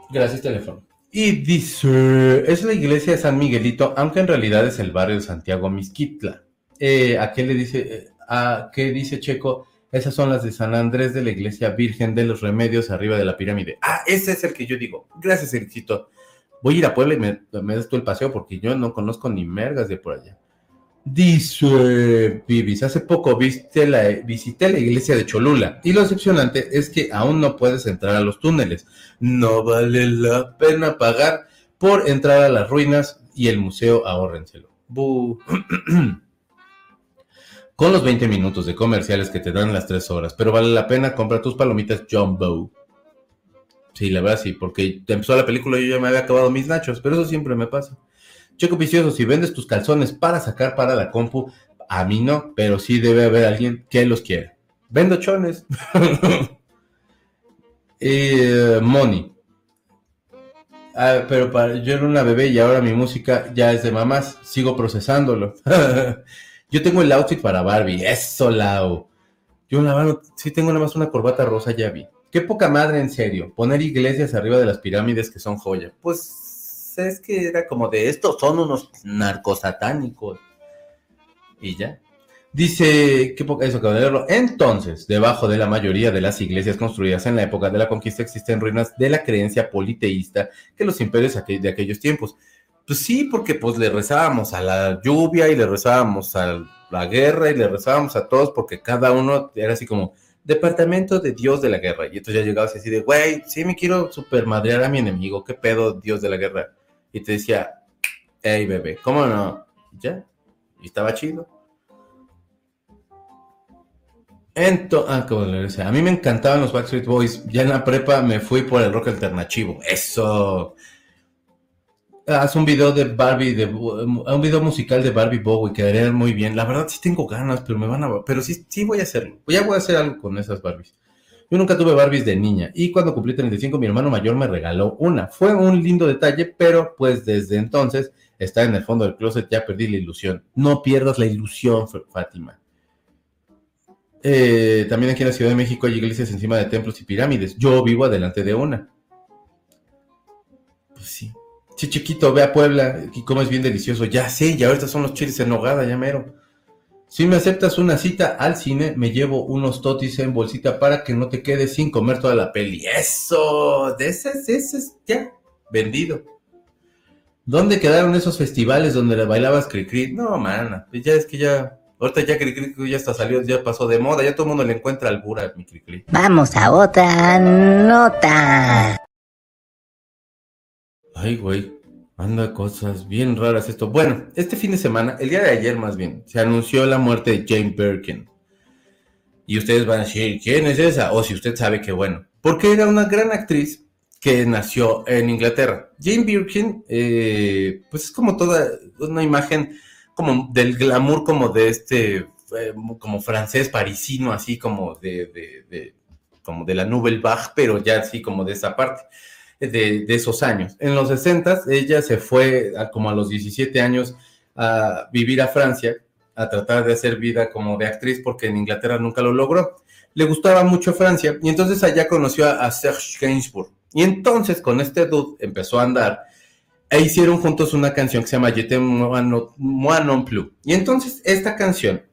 Gracias, 0.10 0.42
teléfono. 0.42 0.86
Y 1.12 1.32
dice, 1.44 2.50
es 2.52 2.64
la 2.64 2.74
iglesia 2.74 3.14
de 3.14 3.20
San 3.20 3.38
Miguelito, 3.38 3.94
aunque 3.98 4.22
en 4.22 4.28
realidad 4.28 4.66
es 4.66 4.80
el 4.80 4.92
barrio 4.92 5.18
de 5.18 5.22
Santiago 5.22 5.70
Misquitla. 5.70 6.44
Eh, 6.80 7.20
¿A 7.20 7.34
qué 7.34 7.44
le 7.44 7.54
dice, 7.56 7.80
eh, 7.80 8.08
a 8.28 8.72
qué 8.74 8.92
dice 8.92 9.20
Checo? 9.20 9.68
Esas 9.94 10.16
son 10.16 10.32
las 10.32 10.42
de 10.42 10.52
San 10.52 10.74
Andrés 10.74 11.14
de 11.14 11.24
la 11.24 11.30
Iglesia 11.30 11.70
Virgen 11.70 12.16
de 12.16 12.26
los 12.26 12.42
Remedios 12.42 12.90
arriba 12.90 13.16
de 13.16 13.26
la 13.26 13.38
pirámide. 13.38 13.78
Ah, 13.80 14.02
ese 14.08 14.32
es 14.32 14.44
el 14.44 14.52
que 14.52 14.66
yo 14.66 14.76
digo. 14.76 15.08
Gracias, 15.22 15.54
Ericito. 15.54 16.10
Voy 16.64 16.76
a 16.76 16.78
ir 16.80 16.86
a 16.88 16.96
Puebla 16.96 17.14
y 17.14 17.20
me, 17.20 17.76
das 17.76 17.88
tú 17.88 17.96
el 17.96 18.02
paseo 18.02 18.34
porque 18.34 18.60
yo 18.60 18.76
no 18.76 18.92
conozco 18.92 19.30
ni 19.30 19.46
mergas 19.46 19.88
de 19.90 19.98
por 19.98 20.20
allá. 20.20 20.40
Dice 21.06 22.44
Vivis, 22.48 22.82
hace 22.82 23.02
poco 23.02 23.38
viste 23.38 23.86
la, 23.86 24.10
visité 24.26 24.70
la 24.70 24.80
iglesia 24.80 25.16
de 25.16 25.28
Cholula 25.28 25.80
y 25.84 25.94
lo 25.94 26.02
decepcionante 26.02 26.76
es 26.76 26.90
que 26.90 27.10
aún 27.12 27.40
no 27.40 27.56
puedes 27.56 27.86
entrar 27.86 28.16
a 28.16 28.22
los 28.22 28.40
túneles. 28.40 28.88
No 29.20 29.64
vale 29.64 30.08
la 30.08 30.58
pena 30.58 30.98
pagar 30.98 31.42
por 31.78 32.10
entrar 32.10 32.42
a 32.42 32.50
las 32.50 32.68
ruinas 32.68 33.22
y 33.36 33.50
el 33.50 33.60
museo, 33.60 34.08
ahórrenselo. 34.08 34.70
con 37.76 37.92
los 37.92 38.04
20 38.04 38.28
minutos 38.28 38.66
de 38.66 38.76
comerciales 38.76 39.30
que 39.30 39.40
te 39.40 39.52
dan 39.52 39.74
las 39.74 39.88
3 39.88 40.12
horas, 40.12 40.34
pero 40.34 40.52
vale 40.52 40.70
la 40.70 40.88
pena 40.88 41.16
comprar 41.16 41.42
tus 41.42 41.56
palomitas 41.56 42.04
Jumbo. 42.10 42.72
Sí, 43.94 44.10
la 44.10 44.22
verdad 44.22 44.40
sí, 44.42 44.54
porque 44.54 45.02
empezó 45.08 45.36
la 45.36 45.46
película 45.46 45.80
y 45.80 45.88
yo 45.88 45.96
ya 45.96 46.02
me 46.02 46.08
había 46.08 46.22
acabado 46.22 46.50
mis 46.50 46.68
nachos, 46.68 47.00
pero 47.02 47.16
eso 47.16 47.26
siempre 47.26 47.56
me 47.56 47.68
pasa. 47.68 47.98
Checo 48.58 48.78
Vicioso, 48.78 49.12
si 49.12 49.26
vendes 49.26 49.54
tus 49.54 49.66
calzones 49.66 50.12
para 50.14 50.40
sacar 50.40 50.76
para 50.76 50.96
la 50.96 51.12
compu, 51.12 51.52
a 51.90 52.06
mí 52.06 52.22
no, 52.22 52.54
pero 52.56 52.80
sí 52.80 53.00
debe 53.00 53.26
haber 53.26 53.46
alguien 53.46 53.86
que 53.90 54.06
los 54.06 54.22
quiera. 54.22 54.56
Vendo 54.90 55.18
chones. 55.18 55.66
eh, 58.00 58.80
money. 58.82 59.32
Ah, 60.96 61.26
pero 61.28 61.76
yo 61.78 61.94
era 61.96 62.06
una 62.06 62.22
bebé 62.22 62.48
y 62.48 62.60
ahora 62.60 62.80
mi 62.82 62.94
música 62.94 63.52
ya 63.54 63.72
es 63.74 63.84
de 63.84 63.92
mamás. 63.92 64.38
Sigo 64.44 64.76
procesándolo. 64.76 65.56
yo 66.74 66.82
tengo 66.82 67.04
el 67.04 67.12
outfit 67.12 67.40
para 67.40 67.62
Barbie. 67.62 68.04
Eso, 68.04 68.50
Lau. 68.50 69.08
Yo 69.70 69.80
la 69.84 69.94
mano, 69.94 70.22
sí 70.36 70.50
tengo 70.50 70.74
nada 70.74 70.84
más 70.84 70.96
una 70.96 71.12
corbata 71.12 71.46
rosa, 71.46 71.70
ya 71.70 71.92
vi. 71.92 72.08
Qué 72.32 72.42
poca 72.42 72.68
madre, 72.68 73.00
en 73.00 73.12
serio. 73.12 73.54
Poner 73.56 73.80
iglesias 73.84 74.34
arriba 74.34 74.58
de 74.58 74.66
las 74.66 74.80
pirámides 74.80 75.30
que 75.30 75.38
son 75.38 75.58
joya. 75.58 75.94
Pues 76.02 76.96
es 76.98 77.20
que 77.20 77.46
era 77.48 77.68
como 77.68 77.90
de 77.90 78.10
estos 78.10 78.40
son 78.40 78.58
unos 78.58 78.90
narcosatánicos. 79.04 80.40
Y 81.62 81.78
ya. 81.78 82.00
Dice, 82.52 83.36
qué 83.38 83.46
poca 83.46 83.68
eso 83.68 83.78
acabo 83.78 83.94
de 83.94 84.00
leerlo. 84.00 84.26
Entonces, 84.28 85.06
debajo 85.06 85.48
de 85.48 85.60
la 85.60 85.68
mayoría 85.68 86.10
de 86.10 86.22
las 86.22 86.42
iglesias 86.42 86.78
construidas 86.78 87.28
en 87.28 87.36
la 87.36 87.44
época 87.44 87.70
de 87.70 87.78
la 87.78 87.88
conquista 87.88 88.24
existen 88.24 88.60
ruinas 88.60 88.98
de 88.98 89.10
la 89.10 89.24
creencia 89.24 89.70
politeísta 89.70 90.50
que 90.76 90.86
los 90.86 91.00
imperios 91.02 91.38
de 91.46 91.70
aquellos 91.70 92.00
tiempos. 92.00 92.36
Pues 92.86 93.00
sí, 93.00 93.26
porque 93.26 93.56
pues 93.56 93.78
le 93.78 93.90
rezábamos 93.90 94.54
a 94.54 94.62
la 94.62 95.02
lluvia 95.02 95.48
y 95.48 95.56
le 95.56 95.66
rezábamos 95.66 96.36
a 96.36 96.64
la 96.92 97.06
guerra 97.06 97.50
y 97.50 97.56
le 97.56 97.68
rezábamos 97.68 98.16
a 98.16 98.28
todos 98.28 98.52
porque 98.52 98.82
cada 98.82 99.12
uno 99.12 99.52
era 99.56 99.74
así 99.74 99.86
como 99.86 100.14
departamento 100.44 101.20
de 101.20 101.32
Dios 101.32 101.62
de 101.62 101.70
la 101.70 101.78
guerra. 101.78 102.08
Y 102.08 102.18
entonces 102.18 102.36
ya 102.36 102.46
llegabas 102.46 102.76
así 102.76 102.90
de, 102.90 103.02
güey, 103.02 103.44
sí 103.48 103.64
me 103.64 103.76
quiero 103.76 104.12
supermadrear 104.12 104.84
a 104.84 104.90
mi 104.90 105.00
enemigo, 105.00 105.44
qué 105.44 105.54
pedo 105.54 105.94
Dios 105.94 106.22
de 106.22 106.30
la 106.30 106.38
guerra. 106.38 106.74
Y 107.12 107.22
te 107.22 107.34
decía, 107.34 107.84
hey 108.42 108.66
bebé, 108.66 108.98
¿cómo 109.02 109.26
no? 109.26 109.66
ya, 110.00 110.26
y 110.82 110.88
estaba 110.88 111.14
chido. 111.14 111.48
Entonces, 114.56 115.10
ah, 115.12 115.26
como 115.28 115.46
le 115.46 115.64
decía, 115.64 115.88
a 115.88 115.92
mí 115.92 116.02
me 116.02 116.12
encantaban 116.12 116.62
los 116.62 116.72
Backstreet 116.72 117.06
Boys. 117.06 117.44
Ya 117.48 117.64
en 117.64 117.70
la 117.70 117.84
prepa 117.84 118.22
me 118.22 118.40
fui 118.40 118.62
por 118.62 118.82
el 118.84 118.94
rock 118.94 119.08
alternativo. 119.08 119.80
Eso. 119.84 120.76
Haz 122.26 122.56
un 122.56 122.64
video 122.64 122.94
de 122.94 123.04
Barbie, 123.04 123.54
de, 123.54 123.66
un 123.66 124.42
video 124.42 124.62
musical 124.62 125.04
de 125.04 125.12
Barbie 125.12 125.40
Bowie, 125.40 125.74
quedaría 125.74 126.10
muy 126.10 126.32
bien. 126.34 126.56
La 126.56 126.64
verdad 126.64 126.88
sí 126.88 127.00
tengo 127.02 127.28
ganas, 127.28 127.62
pero 127.62 127.78
me 127.78 127.86
van 127.86 128.04
a... 128.06 128.24
Pero 128.24 128.42
sí, 128.42 128.66
sí 128.70 128.86
voy 128.86 129.02
a 129.02 129.04
hacerlo. 129.04 129.40
Ya 129.46 129.64
voy 129.64 129.76
a 129.76 129.80
hacer 129.80 129.98
algo 129.98 130.22
con 130.22 130.38
esas 130.38 130.62
Barbies. 130.62 130.96
Yo 131.52 131.58
nunca 131.58 131.78
tuve 131.78 131.94
Barbies 131.94 132.24
de 132.24 132.38
niña 132.38 132.72
y 132.74 132.92
cuando 132.92 133.14
cumplí 133.14 133.36
35 133.36 133.78
mi 133.78 133.88
hermano 133.88 134.10
mayor 134.10 134.36
me 134.36 134.48
regaló 134.48 134.96
una. 135.00 135.28
Fue 135.28 135.54
un 135.54 135.84
lindo 135.84 136.08
detalle, 136.08 136.46
pero 136.46 136.96
pues 136.98 137.26
desde 137.26 137.58
entonces 137.58 138.14
está 138.40 138.64
en 138.64 138.74
el 138.74 138.84
fondo 138.86 139.04
del 139.04 139.18
closet, 139.18 139.50
ya 139.52 139.66
perdí 139.66 139.88
la 139.88 139.98
ilusión. 139.98 140.46
No 140.56 140.82
pierdas 140.82 141.20
la 141.20 141.26
ilusión, 141.26 141.88
Fátima. 142.10 142.58
Eh, 144.24 144.86
también 144.90 145.12
aquí 145.12 145.24
en 145.24 145.28
la 145.28 145.34
Ciudad 145.34 145.52
de 145.52 145.58
México 145.58 145.88
hay 145.88 145.96
iglesias 145.96 146.32
encima 146.32 146.56
de 146.56 146.66
templos 146.66 147.02
y 147.02 147.04
pirámides. 147.04 147.58
Yo 147.58 147.84
vivo 147.84 148.06
adelante 148.06 148.46
de 148.46 148.54
una. 148.54 148.90
Pues 150.96 151.08
sí. 151.08 151.34
Sí, 151.84 151.90
chiquito, 151.90 152.32
ve 152.32 152.44
a 152.44 152.54
Puebla 152.54 153.02
y 153.14 153.24
comes 153.24 153.50
bien 153.50 153.62
delicioso. 153.62 154.06
Ya 154.06 154.30
sé, 154.30 154.56
ya 154.56 154.68
ahorita 154.68 154.88
son 154.88 155.02
los 155.02 155.14
chiles 155.14 155.38
en 155.42 155.50
nogada, 155.50 155.84
ya 155.84 155.98
mero. 155.98 156.34
Si 157.10 157.26
me 157.26 157.36
aceptas 157.36 157.78
una 157.78 157.98
cita 157.98 158.38
al 158.40 158.56
cine, 158.56 158.94
me 158.96 159.12
llevo 159.12 159.44
unos 159.44 159.82
totis 159.82 160.18
en 160.20 160.34
bolsita 160.34 160.80
para 160.80 161.04
que 161.04 161.14
no 161.14 161.28
te 161.28 161.44
quedes 161.44 161.74
sin 161.74 161.92
comer 161.92 162.22
toda 162.22 162.36
la 162.36 162.54
peli. 162.54 162.86
Eso, 162.86 163.98
de 164.00 164.08
ese, 164.08 164.32
ese, 164.48 164.80
ya, 165.06 165.34
vendido. 165.72 166.24
¿Dónde 167.46 167.82
quedaron 167.82 168.16
esos 168.16 168.38
festivales 168.38 168.94
donde 168.94 169.18
le 169.18 169.26
bailabas 169.26 169.68
cri-cri? 169.68 170.14
No, 170.14 170.38
mana, 170.38 170.88
ya 170.94 171.16
es 171.16 171.26
que 171.26 171.38
ya 171.38 171.80
Ahorita 172.00 172.22
ya 172.22 172.38
Cricri 172.38 172.90
ya 172.90 172.96
está 172.96 173.14
salió, 173.14 173.42
ya 173.42 173.62
pasó 173.62 173.88
de 173.88 174.00
moda, 174.00 174.24
ya 174.24 174.34
todo 174.36 174.44
el 174.44 174.50
mundo 174.50 174.64
le 174.64 174.74
encuentra 174.74 175.10
albura 175.10 175.54
mi 175.58 175.66
Cricri. 175.66 176.06
Vamos 176.10 176.56
a 176.56 176.72
otra 176.72 177.40
nota. 177.40 179.03
Ay, 181.16 181.38
güey, 181.38 181.72
anda 182.18 182.54
cosas 182.54 183.08
bien 183.08 183.36
raras 183.36 183.70
esto. 183.70 183.88
Bueno, 183.90 184.28
este 184.36 184.56
fin 184.56 184.72
de 184.72 184.78
semana, 184.78 185.18
el 185.20 185.30
día 185.30 185.44
de 185.44 185.52
ayer 185.52 185.78
más 185.78 185.96
bien, 185.96 186.24
se 186.26 186.40
anunció 186.40 186.86
la 186.86 186.98
muerte 186.98 187.32
de 187.32 187.46
Jane 187.48 187.76
Birkin. 187.78 188.30
Y 189.46 189.58
ustedes 189.58 189.86
van 189.86 190.02
a 190.02 190.04
decir, 190.04 190.40
¿quién 190.42 190.66
es 190.66 190.80
esa? 190.80 191.12
O 191.14 191.24
si 191.24 191.34
usted 191.34 191.56
sabe 191.56 191.82
que 191.82 191.92
bueno, 191.92 192.26
porque 192.42 192.72
era 192.72 192.88
una 192.88 193.06
gran 193.06 193.32
actriz 193.32 193.86
que 194.20 194.46
nació 194.46 195.08
en 195.08 195.30
Inglaterra. 195.30 195.92
Jane 196.02 196.24
Birkin, 196.24 196.84
eh, 196.88 197.82
pues 197.92 198.06
es 198.06 198.12
como 198.12 198.38
toda 198.38 198.70
una 199.00 199.22
imagen 199.22 199.78
como 200.16 200.50
del 200.54 200.78
glamour 200.78 201.24
como 201.24 201.50
de 201.50 201.68
este, 201.68 202.16
eh, 202.18 202.74
como 203.00 203.22
francés 203.22 203.70
parisino, 203.70 204.32
así 204.32 204.58
como 204.58 204.96
de, 204.96 205.66
de, 205.70 205.96
como 206.42 206.66
de 206.66 206.76
la 206.76 206.86
Nouvelle 206.86 207.20
Vague, 207.20 207.52
pero 207.56 207.84
ya 207.84 208.00
así 208.00 208.22
como 208.22 208.46
de 208.46 208.54
esa 208.54 208.76
parte, 208.76 209.04
de, 209.60 210.06
esos 210.10 210.44
años. 210.44 210.76
En 210.80 210.96
los 210.96 211.08
60 211.10 211.64
ella 211.70 212.02
se 212.02 212.18
fue 212.18 212.74
como 212.92 213.10
a 213.10 213.16
los 213.16 213.30
17 213.30 213.80
años 213.82 214.16
a 214.56 215.10
vivir 215.12 215.42
a 215.42 215.48
Francia, 215.48 215.96
a 216.36 216.50
tratar 216.50 216.86
de 216.86 216.94
hacer 216.94 217.18
vida 217.18 217.52
como 217.52 217.78
de 217.78 217.88
actriz, 217.88 218.22
porque 218.24 218.48
en 218.48 218.58
Inglaterra 218.58 218.98
nunca 218.98 219.22
lo 219.22 219.32
logró. 219.32 219.78
Le 220.14 220.26
gustaba 220.26 220.64
mucho 220.64 220.94
Francia 220.94 221.38
y 221.42 221.50
entonces 221.50 221.84
allá 221.84 222.08
conoció 222.08 222.48
a, 222.48 222.70
Serge 222.72 223.18
Gainsbourg. 223.20 223.72
Y 223.94 224.04
entonces 224.04 224.62
con 224.62 224.82
este 224.82 225.06
dude 225.06 225.38
empezó 225.40 225.80
a 225.80 225.84
andar 225.84 226.24
e 226.90 227.02
hicieron 227.02 227.38
juntos 227.38 227.74
una 227.74 227.94
canción 227.94 228.24
que 228.24 228.30
se 228.30 228.36
llama 228.36 228.52
Je 228.52 228.68
moi 228.78 230.04
non 230.04 230.26
plus. 230.26 230.52
Y 230.64 230.74
entonces 230.74 231.22
esta 231.24 231.56
canción, 231.56 232.04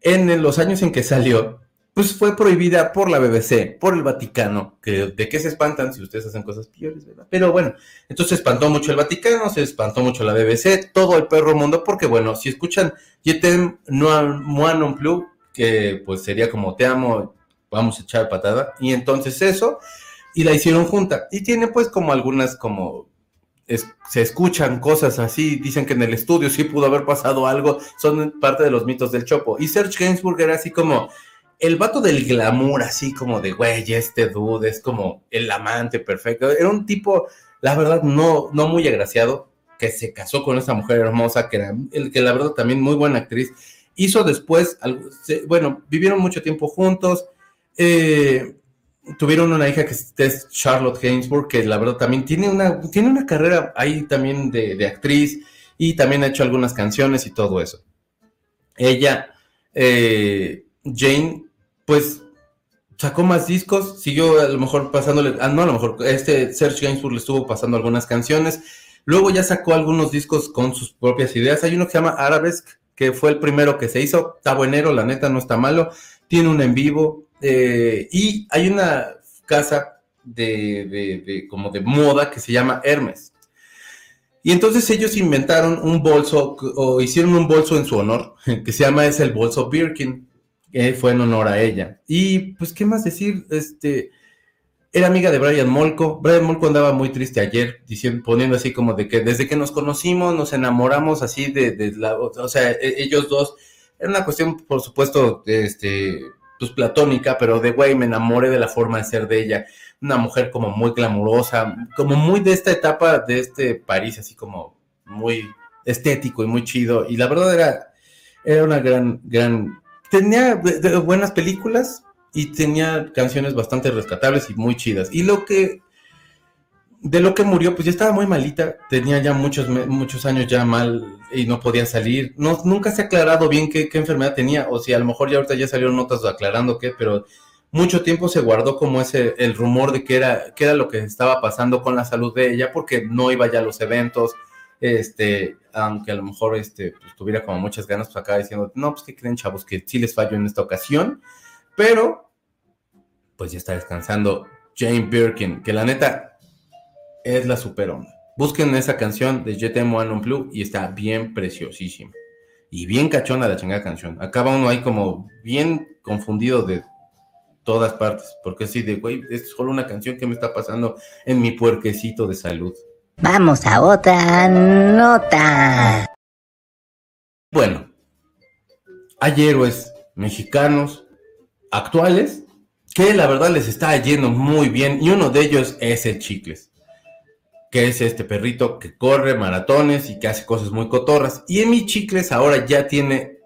en 0.00 0.42
los 0.42 0.58
años 0.58 0.82
en 0.82 0.92
que 0.92 1.02
salió, 1.02 1.60
pues 1.98 2.14
fue 2.14 2.36
prohibida 2.36 2.92
por 2.92 3.10
la 3.10 3.18
BBC, 3.18 3.76
por 3.76 3.92
el 3.92 4.04
Vaticano, 4.04 4.78
que 4.80 5.08
de 5.08 5.28
qué 5.28 5.40
se 5.40 5.48
espantan 5.48 5.92
si 5.92 6.00
ustedes 6.00 6.26
hacen 6.26 6.44
cosas 6.44 6.68
peores, 6.68 7.04
¿verdad? 7.04 7.26
Pero 7.28 7.50
bueno, 7.50 7.74
entonces 8.08 8.28
se 8.28 8.34
espantó 8.36 8.70
mucho 8.70 8.92
el 8.92 8.96
Vaticano, 8.96 9.50
se 9.50 9.62
espantó 9.64 10.00
mucho 10.02 10.22
la 10.22 10.32
BBC, 10.32 10.92
todo 10.92 11.16
el 11.16 11.26
perro 11.26 11.56
mundo, 11.56 11.82
porque 11.82 12.06
bueno, 12.06 12.36
si 12.36 12.50
escuchan 12.50 12.92
Je 13.24 13.34
t'aime 13.40 13.78
moi 13.88 14.74
non 14.74 14.94
plus, 14.94 15.24
que 15.52 16.00
pues 16.06 16.22
sería 16.22 16.48
como 16.48 16.76
te 16.76 16.86
amo, 16.86 17.34
vamos 17.68 17.98
a 17.98 18.02
echar 18.04 18.28
patada, 18.28 18.74
y 18.78 18.92
entonces 18.92 19.42
eso, 19.42 19.80
y 20.36 20.44
la 20.44 20.52
hicieron 20.52 20.84
junta, 20.84 21.26
y 21.32 21.42
tiene 21.42 21.66
pues 21.66 21.88
como 21.88 22.12
algunas 22.12 22.54
como 22.54 23.08
se 24.08 24.22
escuchan 24.22 24.78
cosas 24.78 25.18
así, 25.18 25.56
dicen 25.56 25.84
que 25.84 25.94
en 25.94 26.02
el 26.02 26.14
estudio 26.14 26.48
sí 26.48 26.62
pudo 26.62 26.86
haber 26.86 27.04
pasado 27.04 27.48
algo, 27.48 27.80
son 27.98 28.38
parte 28.40 28.62
de 28.62 28.70
los 28.70 28.86
mitos 28.86 29.10
del 29.10 29.24
Chopo. 29.24 29.56
Y 29.58 29.68
Serge 29.68 30.04
Gainsbourg 30.04 30.40
era 30.40 30.54
así 30.54 30.70
como 30.70 31.10
el 31.58 31.76
vato 31.76 32.00
del 32.00 32.24
glamour, 32.24 32.82
así 32.82 33.12
como 33.12 33.40
de, 33.40 33.52
güey, 33.52 33.92
este 33.92 34.28
dude 34.28 34.68
es 34.68 34.80
como 34.80 35.24
el 35.30 35.50
amante 35.50 35.98
perfecto. 35.98 36.50
Era 36.50 36.68
un 36.68 36.86
tipo, 36.86 37.28
la 37.60 37.74
verdad, 37.74 38.02
no, 38.02 38.50
no 38.52 38.68
muy 38.68 38.86
agraciado, 38.86 39.48
que 39.78 39.90
se 39.90 40.12
casó 40.12 40.44
con 40.44 40.58
esa 40.58 40.74
mujer 40.74 40.98
hermosa, 40.98 41.48
que 41.48 41.56
era, 41.56 41.74
el, 41.92 42.12
que 42.12 42.20
la 42.20 42.32
verdad 42.32 42.50
también 42.50 42.80
muy 42.80 42.94
buena 42.94 43.18
actriz. 43.18 43.52
Hizo 43.96 44.22
después, 44.22 44.78
bueno, 45.46 45.82
vivieron 45.88 46.20
mucho 46.20 46.42
tiempo 46.42 46.68
juntos. 46.68 47.26
Eh, 47.76 48.54
tuvieron 49.18 49.52
una 49.52 49.68
hija 49.68 49.84
que 49.84 49.94
es 49.94 50.48
Charlotte 50.50 51.00
Gainsbourg, 51.00 51.48
que 51.48 51.64
la 51.64 51.78
verdad 51.78 51.96
también 51.96 52.24
tiene 52.24 52.48
una, 52.48 52.80
tiene 52.80 53.08
una 53.08 53.26
carrera 53.26 53.72
ahí 53.74 54.02
también 54.02 54.50
de, 54.50 54.86
actriz 54.86 55.40
y 55.76 55.94
también 55.94 56.22
ha 56.22 56.28
hecho 56.28 56.44
algunas 56.44 56.72
canciones 56.72 57.26
y 57.26 57.30
todo 57.30 57.60
eso. 57.60 57.82
Ella, 58.76 59.30
eh, 59.74 60.64
Jane, 60.84 61.47
pues 61.88 62.20
sacó 62.98 63.22
más 63.22 63.46
discos, 63.46 64.02
siguió 64.02 64.42
a 64.42 64.48
lo 64.48 64.58
mejor 64.58 64.90
pasándole, 64.90 65.38
ah, 65.40 65.48
no, 65.48 65.62
a 65.62 65.66
lo 65.66 65.72
mejor 65.72 65.96
este 66.04 66.52
Serge 66.52 66.84
Gainsbourg 66.84 67.14
le 67.14 67.18
estuvo 67.18 67.46
pasando 67.46 67.78
algunas 67.78 68.04
canciones, 68.04 68.60
luego 69.06 69.30
ya 69.30 69.42
sacó 69.42 69.72
algunos 69.72 70.10
discos 70.10 70.50
con 70.50 70.74
sus 70.74 70.92
propias 70.92 71.34
ideas, 71.34 71.64
hay 71.64 71.76
uno 71.76 71.86
que 71.86 71.92
se 71.92 71.98
llama 71.98 72.10
Arabesque, 72.10 72.72
que 72.94 73.14
fue 73.14 73.30
el 73.30 73.38
primero 73.38 73.78
que 73.78 73.88
se 73.88 74.02
hizo, 74.02 74.34
está 74.36 74.52
buenero, 74.52 74.92
la 74.92 75.06
neta 75.06 75.30
no 75.30 75.38
está 75.38 75.56
malo, 75.56 75.90
tiene 76.28 76.50
un 76.50 76.60
en 76.60 76.74
vivo, 76.74 77.24
eh, 77.40 78.06
y 78.12 78.46
hay 78.50 78.68
una 78.68 79.06
casa 79.46 80.02
de, 80.22 81.46
como 81.48 81.70
de 81.70 81.80
moda 81.80 82.30
que 82.30 82.40
se 82.40 82.52
llama 82.52 82.82
Hermes. 82.84 83.32
Y 84.42 84.52
entonces 84.52 84.90
ellos 84.90 85.16
inventaron 85.16 85.80
un 85.82 86.02
bolso 86.02 86.54
o 86.76 87.00
hicieron 87.00 87.34
un 87.34 87.48
bolso 87.48 87.78
en 87.78 87.86
su 87.86 87.96
honor 87.96 88.34
que 88.64 88.72
se 88.72 88.84
llama 88.84 89.06
es 89.06 89.20
el 89.20 89.32
bolso 89.32 89.70
Birkin, 89.70 90.27
fue 90.98 91.12
en 91.12 91.20
honor 91.20 91.48
a 91.48 91.60
ella. 91.60 92.00
Y 92.06 92.54
pues 92.54 92.72
qué 92.72 92.84
más 92.84 93.04
decir, 93.04 93.46
este 93.50 94.10
era 94.92 95.06
amiga 95.06 95.30
de 95.30 95.38
Brian 95.38 95.68
Molko. 95.68 96.20
Brian 96.20 96.44
Molko 96.44 96.66
andaba 96.66 96.92
muy 96.92 97.10
triste 97.10 97.40
ayer, 97.40 97.82
diciendo, 97.86 98.22
poniendo 98.24 98.56
así 98.56 98.72
como 98.72 98.94
de 98.94 99.08
que 99.08 99.20
desde 99.20 99.48
que 99.48 99.56
nos 99.56 99.70
conocimos 99.70 100.34
nos 100.34 100.52
enamoramos 100.52 101.22
así 101.22 101.52
de, 101.52 101.72
de 101.72 101.92
la, 101.92 102.16
o 102.18 102.48
sea, 102.48 102.70
e, 102.72 103.02
ellos 103.02 103.28
dos 103.28 103.54
Era 103.98 104.10
una 104.10 104.24
cuestión, 104.24 104.56
por 104.56 104.80
supuesto, 104.80 105.42
este, 105.46 106.20
pues 106.58 106.70
platónica, 106.72 107.36
pero 107.38 107.60
de 107.60 107.72
güey, 107.72 107.94
me 107.94 108.06
enamoré 108.06 108.50
de 108.50 108.58
la 108.58 108.68
forma 108.68 108.98
de 108.98 109.04
ser 109.04 109.28
de 109.28 109.42
ella. 109.42 109.66
Una 110.00 110.16
mujer 110.16 110.50
como 110.50 110.70
muy 110.70 110.92
glamurosa, 110.92 111.76
como 111.96 112.16
muy 112.16 112.40
de 112.40 112.52
esta 112.52 112.70
etapa 112.70 113.18
de 113.20 113.40
este 113.40 113.74
París, 113.74 114.18
así 114.18 114.34
como 114.34 114.76
muy 115.04 115.48
estético 115.84 116.44
y 116.44 116.46
muy 116.46 116.64
chido. 116.64 117.06
Y 117.08 117.16
la 117.16 117.26
verdad 117.26 117.54
era, 117.54 117.92
era 118.44 118.64
una 118.64 118.78
gran, 118.80 119.20
gran, 119.24 119.80
tenía 120.10 120.60
buenas 121.04 121.32
películas 121.32 122.02
y 122.34 122.46
tenía 122.52 123.10
canciones 123.14 123.54
bastante 123.54 123.90
rescatables 123.90 124.50
y 124.50 124.54
muy 124.54 124.76
chidas. 124.76 125.08
Y 125.12 125.22
lo 125.22 125.44
que 125.44 125.80
de 127.00 127.20
lo 127.20 127.34
que 127.34 127.44
murió, 127.44 127.74
pues 127.74 127.84
ya 127.84 127.90
estaba 127.90 128.12
muy 128.12 128.26
malita, 128.26 128.76
tenía 128.90 129.22
ya 129.22 129.32
muchos, 129.32 129.68
muchos 129.68 130.26
años 130.26 130.46
ya 130.48 130.64
mal 130.64 131.18
y 131.32 131.46
no 131.46 131.60
podía 131.60 131.86
salir. 131.86 132.34
No, 132.36 132.60
nunca 132.64 132.90
se 132.90 133.02
ha 133.02 133.04
aclarado 133.04 133.48
bien 133.48 133.70
qué, 133.70 133.88
enfermedad 133.92 134.34
tenía, 134.34 134.66
o 134.68 134.80
si 134.80 134.92
a 134.92 134.98
lo 134.98 135.04
mejor 135.04 135.30
ya 135.30 135.36
ahorita 135.36 135.54
ya 135.54 135.68
salieron 135.68 135.96
notas 135.96 136.24
aclarando 136.24 136.78
qué, 136.78 136.92
pero 136.98 137.24
mucho 137.70 138.02
tiempo 138.02 138.28
se 138.28 138.40
guardó 138.40 138.76
como 138.76 139.00
ese, 139.00 139.34
el 139.38 139.54
rumor 139.54 139.92
de 139.92 140.02
que 140.02 140.16
era, 140.16 140.54
que 140.54 140.64
era 140.64 140.74
lo 140.74 140.88
que 140.88 140.98
estaba 140.98 141.40
pasando 141.40 141.82
con 141.82 141.94
la 141.94 142.04
salud 142.04 142.34
de 142.34 142.52
ella, 142.52 142.72
porque 142.72 143.06
no 143.06 143.30
iba 143.30 143.50
ya 143.50 143.60
a 143.60 143.62
los 143.62 143.80
eventos, 143.80 144.34
este, 144.80 145.56
aunque 145.72 146.12
a 146.12 146.14
lo 146.14 146.22
mejor 146.22 146.56
este, 146.56 146.92
pues, 146.92 147.16
tuviera 147.16 147.44
como 147.44 147.58
muchas 147.58 147.86
ganas, 147.86 148.08
pues 148.08 148.16
acá 148.16 148.38
diciendo, 148.38 148.72
no, 148.74 148.92
pues 148.92 149.04
que 149.04 149.16
creen 149.16 149.36
chavos, 149.36 149.64
que 149.64 149.82
sí 149.86 149.98
les 149.98 150.14
falló 150.14 150.36
en 150.36 150.46
esta 150.46 150.62
ocasión, 150.62 151.22
pero 151.76 152.30
pues 153.36 153.52
ya 153.52 153.58
está 153.58 153.74
descansando 153.74 154.46
Jane 154.76 155.06
Birkin, 155.06 155.62
que 155.62 155.72
la 155.72 155.84
neta 155.84 156.38
es 157.24 157.46
la 157.46 157.56
super 157.56 157.90
onda. 157.90 158.08
Busquen 158.36 158.74
esa 158.76 158.96
canción 158.96 159.44
de 159.44 159.56
Jet 159.56 159.76
One 159.76 160.20
Blue 160.20 160.48
y 160.52 160.62
está 160.62 160.88
bien 160.88 161.34
preciosísima. 161.34 162.12
Y 162.70 162.86
bien 162.86 163.08
cachona 163.08 163.48
la 163.48 163.56
chingada 163.56 163.82
canción. 163.82 164.16
Acaba 164.20 164.54
uno 164.54 164.68
ahí 164.68 164.80
como 164.80 165.28
bien 165.42 165.88
confundido 166.02 166.62
de 166.62 166.84
todas 167.64 167.94
partes. 167.94 168.36
Porque 168.44 168.64
así 168.64 168.82
de, 168.82 168.96
güey, 168.96 169.22
es 169.30 169.50
solo 169.50 169.70
una 169.70 169.86
canción 169.86 170.16
que 170.16 170.26
me 170.26 170.34
está 170.34 170.54
pasando 170.54 170.96
en 171.26 171.40
mi 171.40 171.52
puerquecito 171.52 172.26
de 172.26 172.34
salud. 172.34 172.74
Vamos 173.20 173.66
a 173.66 173.80
otra 173.82 174.48
nota. 174.48 176.06
Bueno, 177.52 177.90
hay 179.20 179.48
héroes 179.48 179.92
mexicanos 180.14 181.04
actuales 181.70 182.44
que 182.94 183.14
la 183.14 183.26
verdad 183.26 183.50
les 183.50 183.68
está 183.68 183.96
yendo 183.96 184.30
muy 184.30 184.68
bien 184.68 184.98
y 185.02 185.10
uno 185.10 185.30
de 185.30 185.40
ellos 185.40 185.76
es 185.80 186.06
el 186.06 186.18
Chicles 186.18 186.68
que 187.70 187.88
es 187.88 188.00
este 188.00 188.24
perrito 188.24 188.78
que 188.78 188.96
corre 188.96 189.34
maratones 189.34 190.08
y 190.10 190.18
que 190.18 190.28
hace 190.28 190.46
cosas 190.46 190.70
muy 190.70 190.88
cotorras. 190.88 191.44
Y 191.48 191.60
en 191.60 191.70
mi 191.70 191.86
chicles 191.86 192.32
ahora 192.32 192.64
ya 192.64 192.88
tiene 192.88 193.38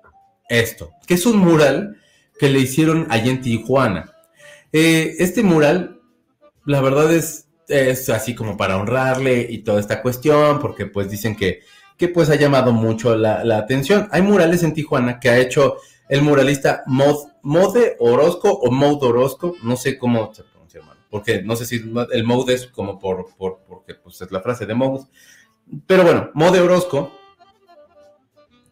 esto, 0.49 0.93
que 1.07 1.15
es 1.15 1.27
un 1.27 1.39
mural 1.39 1.97
que 2.39 2.49
le 2.49 2.61
hicieron 2.61 3.07
allá 3.11 3.31
en 3.31 3.40
Tijuana. 3.40 4.15
Eh, 4.73 5.16
este 5.19 5.43
mural, 5.43 6.01
la 6.65 6.81
verdad 6.81 7.12
es, 7.12 7.49
es 7.68 8.09
así 8.09 8.34
como 8.34 8.56
para 8.56 8.76
honrarle 8.76 9.47
y 9.48 9.59
toda 9.59 9.80
esta 9.80 10.02
cuestión, 10.02 10.60
porque 10.60 10.86
pues 10.86 11.10
dicen 11.10 11.36
que, 11.36 11.60
que 11.97 12.09
pues 12.09 12.30
ha 12.30 12.36
llamado 12.36 12.72
mucho 12.72 13.16
la, 13.16 13.44
la 13.44 13.59
atención. 13.59 14.09
Hay 14.10 14.22
murales 14.22 14.62
en 14.62 14.74
Tijuana 14.74 15.20
que 15.20 15.30
ha 15.30 15.39
hecho 15.39 15.76
el 16.09 16.22
muralista 16.22 16.82
Mode 16.86 17.97
Orozco 17.98 18.51
o 18.51 18.70
Mode 18.70 19.06
Orozco, 19.06 19.56
no 19.62 19.76
sé 19.76 19.98
cómo 19.98 20.32
porque 21.12 21.43
no 21.43 21.56
sé 21.56 21.66
si 21.66 21.76
el 22.12 22.24
mode 22.24 22.55
es 22.55 22.68
como 22.68 22.98
por, 22.98 23.26
porque 23.36 23.94
pues 23.94 24.22
es 24.22 24.32
la 24.32 24.40
frase 24.40 24.64
de 24.64 24.72
mode. 24.72 25.05
Pero 25.86 26.05
bueno, 26.05 26.30
Mode 26.32 26.59
Orozco 26.60 27.12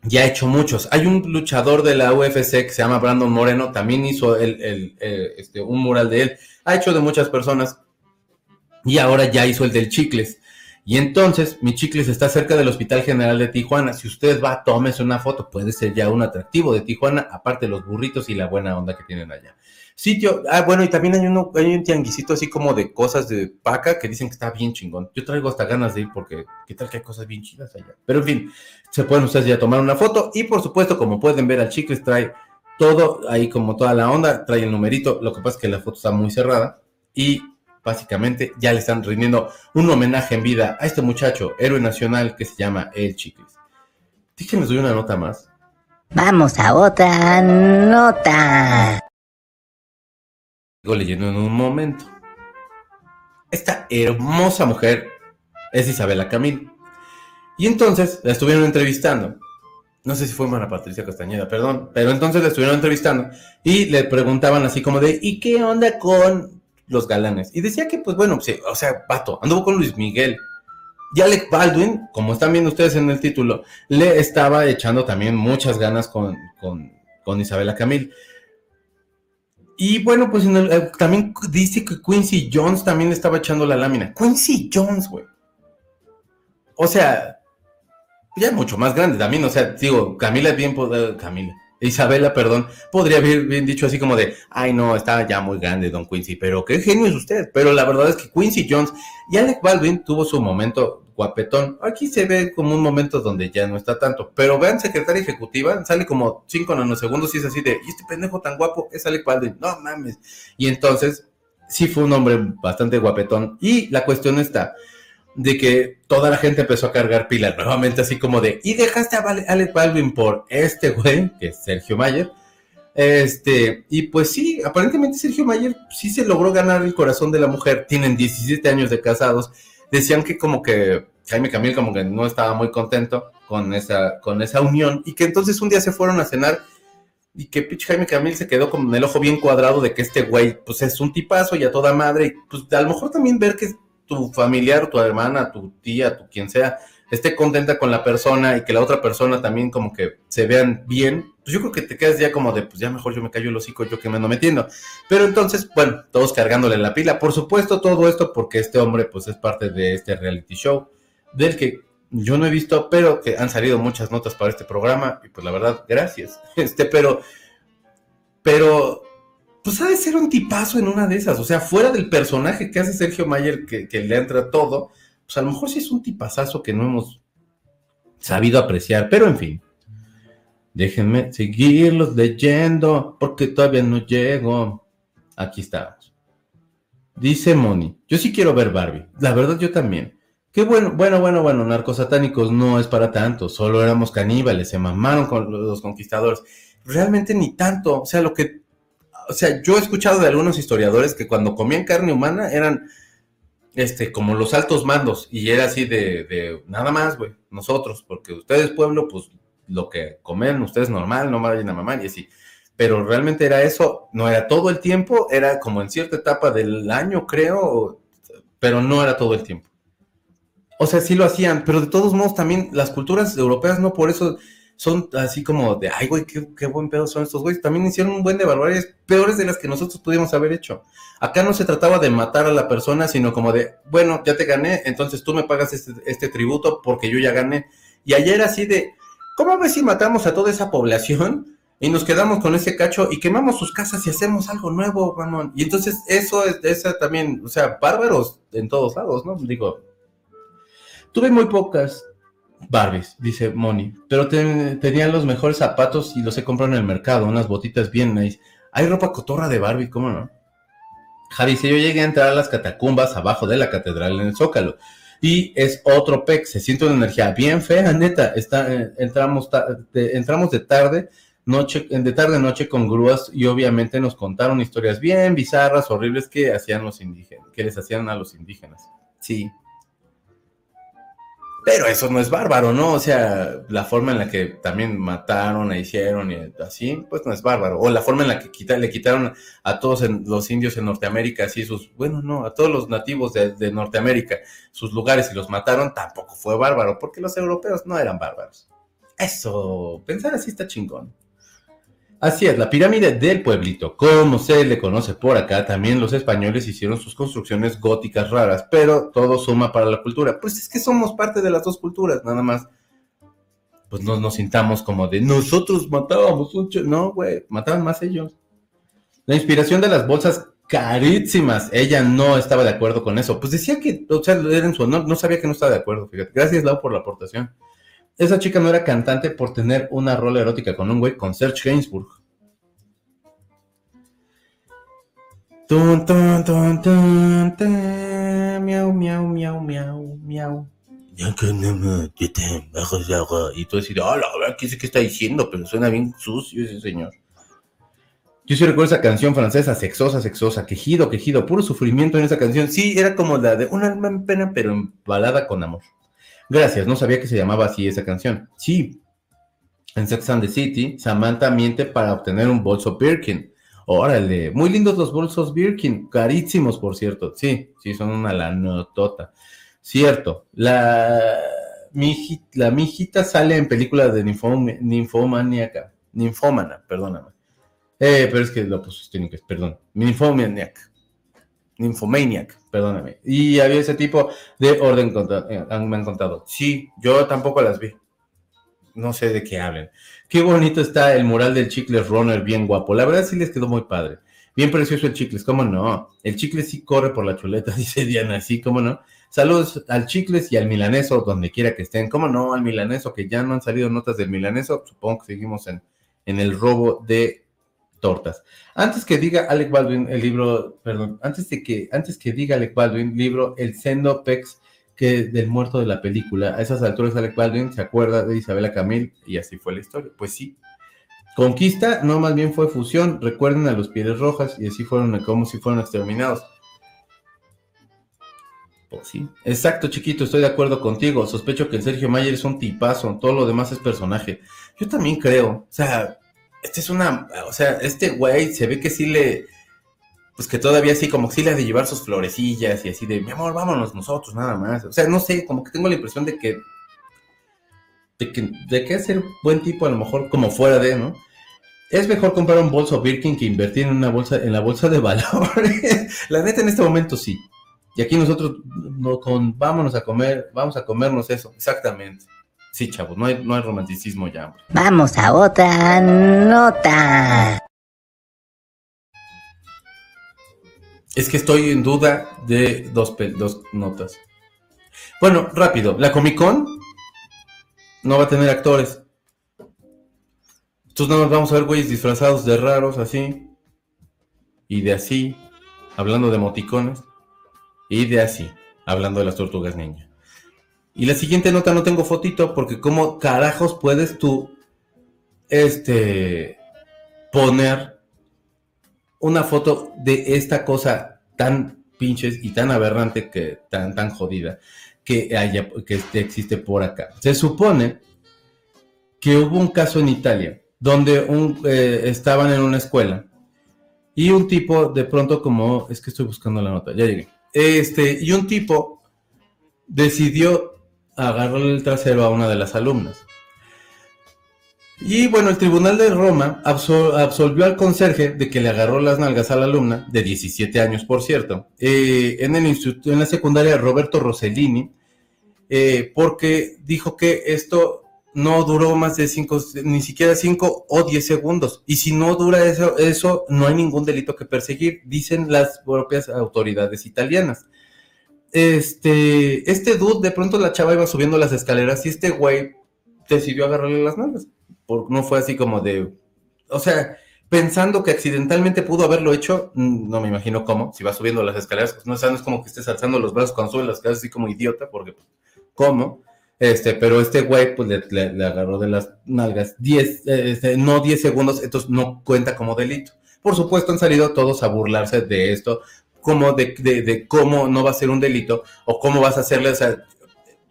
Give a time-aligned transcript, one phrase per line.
[0.05, 0.89] ya ha hecho muchos.
[0.91, 4.97] Hay un luchador de la UFC que se llama Brandon Moreno, también hizo el,
[5.37, 6.39] este, un mural de él.
[6.65, 7.83] Ha hecho de muchas personas
[8.85, 10.41] y ahora ya hizo el del Chicles.
[10.85, 13.93] Y entonces, mi Chicles está cerca del Hospital General de Tijuana.
[13.93, 15.51] Si usted va, tómese una foto.
[15.51, 19.05] Puede ser ya un atractivo de Tijuana, aparte los burritos y la buena onda que
[19.05, 19.55] tienen allá.
[19.95, 23.53] Sitio, ah, bueno, y también hay, uno, hay un tianguisito así como de cosas de
[23.63, 25.11] paca que dicen que está bien chingón.
[25.15, 27.95] Yo traigo hasta ganas de ir porque qué tal que hay cosas bien chidas allá.
[28.07, 28.53] Pero en fin,
[28.91, 32.03] se pueden ustedes ya tomar una foto y por supuesto, como pueden ver, al Chicles
[32.03, 32.33] trae
[32.79, 35.21] todo ahí como toda la onda, trae el numerito.
[35.21, 36.81] Lo que pasa es que la foto está muy cerrada
[37.15, 37.43] y
[37.85, 42.45] básicamente ya le están rindiendo un homenaje en vida a este muchacho, héroe nacional que
[42.45, 43.55] se llama El Chicles.
[44.37, 45.49] Déjenme doy una nota más.
[46.15, 49.01] Vamos a otra nota
[50.83, 52.05] leyendo en un momento.
[53.51, 55.09] Esta hermosa mujer
[55.73, 56.71] es Isabela Camil.
[57.59, 59.37] Y entonces la estuvieron entrevistando.
[60.03, 61.91] No sé si fue Mara Patricia Castañeda, perdón.
[61.93, 63.29] Pero entonces la estuvieron entrevistando
[63.63, 66.60] y le preguntaban así como de, ¿y qué onda con
[66.91, 67.51] los galanes?
[67.55, 70.37] Y decía que, pues bueno, o sea, pato, anduvo con Luis Miguel.
[71.15, 75.79] Y Alec Baldwin, como están viendo ustedes en el título, le estaba echando también muchas
[75.79, 76.93] ganas con, con,
[77.25, 78.13] con Isabela Camil.
[79.77, 84.13] Y bueno, pues eh, también dice que Quincy Jones también le estaba echando la lámina.
[84.13, 85.25] Quincy Jones, güey.
[86.77, 87.41] O sea,
[88.37, 89.43] ya mucho más grande también.
[89.45, 91.55] O sea, digo, Camila es bien, eh, Camila.
[91.81, 95.91] Isabela, perdón, podría haber bien dicho así como de, ay no, está ya muy grande
[95.91, 97.51] Don Quincy, pero qué genio es usted.
[97.55, 98.93] Pero la verdad es que Quincy Jones
[99.31, 101.79] y Alec Baldwin tuvo su momento guapetón.
[101.83, 104.33] Aquí se ve como un momento donde ya no está tanto.
[104.35, 108.41] Pero vean, secretaria ejecutiva, sale como 5 nanosegundos y es así de, ¿y este pendejo
[108.41, 109.57] tan guapo es Alec Baldwin?
[109.61, 110.19] No mames.
[110.57, 111.29] Y entonces,
[111.69, 113.59] sí fue un hombre bastante guapetón.
[113.61, 114.75] Y la cuestión está
[115.43, 119.17] de que toda la gente empezó a cargar pilas nuevamente, así como de, y dejaste
[119.17, 122.31] a Alec Baldwin por este güey, que es Sergio Mayer.
[122.95, 127.47] Este, y pues sí, aparentemente Sergio Mayer sí se logró ganar el corazón de la
[127.47, 127.87] mujer.
[127.89, 129.51] Tienen 17 años de casados
[129.91, 134.43] decían que como que Jaime Camil como que no estaba muy contento con esa, con
[134.43, 136.61] esa unión y que entonces un día se fueron a cenar
[137.35, 140.23] y que pinche Jaime Camil se quedó con el ojo bien cuadrado de que este
[140.23, 143.39] güey pues es un tipazo y a toda madre y pues a lo mejor también
[143.39, 143.75] ver que
[144.11, 146.79] tu familiar, tu hermana, tu tía, tu quien sea,
[147.13, 150.83] esté contenta con la persona y que la otra persona también como que se vean
[150.89, 153.31] bien, pues yo creo que te quedas ya como de, pues ya mejor yo me
[153.31, 154.67] callo el hocico, yo que me ando metiendo.
[155.09, 157.21] Pero entonces, bueno, todos cargándole la pila.
[157.21, 160.89] Por supuesto, todo esto porque este hombre pues es parte de este reality show,
[161.33, 165.21] del que yo no he visto, pero que han salido muchas notas para este programa
[165.23, 166.41] y pues la verdad, gracias.
[166.57, 167.21] Este, pero,
[168.43, 169.05] pero,
[169.63, 172.71] pues ha de ser un tipazo en una de esas, o sea, fuera del personaje
[172.71, 174.91] que hace Sergio Mayer, que, le entra todo,
[175.27, 177.21] pues a lo mejor sí es un tipazazo que no hemos
[178.19, 179.63] sabido apreciar, pero en fin.
[180.73, 184.87] Déjenme seguirlos leyendo porque todavía no llego.
[185.37, 186.15] Aquí estamos.
[187.17, 189.07] Dice Moni, yo sí quiero ver Barbie.
[189.19, 190.19] La verdad yo también.
[190.53, 195.27] Qué bueno, bueno, bueno, bueno, narcosatánicos no es para tanto, solo éramos caníbales, se mamaron
[195.27, 196.43] con los conquistadores.
[196.85, 198.60] Realmente ni tanto, o sea, lo que,
[199.31, 202.89] o sea, yo he escuchado de algunos historiadores que cuando comían carne humana eran,
[203.75, 208.33] este, como los altos mandos, y era así de, de nada más, güey, nosotros, porque
[208.33, 209.31] ustedes, pueblo, pues
[209.69, 212.29] lo que comen ustedes normal, no vayan a mamar y así.
[212.75, 216.91] Pero realmente era eso, no era todo el tiempo, era como en cierta etapa del
[216.91, 218.01] año, creo,
[218.59, 219.71] pero no era todo el tiempo.
[220.81, 224.11] O sea, sí lo hacían, pero de todos modos también las culturas europeas no por
[224.11, 224.39] eso
[224.81, 227.61] son así como de, ay, güey, qué, buen pedo son estos güeyes.
[227.61, 230.85] También hicieron un buen de barbaridades peores de las que nosotros pudimos haber hecho.
[231.21, 234.47] Acá no se trataba de matar a la persona, sino como de, bueno, ya te
[234.47, 237.67] gané, entonces tú me pagas este, este tributo porque yo ya gané.
[238.07, 238.95] Y ayer así de,
[239.37, 243.21] ¿cómo ves si matamos a toda esa población y nos quedamos con ese cacho y
[243.21, 245.53] quemamos sus casas y hacemos algo nuevo, Ramón?
[245.55, 249.37] Y entonces eso es, esa también, o sea, bárbaros en todos lados, ¿no?
[249.37, 249.83] Digo,
[251.13, 252.05] Tuve muy pocas
[252.69, 257.27] Barbies, dice Moni, pero tenían los mejores zapatos y los he comprado en el mercado,
[257.27, 258.41] unas botitas bien nice.
[258.73, 260.31] Hay ropa cotorra de Barbie, ¿cómo no?
[261.31, 264.37] Javi dice, yo llegué a entrar a las catacumbas abajo de la catedral en el
[264.37, 264.77] Zócalo.
[265.21, 268.33] Y es otro pec, se siente una energía bien fea, neta.
[268.35, 269.49] Está, eh, entramos,
[269.93, 271.11] de, entramos de tarde,
[271.45, 276.53] noche, de tarde noche con grúas y obviamente nos contaron historias bien bizarras, horribles que
[276.53, 278.83] hacían los indígenas, que les hacían a los indígenas.
[279.21, 279.51] Sí,
[281.65, 282.95] pero eso no es bárbaro, ¿no?
[282.95, 287.33] O sea, la forma en la que también mataron, e hicieron y así, pues no
[287.33, 287.79] es bárbaro.
[287.79, 291.65] O la forma en la que le quitaron a todos los indios en Norteamérica, así
[291.65, 294.39] sus, bueno, no, a todos los nativos de, Norteamérica,
[294.71, 298.69] sus lugares y los mataron, tampoco fue bárbaro, porque los europeos no eran bárbaros.
[299.19, 301.15] Eso, pensar así está chingón.
[302.21, 306.69] Así es, la pirámide del pueblito, como se le conoce por acá, también los españoles
[306.69, 310.39] hicieron sus construcciones góticas raras, pero todo suma para la cultura.
[310.39, 312.67] Pues es que somos parte de las dos culturas, nada más.
[313.89, 316.83] Pues no nos sintamos como de nosotros matábamos mucho.
[316.83, 318.35] No, güey, mataban más ellos.
[319.25, 323.41] La inspiración de las bolsas carísimas, ella no estaba de acuerdo con eso.
[323.41, 325.79] Pues decía que, o sea, era en su honor, no sabía que no estaba de
[325.79, 326.33] acuerdo, fíjate.
[326.35, 327.51] Gracias, Lau, por la aportación.
[328.21, 331.71] Esa chica no era cantante por tener una rola erótica con un güey con Serge
[331.71, 332.07] Gainsbourg.
[335.67, 337.57] Tun, tun, tun, tun,
[338.63, 340.69] miau, miau, miau, miau, miau.
[341.17, 341.33] Y
[343.65, 344.27] tú decís, hola,
[344.59, 345.49] ¿qué qué está diciendo?
[345.51, 347.15] Pero suena bien sucio ese señor.
[348.45, 352.69] Yo sí recuerdo esa canción francesa, sexosa, sexosa, quejido, quejido, puro sufrimiento en esa canción.
[352.69, 355.81] Sí, era como la de un alma en pena, pero embalada con amor.
[356.51, 358.49] Gracias, no sabía que se llamaba así esa canción.
[358.59, 359.01] Sí,
[359.95, 363.53] en Sex and the City, Samantha miente para obtener un bolso Birkin.
[363.87, 367.35] Órale, muy lindos los bolsos Birkin, carísimos por cierto.
[367.37, 369.33] Sí, sí, son una lanotota.
[369.81, 371.39] Cierto, la,
[371.93, 377.29] mi, la mijita sale en película de ninfom, ninfomaniaca, ninfómana, perdóname.
[378.01, 379.79] Eh, pero es que lo pusiste en inglés, perdón.
[379.95, 380.90] Ninfomaniac.
[381.81, 383.19] Nymphomaniac, perdóname.
[383.25, 385.13] Y había ese tipo de orden,
[385.49, 386.45] eh, me han contado.
[386.47, 387.95] Sí, yo tampoco las vi.
[388.95, 389.91] No sé de qué hablen.
[390.29, 392.95] Qué bonito está el mural del Chicles Runner, bien guapo.
[392.95, 394.19] La verdad sí les quedó muy padre.
[394.55, 396.11] Bien precioso el Chicles, ¿cómo no?
[396.23, 399.01] El Chicles sí corre por la chuleta, dice Diana, sí, ¿cómo no?
[399.31, 402.11] Saludos al Chicles y al Milaneso, donde quiera que estén.
[402.11, 402.53] ¿Cómo no?
[402.53, 404.85] Al Milaneso, que ya no han salido notas del Milaneso.
[404.87, 405.83] Supongo que seguimos en,
[406.27, 407.40] en el robo de
[408.01, 408.43] tortas.
[408.75, 412.75] Antes que diga Alec Baldwin el libro, perdón, antes de que, antes que diga Alec
[412.75, 414.61] Baldwin libro El Sendo Pex
[414.97, 418.75] que del muerto de la película, a esas alturas Alec Baldwin se acuerda de Isabela
[418.75, 420.11] Camil y así fue la historia.
[420.17, 420.57] Pues sí.
[421.37, 425.47] Conquista no más bien fue fusión, recuerden a los Pieles Rojas y así fueron como
[425.47, 426.43] si fueron exterminados.
[428.91, 429.29] Pues sí.
[429.45, 431.27] Exacto, chiquito, estoy de acuerdo contigo.
[431.27, 434.41] Sospecho que el Sergio Mayer es un tipazo, todo lo demás es personaje.
[434.79, 436.20] Yo también creo, o sea,
[436.63, 439.47] este es una, o sea, este güey se ve que sí le,
[440.41, 443.07] pues que todavía sí, como que sí le ha de llevar sus florecillas y así
[443.07, 444.85] de, mi amor, vámonos nosotros, nada más.
[444.87, 446.59] O sea, no sé, como que tengo la impresión de que,
[448.19, 451.15] de que, de que ser buen tipo a lo mejor como fuera de, ¿no?
[451.91, 455.01] Es mejor comprar un bolso Birkin que invertir en una bolsa, en la bolsa de
[455.01, 456.27] valores.
[456.31, 457.39] la neta, en este momento sí.
[457.97, 462.25] Y aquí nosotros, no, con, vámonos a comer, vamos a comernos eso, exactamente.
[462.73, 464.55] Sí, chavos, no hay, no hay romanticismo ya.
[464.69, 467.59] Vamos a otra nota.
[471.15, 474.17] Es que estoy en duda de dos, dos notas.
[475.21, 475.97] Bueno, rápido.
[475.99, 476.67] La Comic Con
[478.03, 479.03] no va a tener actores.
[480.87, 483.49] Entonces nada más vamos a ver güeyes disfrazados de raros así.
[484.69, 485.37] Y de así,
[485.97, 487.03] hablando de moticones.
[487.89, 488.49] Y de así,
[488.87, 490.10] hablando de las tortugas ninja.
[490.95, 494.55] Y la siguiente nota no tengo fotito porque cómo carajos puedes tú
[495.49, 496.59] este
[497.33, 497.99] poner
[499.21, 504.59] una foto de esta cosa tan pinches y tan aberrante que tan tan jodida
[505.05, 507.11] que haya que existe por acá.
[507.21, 507.99] Se supone
[509.21, 513.27] que hubo un caso en Italia donde un, eh, estaban en una escuela
[514.15, 517.29] y un tipo de pronto como es que estoy buscando la nota, ya llegué.
[517.53, 519.03] Este, y un tipo
[519.87, 520.80] decidió
[521.17, 523.27] agarrarle el trasero a una de las alumnas.
[525.03, 529.51] Y bueno, el Tribunal de Roma absolvió al conserje de que le agarró las nalgas
[529.51, 533.79] a la alumna, de 17 años por cierto, eh, en, el instituto, en la secundaria
[533.79, 534.93] Roberto Rossellini,
[535.71, 538.03] eh, porque dijo que esto
[538.35, 541.83] no duró más de 5, ni siquiera 5 o 10 segundos.
[541.87, 546.29] Y si no dura eso, eso, no hay ningún delito que perseguir, dicen las propias
[546.29, 547.67] autoridades italianas.
[548.53, 552.77] Este, este dude, de pronto la chava iba subiendo las escaleras y este güey
[553.29, 554.47] decidió agarrarle las nalgas
[555.09, 556.13] no fue así como de,
[556.69, 557.17] o sea,
[557.49, 561.57] pensando que accidentalmente pudo haberlo hecho, mm, no me imagino cómo, si va subiendo las
[561.57, 564.19] escaleras, pues no, no es como que estés alzando los brazos cuando subes las escaleras
[564.19, 565.27] así como idiota, porque, pues,
[565.75, 566.23] ¿cómo?
[566.59, 571.63] Este, pero este güey, pues le, agarró de las nalgas 10, este, no 10 segundos,
[571.63, 573.13] entonces no cuenta como delito.
[573.41, 575.81] Por supuesto, han salido todos a burlarse de esto,
[576.21, 579.41] como de, de, de cómo no va a ser un delito, o cómo vas a
[579.41, 579.97] hacerle, o sea,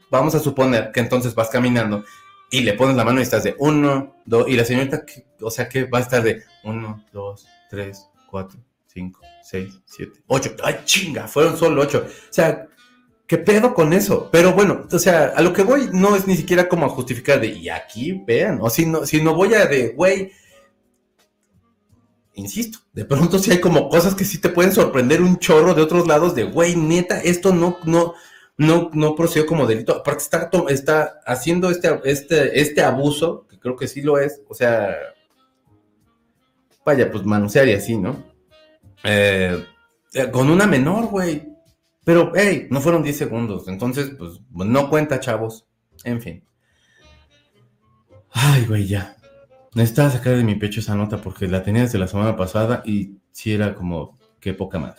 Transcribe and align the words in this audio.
vamos 0.10 0.36
a 0.36 0.40
suponer 0.40 0.92
que 0.92 1.00
entonces 1.00 1.36
vas 1.36 1.50
caminando 1.50 2.04
y 2.52 2.62
le 2.62 2.74
pones 2.74 2.96
la 2.96 3.06
mano 3.06 3.20
y 3.20 3.24
estás 3.24 3.44
de 3.44 3.56
uno, 3.60 4.16
dos, 4.26 4.48
y 4.48 4.56
la 4.56 4.66
señorita, 4.66 5.04
o 5.42 5.52
sea, 5.52 5.70
que 5.70 5.86
va 5.86 6.00
a 6.00 6.02
estar 6.02 6.24
de 6.24 6.44
uno, 6.64 7.06
dos, 7.14 7.48
tres, 7.70 8.10
cuatro, 8.30 8.60
cinco, 8.88 9.22
seis, 9.44 9.80
siete, 9.86 10.22
ocho. 10.28 10.56
¡Ay, 10.64 10.80
chinga! 10.86 11.28
Fueron 11.28 11.58
solo 11.58 11.82
ocho. 11.82 12.06
O 12.08 12.34
sea, 12.34 12.68
¿qué 13.28 13.38
pedo 13.38 13.74
con 13.74 13.94
eso? 13.94 14.30
Pero 14.32 14.54
bueno, 14.54 14.88
o 14.92 15.00
sea, 15.00 15.34
a 15.36 15.42
lo 15.42 15.54
que 15.54 15.64
voy 15.64 15.90
no 15.94 16.16
es 16.16 16.28
ni 16.28 16.36
siquiera 16.36 16.68
como 16.68 16.86
a 16.86 16.90
justificar 16.90 17.40
de, 17.40 17.48
y 17.48 17.70
aquí 17.70 18.24
vean, 18.26 18.60
o 18.62 18.70
si 18.70 18.86
no, 18.86 19.06
si 19.06 19.22
no 19.22 19.36
voy 19.36 19.54
a 19.54 19.68
de, 19.68 19.90
güey, 19.90 20.32
insisto, 22.40 22.80
de 22.94 23.06
pronto 23.06 23.40
sí 23.40 23.52
hay 23.52 23.60
como 23.60 23.90
cosas 23.90 24.16
que 24.16 24.26
sí 24.26 24.40
te 24.40 24.50
pueden 24.50 24.72
sorprender 24.72 25.22
un 25.22 25.38
chorro 25.38 25.74
de 25.74 25.82
otros 25.82 26.08
lados 26.08 26.36
de, 26.36 26.44
güey, 26.44 26.76
neta, 26.76 27.20
esto 27.20 27.54
no, 27.54 27.78
no, 27.84 28.14
no, 28.58 28.90
no 28.94 29.16
procedió 29.16 29.46
como 29.46 29.68
delito. 29.68 29.96
Aparte 29.96 30.24
está, 30.24 30.50
está 30.70 31.20
haciendo 31.26 31.70
este, 31.70 32.00
este, 32.06 32.60
este 32.62 32.82
abuso, 32.82 33.46
que 33.50 33.60
creo 33.60 33.76
que 33.76 33.88
sí 33.88 34.02
lo 34.02 34.18
es, 34.18 34.42
o 34.48 34.54
sea, 34.54 34.96
vaya, 36.86 37.12
pues 37.12 37.26
manosear 37.26 37.68
y 37.68 37.74
así, 37.74 37.98
¿no? 37.98 38.24
Eh, 39.04 39.66
con 40.32 40.50
una 40.50 40.66
menor, 40.66 41.08
güey. 41.08 41.48
Pero, 42.04 42.32
hey, 42.36 42.68
no 42.72 42.82
fueron 42.82 43.04
10 43.04 43.18
segundos, 43.18 43.68
entonces, 43.68 44.12
pues, 44.18 44.40
no 44.52 44.90
cuenta, 44.90 45.20
chavos. 45.20 45.68
En 46.04 46.22
fin. 46.22 46.44
Ay, 48.32 48.66
güey, 48.66 48.88
ya. 48.88 49.19
Necesitaba 49.74 50.10
sacar 50.10 50.36
de 50.36 50.44
mi 50.44 50.56
pecho 50.56 50.80
esa 50.80 50.96
nota 50.96 51.18
porque 51.18 51.48
la 51.48 51.64
tenía 51.64 51.84
desde 51.84 52.00
la 52.00 52.08
semana 52.08 52.36
pasada 52.36 52.82
y 52.86 53.18
sí 53.32 53.54
era 53.54 53.76
como, 53.76 54.18
qué 54.40 54.54
poca 54.54 54.80
más. 54.80 54.96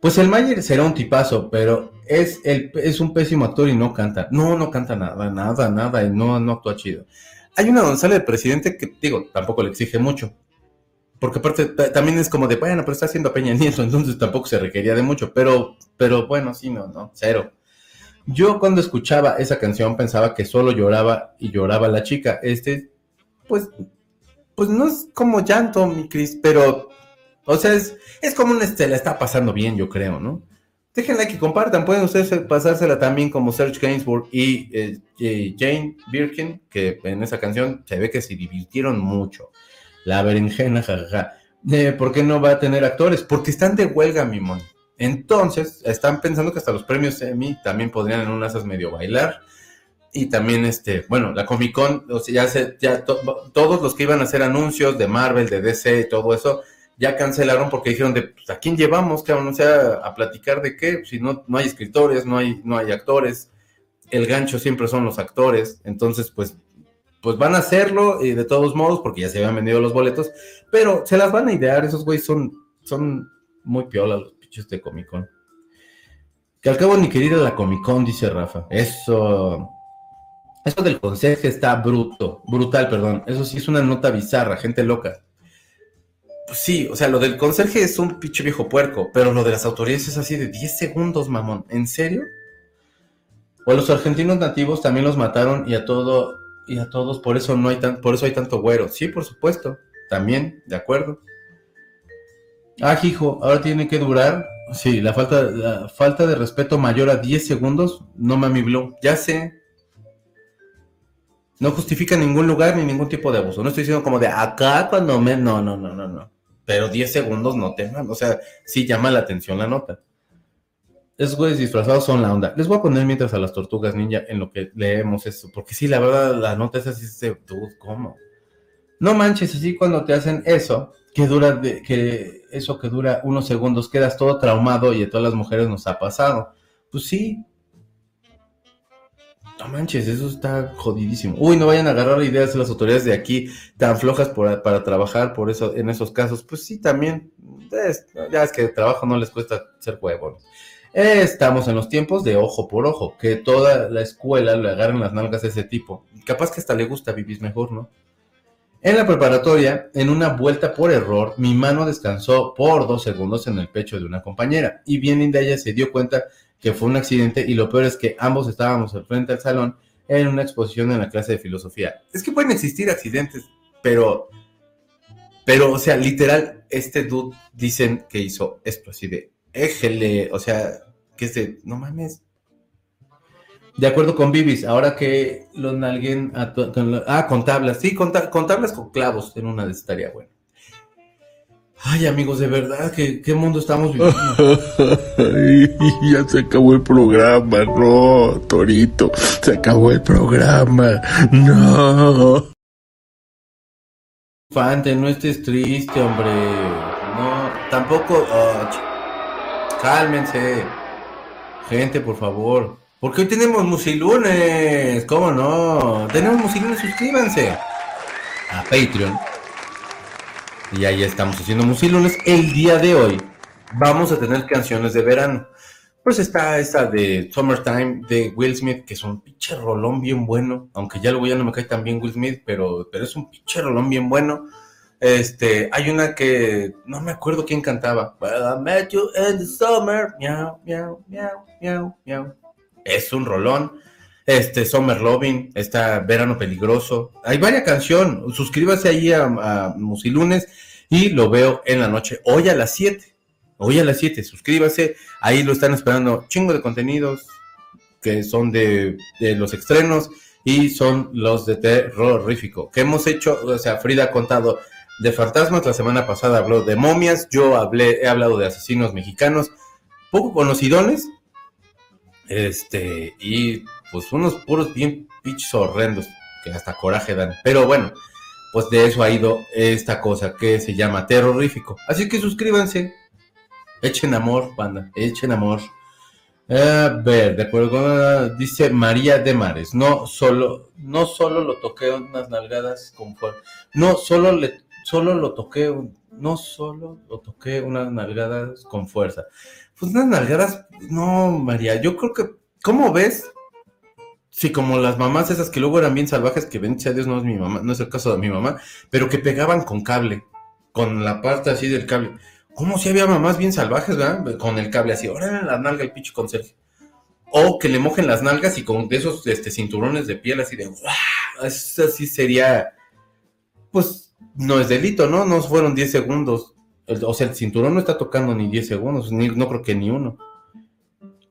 Pues 0.00 0.18
el 0.18 0.28
Mayer 0.28 0.62
será 0.62 0.84
un 0.84 0.94
tipazo, 0.94 1.50
pero 1.50 1.92
es, 2.06 2.40
el, 2.44 2.70
es 2.74 3.00
un 3.00 3.12
pésimo 3.12 3.44
actor 3.44 3.68
y 3.68 3.76
no 3.76 3.92
canta. 3.92 4.28
No, 4.30 4.56
no 4.56 4.70
canta 4.70 4.94
nada, 4.94 5.30
nada, 5.30 5.68
nada, 5.68 6.04
y 6.04 6.10
no, 6.10 6.38
no 6.38 6.52
actúa 6.52 6.76
chido. 6.76 7.06
Hay 7.56 7.68
una 7.68 7.80
donde 7.80 7.98
sale 7.98 8.16
el 8.16 8.24
presidente 8.24 8.76
que, 8.76 8.94
digo, 9.00 9.28
tampoco 9.32 9.62
le 9.62 9.70
exige 9.70 9.98
mucho. 9.98 10.32
Porque 11.18 11.38
aparte 11.38 11.64
también 11.66 12.18
es 12.18 12.28
como 12.28 12.46
de, 12.46 12.56
bueno, 12.56 12.82
pero 12.82 12.92
está 12.92 13.06
haciendo 13.06 13.32
Peña 13.32 13.54
Nieto, 13.54 13.82
entonces 13.82 14.18
tampoco 14.18 14.46
se 14.46 14.58
requería 14.58 14.94
de 14.94 15.02
mucho. 15.02 15.32
Pero, 15.32 15.76
pero 15.96 16.26
bueno, 16.26 16.54
sí, 16.54 16.70
no, 16.70 16.86
no, 16.88 17.10
cero. 17.14 17.52
Yo 18.26 18.58
cuando 18.58 18.80
escuchaba 18.80 19.36
esa 19.38 19.58
canción 19.58 19.96
pensaba 19.96 20.34
que 20.34 20.44
solo 20.44 20.72
lloraba 20.72 21.34
y 21.38 21.50
lloraba 21.50 21.88
la 21.88 22.02
chica. 22.02 22.40
Este, 22.42 22.90
pues, 23.48 23.68
pues 24.54 24.68
no 24.68 24.88
es 24.88 25.08
como 25.14 25.44
llanto, 25.44 25.86
mi 25.86 26.08
Cris, 26.08 26.38
pero 26.42 26.88
o 27.46 27.56
sea, 27.56 27.72
es, 27.74 27.96
es 28.20 28.34
como 28.34 28.52
un, 28.52 28.60
se 28.60 28.88
la 28.88 28.96
está 28.96 29.18
pasando 29.18 29.52
bien, 29.52 29.76
yo 29.76 29.88
creo, 29.88 30.20
¿no? 30.20 30.42
Déjenla 30.92 31.28
que 31.28 31.38
compartan, 31.38 31.84
pueden 31.84 32.04
ustedes 32.04 32.40
pasársela 32.40 32.98
también 32.98 33.30
como 33.30 33.52
Serge 33.52 33.78
Gainsbourg 33.78 34.28
y 34.32 34.68
eh, 34.72 35.54
Jane 35.56 35.96
Birkin, 36.10 36.62
que 36.68 36.98
en 37.04 37.22
esa 37.22 37.38
canción 37.38 37.84
se 37.86 37.98
ve 37.98 38.10
que 38.10 38.22
se 38.22 38.34
divirtieron 38.34 38.98
mucho. 38.98 39.50
La 40.04 40.22
berenjena, 40.22 40.82
jajaja. 40.82 41.34
Eh, 41.70 41.92
¿Por 41.92 42.12
qué 42.12 42.22
no 42.22 42.40
va 42.40 42.52
a 42.52 42.58
tener 42.58 42.84
actores? 42.84 43.22
Porque 43.22 43.50
están 43.50 43.76
de 43.76 43.86
huelga, 43.86 44.24
mi 44.24 44.40
mon. 44.40 44.60
Entonces, 44.98 45.82
están 45.84 46.20
pensando 46.20 46.52
que 46.52 46.58
hasta 46.58 46.72
los 46.72 46.84
premios 46.84 47.20
Emmy 47.20 47.58
también 47.62 47.90
podrían 47.90 48.22
en 48.22 48.30
unas 48.30 48.64
medio 48.64 48.90
bailar. 48.90 49.42
Y 50.16 50.26
también, 50.26 50.64
este, 50.64 51.04
bueno, 51.10 51.34
la 51.34 51.44
Comic 51.44 51.72
Con, 51.72 52.06
o 52.10 52.18
sea, 52.20 52.34
ya, 52.34 52.48
se, 52.48 52.74
todos 53.52 53.82
los 53.82 53.94
que 53.94 54.04
iban 54.04 54.20
a 54.20 54.22
hacer 54.22 54.42
anuncios 54.42 54.96
de 54.96 55.06
Marvel, 55.06 55.50
de 55.50 55.60
DC 55.60 56.00
y 56.00 56.08
todo 56.08 56.32
eso, 56.32 56.62
ya 56.96 57.16
cancelaron 57.16 57.68
porque 57.68 57.90
dijeron 57.90 58.14
de 58.14 58.22
pues, 58.22 58.48
a 58.48 58.58
quién 58.58 58.78
llevamos, 58.78 59.22
que 59.22 59.34
o 59.34 59.52
sea, 59.52 59.96
a 60.02 60.14
platicar 60.14 60.62
de 60.62 60.74
qué, 60.74 61.04
si 61.04 61.20
no, 61.20 61.44
no 61.46 61.58
hay 61.58 61.66
escritores, 61.66 62.24
no 62.24 62.38
hay, 62.38 62.62
no 62.64 62.78
hay 62.78 62.92
actores, 62.92 63.50
el 64.10 64.26
gancho 64.26 64.58
siempre 64.58 64.88
son 64.88 65.04
los 65.04 65.18
actores, 65.18 65.82
entonces 65.84 66.30
pues, 66.30 66.56
pues 67.20 67.36
van 67.36 67.54
a 67.54 67.58
hacerlo 67.58 68.24
y 68.24 68.30
de 68.30 68.46
todos 68.46 68.74
modos, 68.74 69.00
porque 69.00 69.20
ya 69.20 69.28
se 69.28 69.36
habían 69.36 69.56
vendido 69.56 69.82
los 69.82 69.92
boletos, 69.92 70.30
pero 70.72 71.04
se 71.04 71.18
las 71.18 71.30
van 71.30 71.48
a 71.48 71.52
idear, 71.52 71.84
esos 71.84 72.06
güeyes 72.06 72.24
son, 72.24 72.52
son 72.80 73.28
muy 73.64 73.84
piola 73.84 74.16
los 74.16 74.32
pichos 74.32 74.66
de 74.66 74.80
Comic 74.80 75.08
Con. 75.08 75.28
Que 76.62 76.70
al 76.70 76.78
cabo 76.78 76.96
ni 76.96 77.10
querida 77.10 77.36
la 77.36 77.54
Comic 77.54 77.82
Con, 77.84 78.02
dice 78.02 78.30
Rafa. 78.30 78.66
Eso. 78.70 79.75
Eso 80.66 80.82
del 80.82 80.98
consejo 80.98 81.46
está 81.46 81.76
bruto, 81.76 82.42
brutal, 82.48 82.88
perdón. 82.88 83.22
Eso 83.28 83.44
sí 83.44 83.58
es 83.58 83.68
una 83.68 83.82
nota 83.82 84.10
bizarra, 84.10 84.56
gente 84.56 84.82
loca. 84.82 85.22
Pues 86.48 86.58
sí, 86.58 86.88
o 86.90 86.96
sea, 86.96 87.06
lo 87.06 87.20
del 87.20 87.36
conserje 87.36 87.82
es 87.82 88.00
un 88.00 88.18
pinche 88.18 88.42
viejo 88.42 88.68
puerco, 88.68 89.10
pero 89.14 89.32
lo 89.32 89.44
de 89.44 89.52
las 89.52 89.64
autoridades 89.64 90.08
es 90.08 90.18
así 90.18 90.34
de 90.34 90.48
10 90.48 90.76
segundos, 90.76 91.28
mamón. 91.28 91.66
¿En 91.68 91.86
serio? 91.86 92.24
O 93.64 93.74
los 93.74 93.88
argentinos 93.90 94.38
nativos 94.38 94.82
también 94.82 95.06
los 95.06 95.16
mataron 95.16 95.68
y 95.68 95.76
a 95.76 95.84
todo 95.84 96.36
y 96.66 96.78
a 96.78 96.90
todos 96.90 97.20
por 97.20 97.36
eso 97.36 97.56
no 97.56 97.68
hay 97.68 97.76
tan 97.76 98.00
por 98.00 98.16
eso 98.16 98.26
hay 98.26 98.32
tanto 98.32 98.60
güero. 98.60 98.88
Sí, 98.88 99.06
por 99.06 99.24
supuesto. 99.24 99.78
También, 100.10 100.64
de 100.66 100.74
acuerdo. 100.74 101.20
Ah, 102.80 102.98
hijo, 103.04 103.38
ahora 103.40 103.60
tiene 103.60 103.86
que 103.86 104.00
durar. 104.00 104.48
Sí, 104.72 105.00
la 105.00 105.14
falta, 105.14 105.42
la 105.42 105.88
falta 105.88 106.26
de 106.26 106.34
respeto 106.34 106.76
mayor 106.76 107.08
a 107.08 107.18
10 107.18 107.46
segundos, 107.46 108.02
no 108.16 108.36
mami 108.36 108.62
blue. 108.62 108.96
Ya 109.00 109.16
sé. 109.16 109.65
No 111.58 111.70
justifica 111.70 112.16
ningún 112.16 112.46
lugar 112.46 112.76
ni 112.76 112.84
ningún 112.84 113.08
tipo 113.08 113.32
de 113.32 113.38
abuso. 113.38 113.62
No 113.62 113.70
estoy 113.70 113.82
diciendo 113.82 114.04
como 114.04 114.18
de 114.18 114.28
acá 114.28 114.88
cuando 114.88 115.20
me. 115.20 115.36
No, 115.36 115.62
no, 115.62 115.76
no, 115.76 115.94
no, 115.94 116.06
no 116.06 116.36
pero 116.66 116.88
10 116.88 117.10
segundos 117.10 117.56
no 117.56 117.74
teman, 117.74 118.10
o 118.10 118.14
sea, 118.14 118.40
sí 118.66 118.86
llama 118.86 119.10
la 119.10 119.20
atención 119.20 119.56
la 119.56 119.68
nota. 119.68 120.00
Esos 121.16 121.36
güeyes 121.36 121.58
disfrazados 121.58 122.04
son 122.04 122.20
la 122.20 122.34
onda. 122.34 122.52
Les 122.56 122.68
voy 122.68 122.76
a 122.76 122.82
poner 122.82 123.06
mientras 123.06 123.32
a 123.32 123.38
las 123.38 123.54
tortugas 123.54 123.94
ninja 123.94 124.24
en 124.28 124.38
lo 124.38 124.50
que 124.50 124.70
leemos 124.74 125.26
eso, 125.26 125.48
porque 125.54 125.72
sí, 125.72 125.86
la 125.86 126.00
verdad, 126.00 126.34
la 126.34 126.56
nota 126.56 126.78
es 126.78 126.88
así, 126.88 127.06
de, 127.24 127.38
¿cómo? 127.78 128.16
No 128.98 129.14
manches, 129.14 129.54
así 129.54 129.76
cuando 129.76 130.04
te 130.04 130.12
hacen 130.12 130.42
eso, 130.44 130.92
que 131.14 131.26
dura, 131.26 131.52
de, 131.52 131.82
que 131.82 132.42
eso 132.50 132.78
que 132.78 132.88
dura 132.88 133.20
unos 133.24 133.46
segundos, 133.46 133.88
quedas 133.88 134.18
todo 134.18 134.38
traumado 134.38 134.92
y 134.92 135.04
a 135.04 135.08
todas 135.08 135.24
las 135.24 135.34
mujeres 135.34 135.68
nos 135.68 135.86
ha 135.86 135.98
pasado. 135.98 136.52
Pues 136.90 137.06
sí. 137.06 137.42
No 139.58 139.68
manches, 139.68 140.06
eso 140.06 140.28
está 140.28 140.74
jodidísimo. 140.76 141.36
Uy, 141.38 141.56
no 141.56 141.66
vayan 141.66 141.86
a 141.86 141.90
agarrar 141.90 142.22
ideas 142.22 142.52
de 142.52 142.58
las 142.58 142.68
autoridades 142.68 143.04
de 143.04 143.14
aquí 143.14 143.48
tan 143.78 143.98
flojas 143.98 144.28
para 144.28 144.84
trabajar 144.84 145.32
por 145.32 145.50
eso, 145.50 145.74
en 145.74 145.88
esos 145.88 146.10
casos. 146.10 146.42
Pues 146.42 146.64
sí, 146.64 146.78
también. 146.78 147.32
ya 148.30 148.42
es 148.42 148.52
que 148.52 148.62
de 148.62 148.68
trabajo 148.68 149.06
no 149.06 149.16
les 149.16 149.30
cuesta 149.30 149.64
ser 149.78 149.98
huevones. 150.00 150.44
Estamos 150.92 151.68
en 151.68 151.74
los 151.74 151.88
tiempos 151.88 152.24
de 152.24 152.36
ojo 152.36 152.68
por 152.68 152.86
ojo, 152.86 153.16
que 153.18 153.36
toda 153.36 153.90
la 153.90 154.00
escuela 154.02 154.56
le 154.56 154.70
agarren 154.70 155.00
las 155.00 155.12
nalgas 155.12 155.44
a 155.44 155.48
ese 155.48 155.64
tipo. 155.64 156.06
Capaz 156.24 156.50
que 156.50 156.60
hasta 156.60 156.74
le 156.74 156.86
gusta 156.86 157.12
vivir 157.12 157.40
mejor, 157.42 157.72
¿no? 157.72 157.90
En 158.82 158.96
la 158.96 159.06
preparatoria, 159.06 159.90
en 159.94 160.10
una 160.10 160.28
vuelta 160.30 160.72
por 160.72 160.92
error, 160.92 161.34
mi 161.38 161.54
mano 161.54 161.84
descansó 161.84 162.54
por 162.54 162.86
dos 162.86 163.02
segundos 163.02 163.46
en 163.46 163.58
el 163.58 163.68
pecho 163.68 163.98
de 163.98 164.04
una 164.04 164.22
compañera. 164.22 164.82
Y 164.86 164.98
bien 164.98 165.18
linda 165.18 165.40
ella 165.40 165.58
se 165.58 165.72
dio 165.72 165.90
cuenta 165.90 166.24
que 166.66 166.72
fue 166.72 166.88
un 166.88 166.96
accidente 166.96 167.44
y 167.46 167.54
lo 167.54 167.68
peor 167.68 167.84
es 167.84 167.96
que 167.96 168.16
ambos 168.18 168.48
estábamos 168.48 168.92
al 168.96 169.06
frente 169.06 169.34
al 169.34 169.40
salón 169.40 169.76
en 170.08 170.26
una 170.26 170.42
exposición 170.42 170.90
en 170.90 170.98
la 170.98 171.08
clase 171.08 171.30
de 171.30 171.38
filosofía. 171.38 172.02
Es 172.12 172.24
que 172.24 172.32
pueden 172.32 172.50
existir 172.50 172.90
accidentes, 172.90 173.44
pero, 173.84 174.30
pero, 175.44 175.70
o 175.70 175.78
sea, 175.78 175.96
literal, 175.96 176.64
este 176.68 177.04
dude 177.04 177.36
dicen 177.52 178.04
que 178.08 178.18
hizo 178.18 178.58
esto 178.64 178.90
así 178.90 179.06
de, 179.06 179.30
éjele, 179.52 180.28
o 180.32 180.40
sea, 180.40 180.80
que 181.16 181.26
es 181.26 181.34
de, 181.34 181.58
no 181.62 181.76
mames. 181.76 182.24
De 183.76 183.86
acuerdo 183.86 184.16
con 184.16 184.32
Bibis, 184.32 184.64
ahora 184.64 184.96
que 184.96 185.46
lo 185.54 185.72
nalguen 185.72 186.32
ah, 186.34 187.26
con 187.28 187.44
tablas, 187.44 187.78
sí, 187.78 187.94
con, 187.94 188.10
con 188.10 188.48
tablas 188.48 188.72
con 188.72 188.90
clavos 188.90 189.36
en 189.36 189.46
una 189.46 189.64
de 189.64 189.70
estaría 189.70 190.10
bueno. 190.10 190.30
Ay, 191.82 192.06
amigos, 192.06 192.38
de 192.38 192.46
verdad, 192.46 192.90
¿qué, 192.92 193.20
qué 193.22 193.34
mundo 193.34 193.58
estamos 193.58 193.92
viviendo? 193.92 194.16
Ay, 195.18 195.76
ya 196.12 196.28
se 196.28 196.40
acabó 196.40 196.72
el 196.74 196.82
programa, 196.82 197.64
no, 197.64 198.40
Torito, 198.48 199.12
se 199.14 199.52
acabó 199.52 199.92
el 199.92 200.02
programa, 200.02 201.00
no. 201.30 202.46
Infante, 204.50 204.94
no 204.94 205.08
estés 205.08 205.42
triste, 205.42 206.00
hombre. 206.00 206.32
No, 207.16 207.50
tampoco. 207.70 208.26
oh, 208.32 209.80
cálmense. 209.82 210.62
Gente, 211.68 212.00
por 212.00 212.16
favor. 212.16 212.78
Porque 213.00 213.22
hoy 213.22 213.28
tenemos 213.28 213.64
musilunes. 213.64 215.04
¿Cómo 215.04 215.30
no? 215.32 216.06
Tenemos 216.12 216.40
musilunes, 216.40 216.80
suscríbanse 216.80 217.50
a 217.50 218.62
Patreon. 218.62 219.18
Y 220.72 220.84
ahí 220.84 221.04
estamos 221.04 221.36
haciendo 221.36 221.64
musilunes. 221.64 222.18
El 222.26 222.52
día 222.52 222.76
de 222.78 222.94
hoy 222.94 223.22
vamos 223.74 224.10
a 224.10 224.18
tener 224.18 224.46
canciones 224.46 224.94
de 224.94 225.02
verano. 225.02 225.46
Pues 226.02 226.18
está 226.18 226.58
esta 226.58 226.86
de 226.86 227.30
Summertime 227.32 228.02
de 228.08 228.32
Will 228.34 228.56
Smith, 228.56 228.84
que 228.84 228.94
es 228.94 229.04
un 229.04 229.20
pinche 229.20 229.54
rolón 229.54 230.00
bien 230.00 230.26
bueno. 230.26 230.68
Aunque 230.74 231.00
ya 231.00 231.12
luego 231.12 231.28
ya 231.28 231.36
no 231.36 231.44
me 231.44 231.52
cae 231.52 231.64
tan 231.64 231.84
bien 231.84 232.00
Will 232.02 232.12
Smith, 232.12 232.42
pero, 232.44 232.88
pero 232.90 233.04
es 233.04 233.14
un 233.14 233.30
pinche 233.30 233.62
rolón 233.62 233.88
bien 233.88 234.08
bueno. 234.08 234.46
Este, 234.98 235.68
hay 235.72 235.88
una 235.88 236.14
que 236.14 236.74
no 236.84 237.00
me 237.00 237.12
acuerdo 237.12 237.44
quién 237.44 237.60
cantaba. 237.60 238.16
Well, 238.20 238.58
I 238.58 238.60
met 238.60 238.88
you 238.88 239.08
in 239.16 239.38
the 239.38 239.46
summer. 239.46 240.14
Miau, 240.18 240.60
miau, 240.64 241.04
miau, 241.06 241.44
miau, 241.60 241.96
miau. 242.04 242.34
Es 242.84 243.12
un 243.12 243.24
rolón. 243.24 243.80
Este, 244.26 244.66
Summer 244.66 245.00
Loving, 245.00 245.52
está 245.54 246.00
Verano 246.00 246.36
Peligroso. 246.36 247.12
Hay 247.24 247.38
varias 247.38 247.62
canciones. 247.62 248.34
Suscríbase 248.34 248.88
ahí 248.88 249.12
a, 249.12 249.24
a 249.24 249.74
Musilunes 249.76 250.48
y 250.90 251.10
lo 251.10 251.30
veo 251.30 251.62
en 251.64 251.80
la 251.80 251.88
noche. 251.88 252.20
Hoy 252.24 252.48
a 252.48 252.54
las 252.54 252.74
7. 252.74 253.14
Hoy 253.58 253.78
a 253.78 253.84
las 253.84 253.98
7. 253.98 254.24
Suscríbase. 254.24 254.96
Ahí 255.20 255.44
lo 255.44 255.52
están 255.52 255.74
esperando 255.74 256.26
chingo 256.28 256.52
de 256.52 256.60
contenidos 256.60 257.26
que 258.06 258.22
son 258.22 258.52
de, 258.52 258.98
los 259.18 259.52
estrenos 259.52 260.10
y 260.44 260.70
son 260.70 261.10
los 261.12 261.44
de 261.44 261.56
terrorífico. 261.56 262.70
Que 262.70 262.82
hemos 262.82 263.04
hecho, 263.08 263.40
o 263.44 263.58
sea, 263.58 263.78
Frida 263.78 264.04
ha 264.04 264.10
contado 264.12 264.60
de 265.00 265.10
fantasmas, 265.10 265.66
la 265.66 265.74
semana 265.74 266.06
pasada 266.06 266.38
habló 266.38 266.62
de 266.62 266.76
momias, 266.76 267.28
yo 267.32 267.56
hablé, 267.56 268.02
he 268.02 268.06
hablado 268.06 268.38
de 268.38 268.46
asesinos 268.46 268.94
mexicanos, 268.94 269.50
poco 270.12 270.32
conocidones, 270.32 271.08
este, 272.28 273.16
y 273.18 273.64
pues 273.92 274.12
unos 274.12 274.34
puros 274.44 274.72
bien 274.74 275.08
pinches 275.22 275.52
horrendos, 275.54 276.06
que 276.44 276.50
hasta 276.50 276.74
coraje 276.74 277.14
dan. 277.14 277.34
Pero 277.44 277.66
bueno, 277.66 277.92
pues 278.52 278.70
de 278.70 278.86
eso 278.86 279.02
ha 279.02 279.10
ido 279.10 279.40
esta 279.54 280.00
cosa 280.00 280.34
que 280.34 280.60
se 280.60 280.74
llama 280.74 281.06
terrorífico. 281.06 281.76
Así 281.88 282.08
que 282.08 282.20
suscríbanse, 282.20 282.94
echen 283.82 284.14
amor, 284.14 284.54
banda, 284.56 284.90
echen 284.94 285.32
amor. 285.32 285.60
A 286.48 287.00
ver, 287.04 287.34
de 287.36 287.42
acuerdo 287.42 287.70
con- 287.70 288.38
dice 288.38 288.70
María 288.70 289.18
de 289.18 289.34
Mares, 289.34 289.74
no 289.74 290.06
solo, 290.06 290.70
no 290.76 291.04
solo 291.06 291.40
lo 291.40 291.56
toqué 291.56 291.90
unas 291.90 292.28
nalgadas 292.30 292.92
con 292.96 293.16
fuerza, 293.16 293.40
no 293.74 293.96
solo 293.96 294.30
le, 294.30 294.60
solo 294.84 295.14
lo 295.14 295.34
toqué, 295.34 295.74
no 296.12 296.36
solo 296.36 297.00
lo 297.08 297.18
toqué 297.18 297.60
unas 297.60 297.90
nalgadas 297.90 298.62
con 298.62 298.86
fuerza. 298.88 299.24
Pues 299.78 299.90
unas 299.90 300.06
nalgadas, 300.06 300.66
no, 300.88 301.30
María, 301.32 301.80
yo 301.82 301.96
creo 301.96 302.14
que, 302.14 302.30
¿cómo 302.62 302.92
ves? 302.92 303.28
Sí, 304.38 304.52
como 304.52 304.76
las 304.76 304.98
mamás 304.98 305.30
esas 305.30 305.48
que 305.48 305.60
luego 305.60 305.78
eran 305.78 305.94
bien 305.94 306.08
salvajes, 306.08 306.44
que 306.44 306.58
bendito 306.58 306.82
sea 306.82 306.92
Dios, 306.92 307.06
no 307.06 307.16
es 307.16 307.24
mi 307.24 307.36
mamá, 307.36 307.62
no 307.62 307.72
es 307.72 307.80
el 307.80 307.88
caso 307.88 308.12
de 308.12 308.18
mi 308.18 308.28
mamá, 308.28 308.60
pero 308.90 309.08
que 309.08 309.18
pegaban 309.18 309.62
con 309.62 309.82
cable, 309.82 310.24
con 310.72 311.02
la 311.06 311.22
parte 311.22 311.48
así 311.48 311.68
del 311.68 311.86
cable. 311.86 312.10
¿Cómo 312.54 312.76
si 312.76 312.90
había 312.90 313.06
mamás 313.06 313.38
bien 313.38 313.54
salvajes, 313.54 313.96
verdad? 313.96 314.36
Con 314.36 314.58
el 314.58 314.68
cable 314.68 314.92
así, 314.92 315.06
ahora 315.06 315.40
la 315.40 315.58
nalga 315.58 315.84
el 315.84 315.92
pinche 315.92 316.12
conserje. 316.12 316.54
O 317.30 317.58
que 317.58 317.70
le 317.70 317.78
mojen 317.78 318.06
las 318.06 318.22
nalgas 318.22 318.58
y 318.58 318.62
con 318.62 318.88
esos 318.90 319.26
este, 319.26 319.50
cinturones 319.50 320.06
de 320.06 320.16
piel 320.16 320.38
así 320.38 320.54
de 320.54 320.66
¡guau! 320.66 321.46
Eso 321.46 321.88
sí 321.88 322.06
sería, 322.06 322.74
pues, 323.70 324.14
no 324.34 324.60
es 324.60 324.68
delito, 324.68 325.06
¿no? 325.06 325.24
No 325.24 325.40
fueron 325.40 325.74
10 325.74 325.90
segundos. 325.90 326.54
O 326.86 327.14
sea, 327.14 327.28
el 327.28 327.34
cinturón 327.34 327.72
no 327.72 327.80
está 327.80 327.96
tocando 327.96 328.34
ni 328.34 328.50
10 328.50 328.68
segundos, 328.68 329.10
ni, 329.10 329.28
no 329.28 329.48
creo 329.48 329.62
que 329.62 329.74
ni 329.74 329.88
uno. 329.88 330.18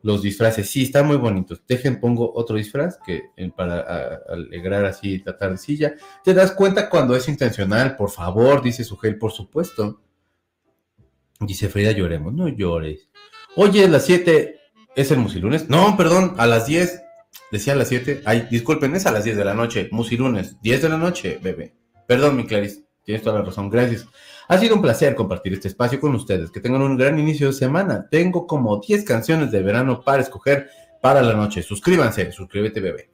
Los 0.06 0.22
disfraces, 0.22 0.70
sí, 0.70 0.84
están 0.84 1.08
muy 1.08 1.18
bonitos. 1.18 1.64
Dejen, 1.68 2.00
pongo 2.00 2.32
otro 2.36 2.58
disfraz 2.58 3.00
que 3.04 3.24
eh, 3.36 3.52
para 3.58 3.80
a- 3.80 4.20
alegrar 4.34 4.86
así 4.86 5.24
la 5.26 5.36
tardecilla. 5.36 5.96
¿Te 6.24 6.36
das 6.36 6.52
cuenta 6.52 6.92
cuando 6.92 7.16
es 7.16 7.28
intencional? 7.28 7.96
Por 7.96 8.12
favor, 8.12 8.62
dice 8.62 8.84
Sugel, 8.84 9.18
por 9.18 9.32
supuesto. 9.32 10.00
Dice 11.40 11.70
Frida, 11.70 11.92
lloremos. 11.92 12.34
No 12.36 12.48
llores. 12.48 13.10
Oye, 13.56 13.88
las 13.88 14.06
7 14.06 14.60
es 14.96 15.10
el 15.10 15.18
musilunes. 15.18 15.70
No, 15.70 15.98
perdón, 15.98 16.36
a 16.38 16.46
las 16.46 16.68
10. 16.68 17.02
Decía 17.52 17.74
a 17.74 17.76
las 17.76 17.88
7. 17.90 18.22
Ay, 18.26 18.48
disculpen, 18.52 18.96
es 18.96 19.08
a 19.08 19.12
las 19.12 19.24
10 19.24 19.38
de 19.38 19.46
la 19.46 19.56
noche. 19.56 19.90
Musilunes, 19.92 20.62
10 20.62 20.84
de 20.84 20.90
la 20.90 20.98
noche, 20.98 21.40
bebé. 21.42 21.74
Perdón, 22.08 22.38
mi 22.38 22.46
Clarice. 22.46 22.86
Tienes 23.04 23.24
toda 23.24 23.40
la 23.40 23.46
razón, 23.46 23.72
gracias. 23.72 24.06
Ha 24.48 24.58
sido 24.58 24.76
un 24.76 24.82
placer 24.82 25.16
compartir 25.16 25.54
este 25.54 25.68
espacio 25.68 26.00
con 26.00 26.14
ustedes. 26.16 26.52
Que 26.52 26.60
tengan 26.60 26.82
un 26.82 26.98
gran 26.98 27.18
inicio 27.18 27.48
de 27.48 27.54
semana. 27.54 28.08
Tengo 28.10 28.46
como 28.46 28.80
10 28.80 29.04
canciones 29.04 29.52
de 29.52 29.62
verano 29.62 30.02
para 30.04 30.22
escoger 30.22 30.70
para 31.02 31.22
la 31.22 31.34
noche. 31.34 31.64
Suscríbanse, 31.64 32.32
suscríbete, 32.32 32.80
bebé. 32.80 33.10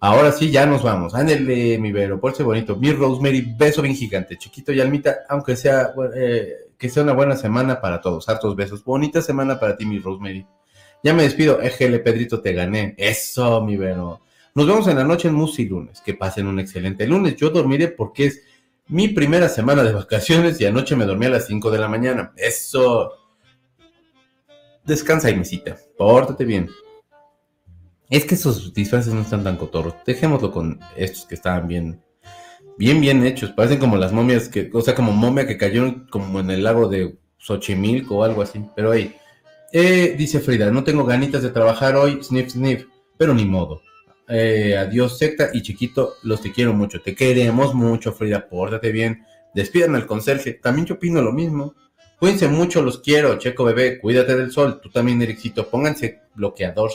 Ahora 0.00 0.32
sí, 0.32 0.50
ya 0.50 0.66
nos 0.66 0.82
vamos. 0.82 1.14
Ándele, 1.14 1.78
mi 1.78 1.92
Vero, 1.92 2.20
por 2.20 2.34
ser 2.34 2.44
bonito. 2.44 2.76
Mi 2.76 2.92
Rosemary, 2.92 3.54
beso 3.56 3.80
bien 3.80 3.96
gigante, 3.96 4.36
chiquito 4.36 4.72
y 4.72 4.80
almita, 4.80 5.20
aunque 5.28 5.56
sea, 5.56 5.94
eh, 6.14 6.68
que 6.76 6.90
sea 6.90 7.02
una 7.02 7.14
buena 7.14 7.36
semana 7.36 7.80
para 7.80 8.00
todos. 8.00 8.28
Hartos 8.28 8.54
besos. 8.56 8.84
Bonita 8.84 9.22
semana 9.22 9.58
para 9.58 9.76
ti, 9.76 9.86
mi 9.86 9.98
Rosemary. 9.98 10.46
Ya 11.02 11.14
me 11.14 11.22
despido. 11.22 11.60
Ejele, 11.60 12.00
Pedrito, 12.00 12.40
te 12.40 12.52
gané. 12.52 12.94
Eso, 12.98 13.62
mi 13.62 13.76
Vero. 13.76 14.20
Nos 14.54 14.66
vemos 14.66 14.86
en 14.88 14.96
la 14.96 15.04
noche 15.04 15.28
en 15.28 15.34
Musi 15.34 15.66
Lunes. 15.66 16.00
Que 16.00 16.14
pasen 16.14 16.46
un 16.46 16.58
excelente 16.58 17.06
lunes. 17.06 17.36
Yo 17.36 17.50
dormiré 17.50 17.88
porque 17.88 18.26
es 18.26 18.42
mi 18.88 19.08
primera 19.08 19.48
semana 19.48 19.82
de 19.82 19.92
vacaciones 19.92 20.60
y 20.60 20.66
anoche 20.66 20.96
me 20.96 21.06
dormí 21.06 21.26
a 21.26 21.30
las 21.30 21.46
5 21.46 21.70
de 21.70 21.78
la 21.78 21.88
mañana. 21.88 22.32
Eso. 22.36 23.12
Descansa 24.84 25.30
y. 25.30 25.40
Pórtate 25.96 26.44
bien. 26.44 26.68
Es 28.10 28.26
que 28.26 28.34
esos 28.34 28.74
disfraces 28.74 29.14
no 29.14 29.22
están 29.22 29.42
tan 29.42 29.56
cotorros. 29.56 29.94
Dejémoslo 30.06 30.52
con 30.52 30.78
estos 30.96 31.24
que 31.24 31.34
estaban 31.34 31.66
bien, 31.66 32.02
bien, 32.76 33.00
bien 33.00 33.24
hechos. 33.24 33.50
Parecen 33.52 33.78
como 33.78 33.96
las 33.96 34.12
momias 34.12 34.48
que, 34.48 34.70
o 34.72 34.82
sea, 34.82 34.94
como 34.94 35.12
momia 35.12 35.46
que 35.46 35.56
cayó 35.56 36.06
como 36.10 36.40
en 36.40 36.50
el 36.50 36.62
lago 36.62 36.88
de 36.88 37.16
Xochimilco 37.38 38.16
o 38.16 38.24
algo 38.24 38.42
así. 38.42 38.64
Pero 38.76 38.92
ahí, 38.92 39.16
eh, 39.72 40.14
dice 40.18 40.40
Frida, 40.40 40.70
no 40.70 40.84
tengo 40.84 41.04
ganitas 41.04 41.42
de 41.42 41.50
trabajar 41.50 41.96
hoy, 41.96 42.22
sniff, 42.22 42.50
sniff, 42.50 42.84
pero 43.16 43.32
ni 43.32 43.46
modo. 43.46 43.80
Eh, 44.28 44.76
adiós, 44.76 45.18
secta 45.18 45.50
y 45.52 45.62
chiquito, 45.62 46.14
los 46.22 46.40
te 46.40 46.52
quiero 46.52 46.72
mucho. 46.72 47.00
Te 47.02 47.14
queremos 47.14 47.74
mucho, 47.74 48.12
Frida, 48.12 48.48
pórtate 48.48 48.90
bien. 48.92 49.24
Despidan 49.54 49.94
al 49.94 50.06
conserje. 50.06 50.54
También 50.54 50.86
yo 50.86 50.94
opino 50.94 51.22
lo 51.22 51.32
mismo. 51.32 51.74
Cuídense 52.18 52.48
mucho, 52.48 52.82
los 52.82 52.98
quiero. 52.98 53.38
Checo 53.38 53.64
bebé, 53.64 54.00
cuídate 54.00 54.36
del 54.36 54.50
sol. 54.50 54.80
Tú 54.80 54.90
también, 54.90 55.20
Ericito. 55.22 55.68
Pónganse 55.68 56.20
bloqueador. 56.34 56.90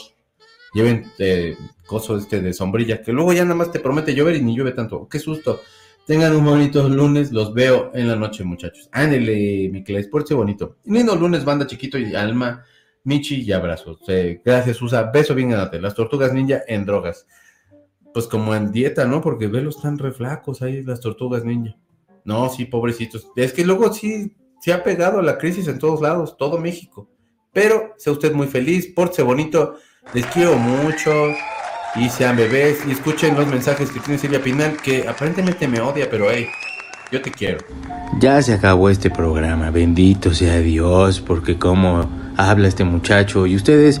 Lleven 0.72 1.10
eh, 1.18 1.56
coso 1.86 2.16
este 2.16 2.40
de 2.40 2.52
sombrilla, 2.52 3.02
que 3.02 3.12
luego 3.12 3.32
ya 3.32 3.42
nada 3.42 3.56
más 3.56 3.72
te 3.72 3.80
promete 3.80 4.14
llover 4.14 4.36
y 4.36 4.42
ni 4.42 4.56
llueve 4.56 4.72
tanto. 4.72 5.08
Qué 5.08 5.18
susto. 5.18 5.60
Tengan 6.06 6.34
un 6.34 6.44
bonito 6.44 6.88
lunes, 6.88 7.30
los 7.32 7.52
veo 7.54 7.90
en 7.94 8.08
la 8.08 8.16
noche, 8.16 8.44
muchachos. 8.44 8.88
Ándele, 8.92 9.68
mi 9.70 9.84
Clay, 9.84 10.04
pórtese 10.08 10.34
bonito. 10.34 10.76
Lindo 10.84 11.14
lunes, 11.14 11.44
banda 11.44 11.66
chiquito 11.66 11.98
y 11.98 12.14
alma. 12.14 12.64
Michi 13.04 13.42
y 13.42 13.52
abrazos. 13.52 13.98
Eh, 14.08 14.40
gracias, 14.44 14.80
Usa. 14.82 15.10
Beso 15.12 15.34
bien 15.34 15.50
grande. 15.50 15.80
Las 15.80 15.94
tortugas 15.94 16.32
ninja 16.32 16.62
en 16.66 16.84
drogas. 16.84 17.26
Pues 18.12 18.26
como 18.26 18.54
en 18.54 18.72
dieta, 18.72 19.04
¿no? 19.04 19.20
Porque 19.20 19.46
velos 19.46 19.76
están 19.76 19.98
re 19.98 20.12
flacos 20.12 20.62
ahí 20.62 20.82
las 20.82 21.00
tortugas 21.00 21.44
ninja. 21.44 21.76
No, 22.24 22.48
sí, 22.48 22.64
pobrecitos. 22.64 23.26
Es 23.36 23.52
que 23.52 23.64
luego 23.64 23.92
sí 23.92 24.36
se 24.60 24.72
ha 24.72 24.82
pegado 24.82 25.22
la 25.22 25.38
crisis 25.38 25.68
en 25.68 25.78
todos 25.78 26.00
lados, 26.00 26.36
todo 26.36 26.58
México. 26.58 27.08
Pero 27.52 27.94
sea 27.96 28.12
usted 28.12 28.32
muy 28.32 28.46
feliz, 28.46 28.92
pórtese 28.94 29.22
bonito. 29.22 29.76
Les 30.12 30.26
quiero 30.26 30.56
mucho 30.56 31.10
y 31.96 32.08
sean 32.08 32.36
bebés 32.36 32.86
y 32.86 32.92
escuchen 32.92 33.36
los 33.36 33.46
mensajes 33.46 33.90
que 33.90 34.00
tiene 34.00 34.18
Silvia 34.18 34.42
Pinal, 34.42 34.76
que 34.76 35.08
aparentemente 35.08 35.66
me 35.66 35.80
odia, 35.80 36.08
pero 36.10 36.30
hey, 36.30 36.46
yo 37.10 37.20
te 37.22 37.30
quiero. 37.30 37.58
Ya 38.18 38.40
se 38.42 38.54
acabó 38.54 38.90
este 38.90 39.10
programa, 39.10 39.70
bendito 39.70 40.34
sea 40.34 40.58
Dios, 40.58 41.20
porque 41.20 41.58
como 41.58 42.08
habla 42.36 42.68
este 42.68 42.84
muchacho 42.84 43.46
y 43.46 43.56
ustedes 43.56 44.00